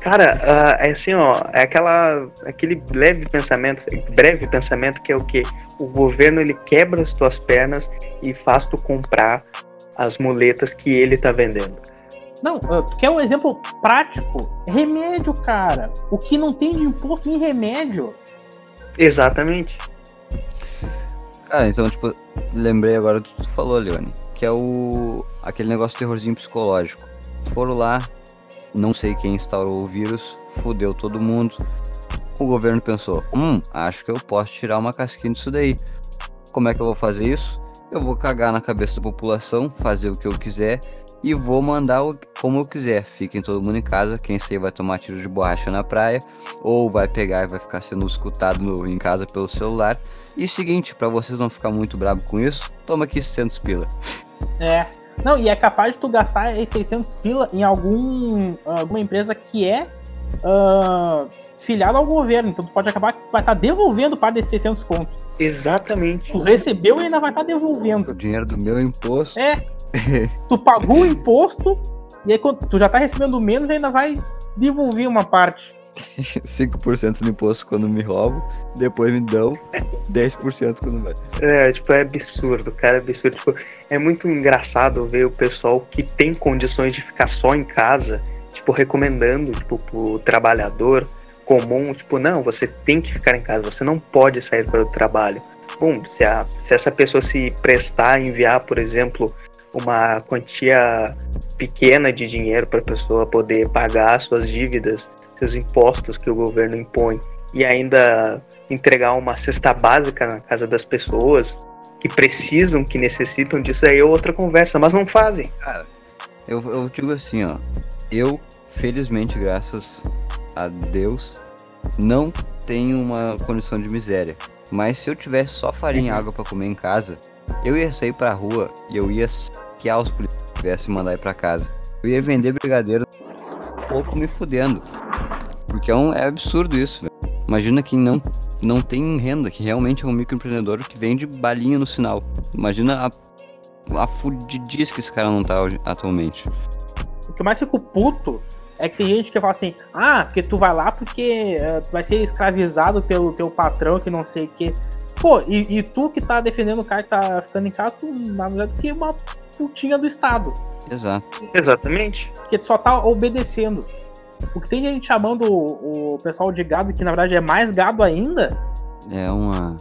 Cara, 0.00 0.38
ah, 0.44 0.86
é 0.86 0.90
assim, 0.92 1.14
ó, 1.14 1.32
é 1.52 1.62
aquela, 1.62 2.30
aquele 2.46 2.82
leve 2.94 3.28
pensamento, 3.28 3.84
breve 4.14 4.46
pensamento 4.46 5.02
que 5.02 5.12
é 5.12 5.16
o 5.16 5.24
que 5.24 5.42
o 5.78 5.86
governo 5.86 6.40
ele 6.40 6.54
quebra 6.54 7.02
as 7.02 7.12
tuas 7.12 7.38
pernas 7.38 7.90
e 8.22 8.32
faz 8.32 8.68
tu 8.68 8.80
comprar 8.82 9.44
as 9.96 10.18
muletas 10.18 10.72
que 10.72 10.90
ele 10.90 11.16
tá 11.18 11.32
vendendo. 11.32 11.76
Não, 12.42 12.60
ah, 12.70 12.82
tu 12.82 12.96
quer 12.96 13.10
um 13.10 13.20
exemplo 13.20 13.60
prático? 13.80 14.38
Remédio, 14.68 15.34
cara. 15.42 15.90
O 16.10 16.18
que 16.18 16.38
não 16.38 16.52
tem 16.52 16.70
de 16.70 16.82
imposto 16.82 17.28
em 17.28 17.38
remédio? 17.38 18.14
Exatamente. 18.96 19.78
Cara, 21.48 21.66
então, 21.66 21.88
tipo, 21.88 22.10
lembrei 22.52 22.96
agora 22.96 23.20
do 23.20 23.28
que 23.28 23.42
tu 23.42 23.48
falou, 23.48 23.78
Leone, 23.78 24.12
que 24.34 24.44
é 24.44 24.50
o 24.50 25.24
aquele 25.42 25.68
negócio 25.68 25.94
de 25.94 26.00
terrorzinho 26.00 26.34
psicológico. 26.34 27.02
Foram 27.54 27.72
lá, 27.72 28.06
não 28.74 28.92
sei 28.92 29.14
quem 29.14 29.34
instaurou 29.34 29.82
o 29.82 29.86
vírus, 29.86 30.38
fudeu 30.62 30.92
todo 30.92 31.20
mundo. 31.20 31.56
O 32.38 32.46
governo 32.46 32.80
pensou, 32.80 33.22
hum, 33.34 33.60
acho 33.72 34.04
que 34.04 34.10
eu 34.10 34.16
posso 34.16 34.52
tirar 34.52 34.78
uma 34.78 34.92
casquinha 34.92 35.32
disso 35.32 35.50
daí. 35.50 35.74
Como 36.52 36.68
é 36.68 36.74
que 36.74 36.80
eu 36.80 36.86
vou 36.86 36.94
fazer 36.94 37.24
isso? 37.32 37.60
Eu 37.90 38.00
vou 38.00 38.14
cagar 38.16 38.52
na 38.52 38.60
cabeça 38.60 38.96
da 38.96 39.02
população, 39.02 39.70
fazer 39.70 40.10
o 40.10 40.16
que 40.16 40.26
eu 40.28 40.38
quiser 40.38 40.80
e 41.22 41.32
vou 41.34 41.62
mandar 41.62 42.02
como 42.40 42.60
eu 42.60 42.66
quiser. 42.66 43.02
Fiquem 43.02 43.40
todo 43.40 43.64
mundo 43.64 43.78
em 43.78 43.82
casa, 43.82 44.18
quem 44.18 44.38
sair 44.38 44.58
vai 44.58 44.70
tomar 44.70 44.98
tiro 44.98 45.16
de 45.18 45.26
borracha 45.28 45.70
na 45.70 45.82
praia, 45.82 46.20
ou 46.62 46.90
vai 46.90 47.08
pegar 47.08 47.44
e 47.44 47.46
vai 47.48 47.58
ficar 47.58 47.80
sendo 47.82 48.06
escutado 48.06 48.62
no- 48.62 48.86
em 48.86 48.98
casa 48.98 49.26
pelo 49.26 49.48
celular. 49.48 49.98
E 50.36 50.46
seguinte, 50.46 50.94
pra 50.94 51.08
vocês 51.08 51.38
não 51.38 51.48
ficar 51.50 51.70
muito 51.70 51.96
bravo 51.96 52.22
com 52.24 52.38
isso, 52.38 52.70
toma 52.86 53.04
aqui 53.04 53.22
600 53.22 53.58
pila. 53.58 53.88
É. 54.60 54.86
Não, 55.24 55.36
e 55.36 55.48
é 55.48 55.56
capaz 55.56 55.94
de 55.96 56.00
tu 56.00 56.08
gastar 56.08 56.52
esses 56.52 56.68
600 56.68 57.14
pila 57.22 57.48
em 57.52 57.64
algum, 57.64 58.50
alguma 58.64 59.00
empresa 59.00 59.34
que 59.34 59.64
é 59.64 59.90
ah, 60.44 61.26
filiada 61.64 61.98
ao 61.98 62.06
governo. 62.06 62.50
Então 62.50 62.64
tu 62.64 62.72
pode 62.72 62.88
acabar 62.88 63.12
que 63.12 63.20
vai 63.32 63.40
estar 63.42 63.54
devolvendo 63.54 64.16
parte 64.16 64.34
desses 64.36 64.50
600 64.50 64.82
contos. 64.84 65.26
Exatamente. 65.38 66.32
Tu 66.32 66.38
recebeu 66.42 66.96
e 66.98 67.04
ainda 67.04 67.20
vai 67.20 67.30
estar 67.30 67.42
O 67.42 67.44
devolvendo. 67.44 68.14
dinheiro 68.14 68.46
do 68.46 68.56
meu 68.62 68.80
imposto. 68.80 69.38
É. 69.38 69.56
Tu 70.48 70.58
pagou 70.62 71.00
o 71.00 71.06
imposto 71.06 71.78
e 72.26 72.32
aí 72.32 72.38
quando 72.38 72.58
tu 72.68 72.78
já 72.78 72.88
tá 72.88 72.98
recebendo 72.98 73.40
menos 73.40 73.70
ainda 73.70 73.88
vai 73.88 74.12
devolver 74.56 75.08
uma 75.08 75.24
parte. 75.24 75.78
5% 76.18 77.22
no 77.22 77.30
imposto 77.30 77.66
quando 77.66 77.88
me 77.88 78.02
roubam, 78.02 78.40
depois 78.76 79.12
me 79.12 79.20
dão 79.20 79.52
10% 80.12 80.78
quando 80.80 81.02
vai. 81.02 81.14
É, 81.40 81.72
tipo, 81.72 81.92
é 81.92 82.02
absurdo, 82.02 82.70
cara, 82.72 82.98
é 82.98 83.00
absurdo. 83.00 83.36
Tipo, 83.36 83.54
é 83.90 83.98
muito 83.98 84.28
engraçado 84.28 85.08
ver 85.08 85.26
o 85.26 85.30
pessoal 85.30 85.80
que 85.90 86.02
tem 86.02 86.34
condições 86.34 86.92
de 86.94 87.02
ficar 87.02 87.28
só 87.28 87.54
em 87.54 87.64
casa, 87.64 88.20
tipo, 88.52 88.70
recomendando, 88.72 89.50
tipo, 89.50 89.76
pro 89.86 90.18
trabalhador 90.20 91.04
comum, 91.48 91.94
tipo, 91.94 92.18
não, 92.18 92.42
você 92.42 92.66
tem 92.66 93.00
que 93.00 93.10
ficar 93.10 93.34
em 93.34 93.40
casa, 93.40 93.62
você 93.62 93.82
não 93.82 93.98
pode 93.98 94.38
sair 94.42 94.70
para 94.70 94.82
o 94.82 94.84
trabalho. 94.84 95.40
Bom, 95.80 95.94
se, 96.06 96.22
a, 96.22 96.44
se 96.44 96.74
essa 96.74 96.90
pessoa 96.90 97.22
se 97.22 97.50
prestar 97.62 98.16
a 98.16 98.20
enviar, 98.20 98.60
por 98.60 98.78
exemplo, 98.78 99.34
uma 99.72 100.20
quantia 100.20 101.16
pequena 101.56 102.12
de 102.12 102.26
dinheiro 102.26 102.66
para 102.66 102.80
a 102.80 102.82
pessoa 102.82 103.24
poder 103.24 103.66
pagar 103.70 104.20
suas 104.20 104.46
dívidas, 104.46 105.10
seus 105.38 105.54
impostos 105.54 106.18
que 106.18 106.28
o 106.28 106.34
governo 106.34 106.76
impõe, 106.76 107.18
e 107.54 107.64
ainda 107.64 108.42
entregar 108.68 109.14
uma 109.14 109.34
cesta 109.38 109.72
básica 109.72 110.26
na 110.26 110.40
casa 110.40 110.66
das 110.66 110.84
pessoas 110.84 111.56
que 111.98 112.08
precisam, 112.08 112.84
que 112.84 112.98
necessitam 112.98 113.58
disso, 113.62 113.86
aí 113.86 114.00
é 114.00 114.04
outra 114.04 114.34
conversa, 114.34 114.78
mas 114.78 114.92
não 114.92 115.06
fazem. 115.06 115.50
Eu, 116.46 116.60
eu 116.70 116.88
digo 116.90 117.10
assim, 117.10 117.42
ó. 117.44 117.56
Eu, 118.12 118.38
felizmente, 118.68 119.38
graças 119.38 120.02
a 120.58 120.68
Deus, 120.68 121.40
não 121.98 122.32
tenho 122.66 123.00
uma 123.00 123.36
condição 123.46 123.80
de 123.80 123.88
miséria. 123.88 124.36
Mas 124.70 124.98
se 124.98 125.08
eu 125.08 125.14
tivesse 125.14 125.50
só 125.50 125.72
farinha 125.72 126.08
e 126.08 126.14
água 126.14 126.32
pra 126.32 126.44
comer 126.44 126.66
em 126.66 126.74
casa, 126.74 127.18
eu 127.64 127.76
ia 127.76 127.90
sair 127.90 128.12
pra 128.12 128.32
rua 128.32 128.70
e 128.90 128.96
eu 128.96 129.10
ia 129.10 129.24
esfaquear 129.24 130.00
os 130.00 130.10
policiais 130.10 130.44
que 130.44 130.54
tivessem 130.54 130.94
mandar 130.94 131.14
ir 131.14 131.18
pra 131.18 131.32
casa. 131.32 131.90
Eu 132.02 132.10
ia 132.10 132.20
vender 132.20 132.52
brigadeiro 132.52 133.06
pouco 133.88 134.16
me 134.16 134.26
fudendo. 134.28 134.82
Porque 135.66 135.90
é, 135.90 135.94
um, 135.94 136.12
é 136.12 136.26
absurdo 136.26 136.76
isso, 136.76 137.02
velho. 137.02 137.38
Imagina 137.48 137.82
quem 137.82 137.98
não, 137.98 138.22
não 138.62 138.80
tem 138.82 139.18
renda, 139.18 139.50
que 139.50 139.62
realmente 139.62 140.04
é 140.04 140.08
um 140.08 140.12
microempreendedor 140.12 140.78
que 140.86 140.98
vende 140.98 141.26
balinha 141.26 141.78
no 141.78 141.86
sinal. 141.86 142.22
Imagina 142.56 143.06
a, 143.06 144.02
a 144.02 144.06
fudidice 144.06 144.92
que 144.92 145.00
esse 145.00 145.12
cara 145.12 145.30
não 145.30 145.42
tá 145.42 145.56
atualmente. 145.84 146.46
O 147.28 147.32
que 147.32 147.42
mais 147.42 147.58
fico 147.58 147.80
puto 147.80 148.42
é 148.78 148.88
que 148.88 148.98
tem 148.98 149.06
gente 149.08 149.32
que 149.32 149.40
fala 149.40 149.50
assim, 149.50 149.74
ah, 149.92 150.24
porque 150.24 150.42
tu 150.42 150.56
vai 150.56 150.72
lá 150.72 150.90
porque 150.90 151.56
uh, 151.60 151.82
tu 151.82 151.90
vai 151.90 152.04
ser 152.04 152.22
escravizado 152.22 153.02
pelo 153.02 153.32
teu 153.32 153.50
patrão 153.50 153.98
que 153.98 154.10
não 154.10 154.24
sei 154.24 154.44
o 154.44 154.48
que. 154.48 154.72
Pô, 155.20 155.40
e, 155.48 155.78
e, 155.78 155.82
tu 155.82 156.10
que 156.10 156.20
tá 156.20 156.40
defendendo 156.40 156.80
o 156.80 156.84
cara 156.84 157.02
que 157.02 157.08
tá 157.08 157.42
ficando 157.42 157.66
em 157.66 157.70
casa, 157.72 157.92
tu, 157.98 158.06
na 158.32 158.48
verdade, 158.48 158.80
que 158.80 158.88
é 158.88 158.92
uma 158.92 159.08
putinha 159.56 159.98
do 159.98 160.06
Estado. 160.06 160.54
Exato. 160.88 161.48
Exatamente. 161.52 162.30
Porque 162.36 162.56
tu 162.56 162.66
só 162.66 162.78
tá 162.78 163.02
obedecendo. 163.02 163.84
O 164.54 164.60
que 164.60 164.68
tem 164.68 164.80
gente 164.80 165.04
chamando 165.04 165.52
o, 165.52 166.14
o 166.14 166.18
pessoal 166.18 166.52
de 166.52 166.62
gado, 166.62 166.92
que 166.92 167.02
na 167.02 167.10
verdade 167.10 167.36
é 167.36 167.40
mais 167.40 167.72
gado 167.72 168.04
ainda. 168.04 168.48
É 169.10 169.28
uma. 169.28 169.76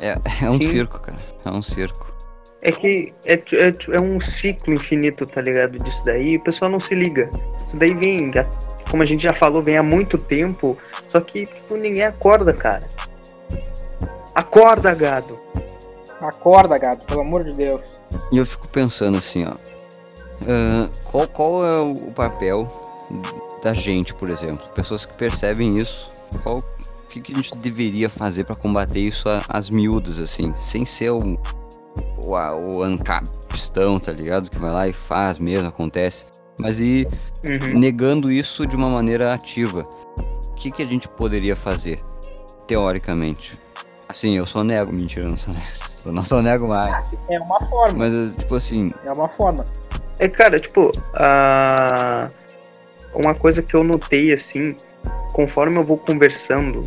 É, 0.00 0.14
é 0.44 0.50
um 0.50 0.58
Sim. 0.58 0.66
circo, 0.66 1.00
cara. 1.00 1.18
É 1.44 1.50
um 1.50 1.62
circo. 1.62 2.15
É 2.66 2.72
que 2.72 3.14
é, 3.24 3.34
é, 3.34 3.72
é, 3.92 4.00
um 4.00 4.18
ciclo 4.18 4.74
infinito, 4.74 5.24
tá 5.24 5.40
ligado? 5.40 5.78
Disso 5.78 6.02
daí, 6.04 6.36
o 6.36 6.40
pessoal 6.42 6.68
não 6.68 6.80
se 6.80 6.96
liga. 6.96 7.30
Isso 7.64 7.76
daí 7.76 7.94
vem, 7.94 8.32
como 8.90 9.04
a 9.04 9.06
gente 9.06 9.22
já 9.22 9.32
falou, 9.32 9.62
vem 9.62 9.76
há 9.76 9.84
muito 9.84 10.18
tempo, 10.18 10.76
só 11.08 11.20
que 11.20 11.44
tipo, 11.44 11.76
ninguém 11.76 12.02
acorda, 12.02 12.52
cara. 12.52 12.80
Acorda, 14.34 14.92
gado. 14.96 15.38
Acorda, 16.20 16.76
gado, 16.76 17.06
pelo 17.06 17.20
amor 17.20 17.44
de 17.44 17.52
Deus. 17.52 18.00
E 18.32 18.38
eu 18.38 18.44
fico 18.44 18.66
pensando 18.70 19.16
assim, 19.16 19.46
ó. 19.46 19.52
Uh, 20.42 20.90
qual, 21.08 21.28
qual 21.28 21.64
é 21.64 21.78
o 21.78 22.10
papel 22.10 22.68
da 23.62 23.74
gente, 23.74 24.12
por 24.12 24.28
exemplo? 24.28 24.66
Pessoas 24.74 25.06
que 25.06 25.16
percebem 25.16 25.78
isso, 25.78 26.12
qual 26.42 26.58
o 26.58 26.64
que, 27.06 27.20
que 27.20 27.32
a 27.32 27.36
gente 27.36 27.56
deveria 27.58 28.10
fazer 28.10 28.42
para 28.42 28.56
combater 28.56 28.98
isso 28.98 29.28
às 29.48 29.70
miúdas, 29.70 30.18
assim, 30.18 30.52
sem 30.58 30.84
ser 30.84 31.12
o, 32.18 32.30
o, 32.30 32.82
ancapistão, 32.82 33.98
tá 33.98 34.12
ligado? 34.12 34.50
Que 34.50 34.58
vai 34.58 34.70
lá 34.70 34.88
e 34.88 34.92
faz 34.92 35.38
mesmo, 35.38 35.68
acontece. 35.68 36.26
Mas 36.58 36.80
e 36.80 37.06
uhum. 37.44 37.78
negando 37.78 38.30
isso 38.30 38.66
de 38.66 38.74
uma 38.76 38.88
maneira 38.88 39.34
ativa. 39.34 39.88
O 40.48 40.54
que, 40.54 40.70
que 40.70 40.82
a 40.82 40.86
gente 40.86 41.08
poderia 41.08 41.54
fazer, 41.54 42.00
teoricamente? 42.66 43.60
Assim, 44.08 44.36
eu 44.36 44.46
só 44.46 44.64
nego. 44.64 44.92
Mentira, 44.92 45.28
não 45.28 45.36
sou 45.36 45.52
nego. 45.54 46.12
Não 46.12 46.24
só 46.24 46.42
nego 46.42 46.68
mais. 46.68 47.16
É 47.28 47.38
uma 47.40 47.60
forma. 47.60 47.98
Mas, 47.98 48.36
tipo 48.36 48.54
assim. 48.54 48.90
É 49.04 49.12
uma 49.12 49.28
forma. 49.28 49.64
É, 50.18 50.28
cara, 50.28 50.58
tipo, 50.58 50.90
uh, 50.90 52.30
uma 53.14 53.34
coisa 53.34 53.62
que 53.62 53.74
eu 53.74 53.82
notei, 53.82 54.32
assim, 54.32 54.74
conforme 55.34 55.78
eu 55.78 55.82
vou 55.82 55.98
conversando 55.98 56.80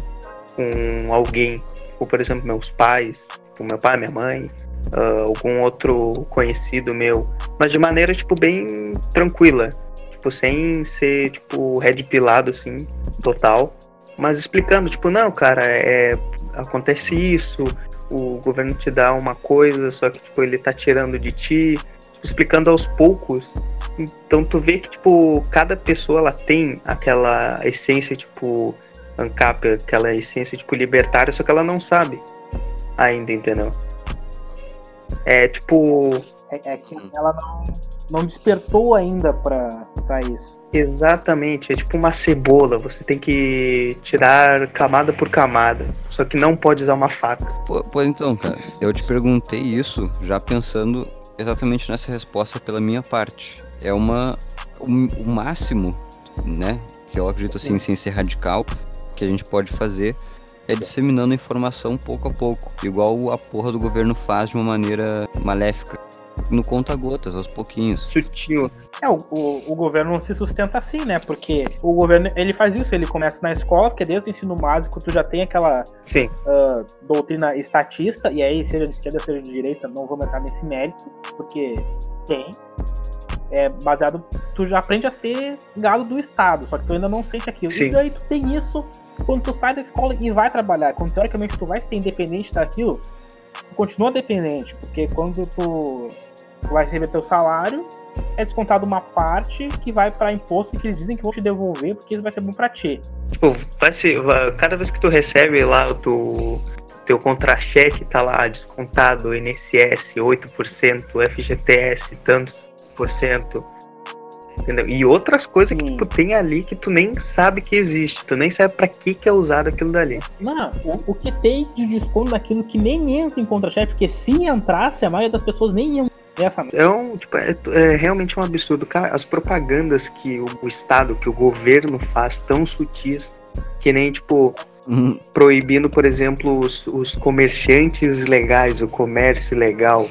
com 0.56 1.14
alguém, 1.14 1.64
ou 2.00 2.08
por 2.08 2.20
exemplo, 2.20 2.46
meus 2.46 2.72
pais, 2.72 3.20
com 3.60 3.66
meu 3.66 3.78
pai, 3.78 3.98
minha 3.98 4.12
mãe, 4.12 4.50
uh, 4.96 5.24
algum 5.28 5.62
outro 5.62 6.26
conhecido 6.30 6.96
meu, 6.96 7.28
mas 7.60 7.72
de 7.72 7.78
maneira, 7.78 8.14
tipo, 8.14 8.34
bem 8.34 8.94
tranquila, 9.14 9.68
tipo, 10.12 10.32
sem 10.32 10.84
ser, 10.86 11.32
tipo, 11.32 11.78
red 11.78 12.02
pilado, 12.04 12.52
assim, 12.52 12.78
total, 13.22 13.76
mas 14.18 14.40
explicando, 14.40 14.90
tipo, 14.90 15.12
não, 15.12 15.30
cara, 15.32 15.64
é, 15.66 16.12
acontece 16.56 17.14
isso, 17.14 17.66
o 18.10 18.40
governo 18.44 18.74
te 18.74 18.90
dá 18.90 19.14
uma 19.14 19.36
coisa, 19.36 19.92
só 19.92 20.10
que 20.10 20.20
tipo, 20.20 20.42
ele 20.42 20.58
tá 20.58 20.74
tirando 20.74 21.20
de 21.20 21.32
ti, 21.32 21.66
tipo, 21.76 21.86
explicando 22.24 22.70
aos 22.70 22.86
poucos. 22.86 23.52
Então 23.98 24.44
tu 24.44 24.58
vê 24.58 24.80
que 24.80 24.90
tipo, 24.90 25.42
cada 25.52 25.76
pessoa 25.76 26.20
ela 26.20 26.32
tem 26.32 26.82
aquela 26.86 27.60
essência 27.64 28.16
tipo 28.16 28.76
ANCAP, 29.18 29.68
aquela 29.68 30.14
essência 30.16 30.58
tipo 30.58 30.76
libertária, 30.76 31.32
só 31.32 31.44
que 31.44 31.52
ela 31.52 31.64
não 31.64 31.80
sabe 31.80 32.20
ainda, 33.00 33.32
entendeu? 33.32 33.72
É 35.26 35.48
tipo 35.48 36.10
é, 36.52 36.74
é 36.74 36.78
que 36.78 36.96
ela 37.16 37.36
não, 37.42 37.64
não 38.12 38.26
despertou 38.26 38.94
ainda 38.96 39.34
para 39.34 40.20
isso. 40.30 40.60
Exatamente, 40.74 41.72
é 41.72 41.76
tipo 41.76 41.98
uma 41.98 42.12
cebola, 42.12 42.78
você 42.78 43.04
tem 43.04 43.18
que 43.18 43.98
tirar 44.04 44.68
camada 44.72 45.14
por 45.14 45.30
camada, 45.30 45.86
só 46.10 46.26
que 46.26 46.38
não 46.38 46.56
pode 46.56 46.84
usar 46.84 46.94
uma 46.94 47.10
faca. 47.10 47.48
Pois 47.92 48.08
então, 48.08 48.36
cara, 48.36 48.58
eu 48.82 48.94
te 48.94 49.04
perguntei 49.04 49.62
isso 49.62 50.12
já 50.22 50.40
pensando 50.40 51.08
exatamente 51.38 51.90
nessa 51.90 52.12
resposta 52.12 52.60
pela 52.60 52.80
minha 52.80 53.02
parte. 53.02 53.64
É 53.84 53.94
uma 53.94 54.38
o, 54.80 54.88
o 54.88 55.28
máximo, 55.28 55.98
né, 56.46 56.80
que 57.12 57.20
eu 57.20 57.28
acredito 57.28 57.58
assim, 57.58 57.80
sem 57.80 57.96
ser 57.96 58.12
radical, 58.12 58.66
que 59.16 59.26
a 59.26 59.28
gente 59.28 59.44
pode 59.46 59.72
fazer 59.72 60.16
é 60.70 60.76
disseminando 60.76 61.34
informação 61.34 61.98
pouco 61.98 62.30
a 62.30 62.32
pouco, 62.32 62.68
igual 62.84 63.32
a 63.32 63.38
porra 63.38 63.72
do 63.72 63.80
governo 63.80 64.14
faz 64.14 64.52
de 64.52 64.56
uma 64.56 64.64
maneira 64.64 65.28
maléfica 65.44 66.00
no 66.52 66.64
conta-gotas, 66.64 67.36
aos 67.36 67.48
pouquinhos. 67.48 68.00
Sutil. 68.00 68.68
É, 69.02 69.10
o, 69.10 69.18
o, 69.30 69.74
o, 69.74 69.76
governo 69.76 70.14
não 70.14 70.22
se 70.22 70.34
sustenta 70.34 70.78
assim, 70.78 71.04
né? 71.06 71.20
Porque 71.20 71.66
o 71.82 71.94
governo, 71.94 72.28
ele 72.36 72.54
faz 72.54 72.76
isso, 72.76 72.94
ele 72.96 73.06
começa 73.06 73.40
na 73.42 73.52
escola, 73.52 73.90
porque 73.90 74.06
desde 74.06 74.30
o 74.30 74.32
ensino 74.32 74.56
básico 74.56 75.00
tu 75.00 75.12
já 75.12 75.24
tem 75.24 75.44
aquela 75.44 75.84
uh, 75.84 76.86
doutrina 77.08 77.56
estatista, 77.56 78.32
e 78.32 78.42
aí, 78.42 78.64
seja 78.64 78.86
de 78.86 78.92
esquerda, 78.92 79.20
seja 79.20 79.42
de 79.42 79.52
direita, 79.52 79.88
não 79.88 80.08
vou 80.08 80.18
entrar 80.18 80.40
nesse 80.40 80.66
mérito, 80.66 81.10
porque 81.36 81.74
tem. 82.26 82.50
É 83.52 83.68
baseado, 83.84 84.24
tu 84.56 84.66
já 84.68 84.78
aprende 84.78 85.08
a 85.08 85.10
ser 85.10 85.58
gado 85.76 86.04
do 86.04 86.20
Estado, 86.20 86.68
só 86.68 86.78
que 86.78 86.86
tu 86.86 86.94
ainda 86.94 87.10
não 87.10 87.24
sente 87.24 87.50
aquilo. 87.50 87.72
Sim. 87.72 87.90
E 87.90 87.96
aí 87.96 88.12
tu 88.12 88.24
tem 88.26 88.56
isso 88.56 88.86
quando 89.26 89.44
tu 89.44 89.54
sai 89.54 89.76
da 89.76 89.82
escola 89.82 90.16
e 90.20 90.32
vai 90.32 90.50
trabalhar. 90.50 90.94
Quando 90.94 91.14
teoricamente 91.14 91.58
tu 91.58 91.66
vai 91.66 91.82
ser 91.82 91.96
independente 91.96 92.52
daquilo, 92.52 93.00
tu 93.54 93.76
continua 93.76 94.12
dependente, 94.12 94.76
porque 94.76 95.08
quando 95.14 95.48
tu 95.50 96.10
tu 96.62 96.74
vai 96.74 96.84
receber 96.84 97.08
teu 97.08 97.24
salário, 97.24 97.86
é 98.38 98.44
descontado 98.44 98.86
uma 98.86 99.02
parte 99.02 99.68
que 99.68 99.92
vai 99.92 100.12
para 100.12 100.32
imposto 100.32 100.80
que 100.80 100.88
eles 100.88 100.98
dizem 100.98 101.16
que 101.16 101.24
vão 101.24 101.32
te 101.32 101.42
devolver 101.42 101.96
porque 101.96 102.16
isso 102.16 102.24
vai 102.24 102.32
ser 102.32 102.42
bom 102.42 102.52
para 102.52 102.70
ti. 102.70 103.02
Vai 103.80 103.92
ser, 103.92 104.22
cada 104.58 104.76
vez 104.76 104.92
que 104.92 105.00
tu 105.00 105.08
recebe 105.08 105.64
lá 105.64 105.90
o 105.90 105.96
teu, 105.96 106.62
teu 107.06 107.20
contra-cheque, 107.20 108.06
tá 108.06 108.22
lá 108.22 108.48
descontado 108.48 109.34
INSS 109.34 110.16
8%, 110.16 111.32
FGTS 111.32 112.16
tantos 112.24 112.62
por 112.96 113.10
cento. 113.10 113.66
Entendeu? 114.60 114.88
E 114.88 115.06
outras 115.06 115.46
coisas 115.46 115.78
Sim. 115.78 115.86
que 115.86 115.98
tu 115.98 116.06
tem 116.06 116.34
ali 116.34 116.62
que 116.62 116.76
tu 116.76 116.90
nem 116.90 117.14
sabe 117.14 117.62
que 117.62 117.76
existe, 117.76 118.26
tu 118.26 118.36
nem 118.36 118.50
sabe 118.50 118.74
para 118.74 118.88
que 118.88 119.14
que 119.14 119.28
é 119.28 119.32
usado 119.32 119.70
aquilo 119.70 119.92
dali. 119.92 120.20
Não, 120.40 120.70
o, 120.84 121.12
o 121.12 121.16
que 121.16 121.32
tem 121.42 121.68
de 121.74 121.88
desconto 121.88 122.32
naquilo 122.32 122.64
que 122.64 122.78
nem 122.78 123.20
entra 123.20 123.40
em 123.40 123.46
contra-cheque, 123.46 123.94
porque 123.94 124.08
se 124.08 124.32
entrasse, 124.46 125.06
a 125.06 125.10
maioria 125.10 125.32
das 125.32 125.46
pessoas 125.46 125.74
nem 125.74 125.98
iam 125.98 126.10
é, 126.74 126.88
um, 126.88 127.12
tipo, 127.12 127.38
é, 127.38 127.56
é, 127.72 127.98
realmente 127.98 128.40
um 128.40 128.44
absurdo. 128.44 128.86
Cara, 128.86 129.14
as 129.14 129.26
propagandas 129.26 130.08
que 130.08 130.40
o, 130.40 130.46
o, 130.62 130.68
Estado, 130.68 131.16
que 131.16 131.28
o 131.28 131.34
governo 131.34 132.00
faz 132.00 132.40
tão 132.40 132.66
sutis, 132.66 133.38
que 133.82 133.92
nem, 133.92 134.12
tipo, 134.12 134.56
uhum. 134.88 135.20
proibindo, 135.34 135.90
por 135.90 136.06
exemplo, 136.06 136.58
os, 136.58 136.88
os 136.88 137.16
comerciantes 137.16 138.26
legais, 138.26 138.82
o 138.82 138.88
comércio 138.88 139.58
legal. 139.58 140.08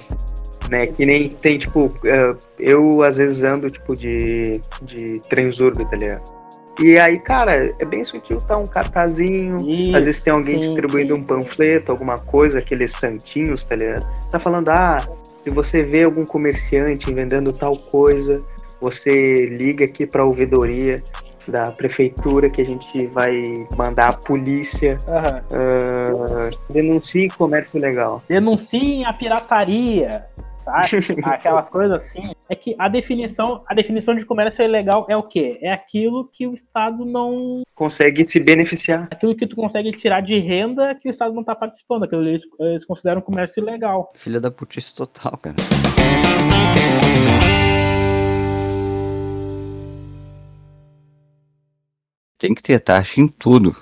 Né, 0.68 0.86
que 0.86 1.06
nem 1.06 1.30
tem, 1.30 1.56
tipo, 1.56 1.86
uh, 1.86 2.38
eu 2.58 3.02
às 3.02 3.16
vezes 3.16 3.42
ando, 3.42 3.68
tipo, 3.68 3.94
de, 3.94 4.60
de 4.82 5.18
transurbe, 5.28 5.88
tá 5.88 5.96
ligado? 5.96 6.38
E 6.80 6.98
aí, 6.98 7.18
cara, 7.18 7.74
é 7.80 7.84
bem 7.84 8.04
sutil, 8.04 8.38
tá 8.38 8.56
um 8.56 8.66
cartazinho, 8.66 9.56
Isso, 9.66 9.96
às 9.96 10.04
vezes 10.04 10.22
tem 10.22 10.32
alguém 10.32 10.62
sim, 10.62 10.74
distribuindo 10.74 11.14
sim, 11.14 11.22
um 11.22 11.24
panfleto, 11.24 11.90
alguma 11.90 12.16
coisa, 12.16 12.58
aqueles 12.58 12.92
santinhos, 12.92 13.64
tá 13.64 13.74
ligado? 13.74 14.06
Tá 14.30 14.38
falando, 14.38 14.68
ah, 14.68 14.98
se 15.42 15.50
você 15.50 15.82
vê 15.82 16.04
algum 16.04 16.24
comerciante 16.24 17.12
vendendo 17.12 17.52
tal 17.52 17.76
coisa, 17.76 18.44
você 18.80 19.46
liga 19.46 19.84
aqui 19.84 20.06
para 20.06 20.22
a 20.22 20.24
ouvidoria 20.24 20.96
da 21.48 21.72
prefeitura 21.72 22.48
que 22.50 22.60
a 22.60 22.64
gente 22.64 23.06
vai 23.06 23.42
mandar 23.76 24.10
a 24.10 24.12
polícia. 24.12 24.96
Uhum. 25.08 26.50
Uh, 26.50 26.72
denuncie 26.72 27.28
comércio 27.28 27.80
legal. 27.80 28.22
Denunciem 28.28 29.04
a 29.04 29.12
pirataria. 29.12 30.26
Aquelas 31.24 31.68
coisas 31.68 32.02
assim. 32.02 32.32
É 32.48 32.54
que 32.54 32.74
a 32.78 32.88
definição, 32.88 33.62
a 33.66 33.74
definição 33.74 34.14
de 34.14 34.24
comércio 34.24 34.64
ilegal 34.64 35.06
é 35.08 35.16
o 35.16 35.22
quê? 35.22 35.58
É 35.62 35.72
aquilo 35.72 36.28
que 36.32 36.46
o 36.46 36.54
Estado 36.54 37.04
não 37.04 37.62
consegue 37.74 38.24
se 38.24 38.40
beneficiar. 38.40 39.08
Aquilo 39.10 39.36
que 39.36 39.46
tu 39.46 39.56
consegue 39.56 39.92
tirar 39.92 40.20
de 40.20 40.38
renda 40.38 40.94
que 40.94 41.08
o 41.08 41.10
Estado 41.10 41.32
não 41.32 41.42
está 41.42 41.54
participando. 41.54 42.04
Aquilo 42.04 42.26
eles, 42.26 42.42
eles 42.58 42.84
consideram 42.84 43.20
comércio 43.20 43.62
ilegal. 43.62 44.12
Filha 44.14 44.40
da 44.40 44.50
putice 44.50 44.94
total, 44.94 45.36
cara. 45.38 45.56
Tem 52.38 52.54
que 52.54 52.62
ter 52.62 52.78
taxa 52.78 53.20
em 53.20 53.26
tudo. 53.26 53.74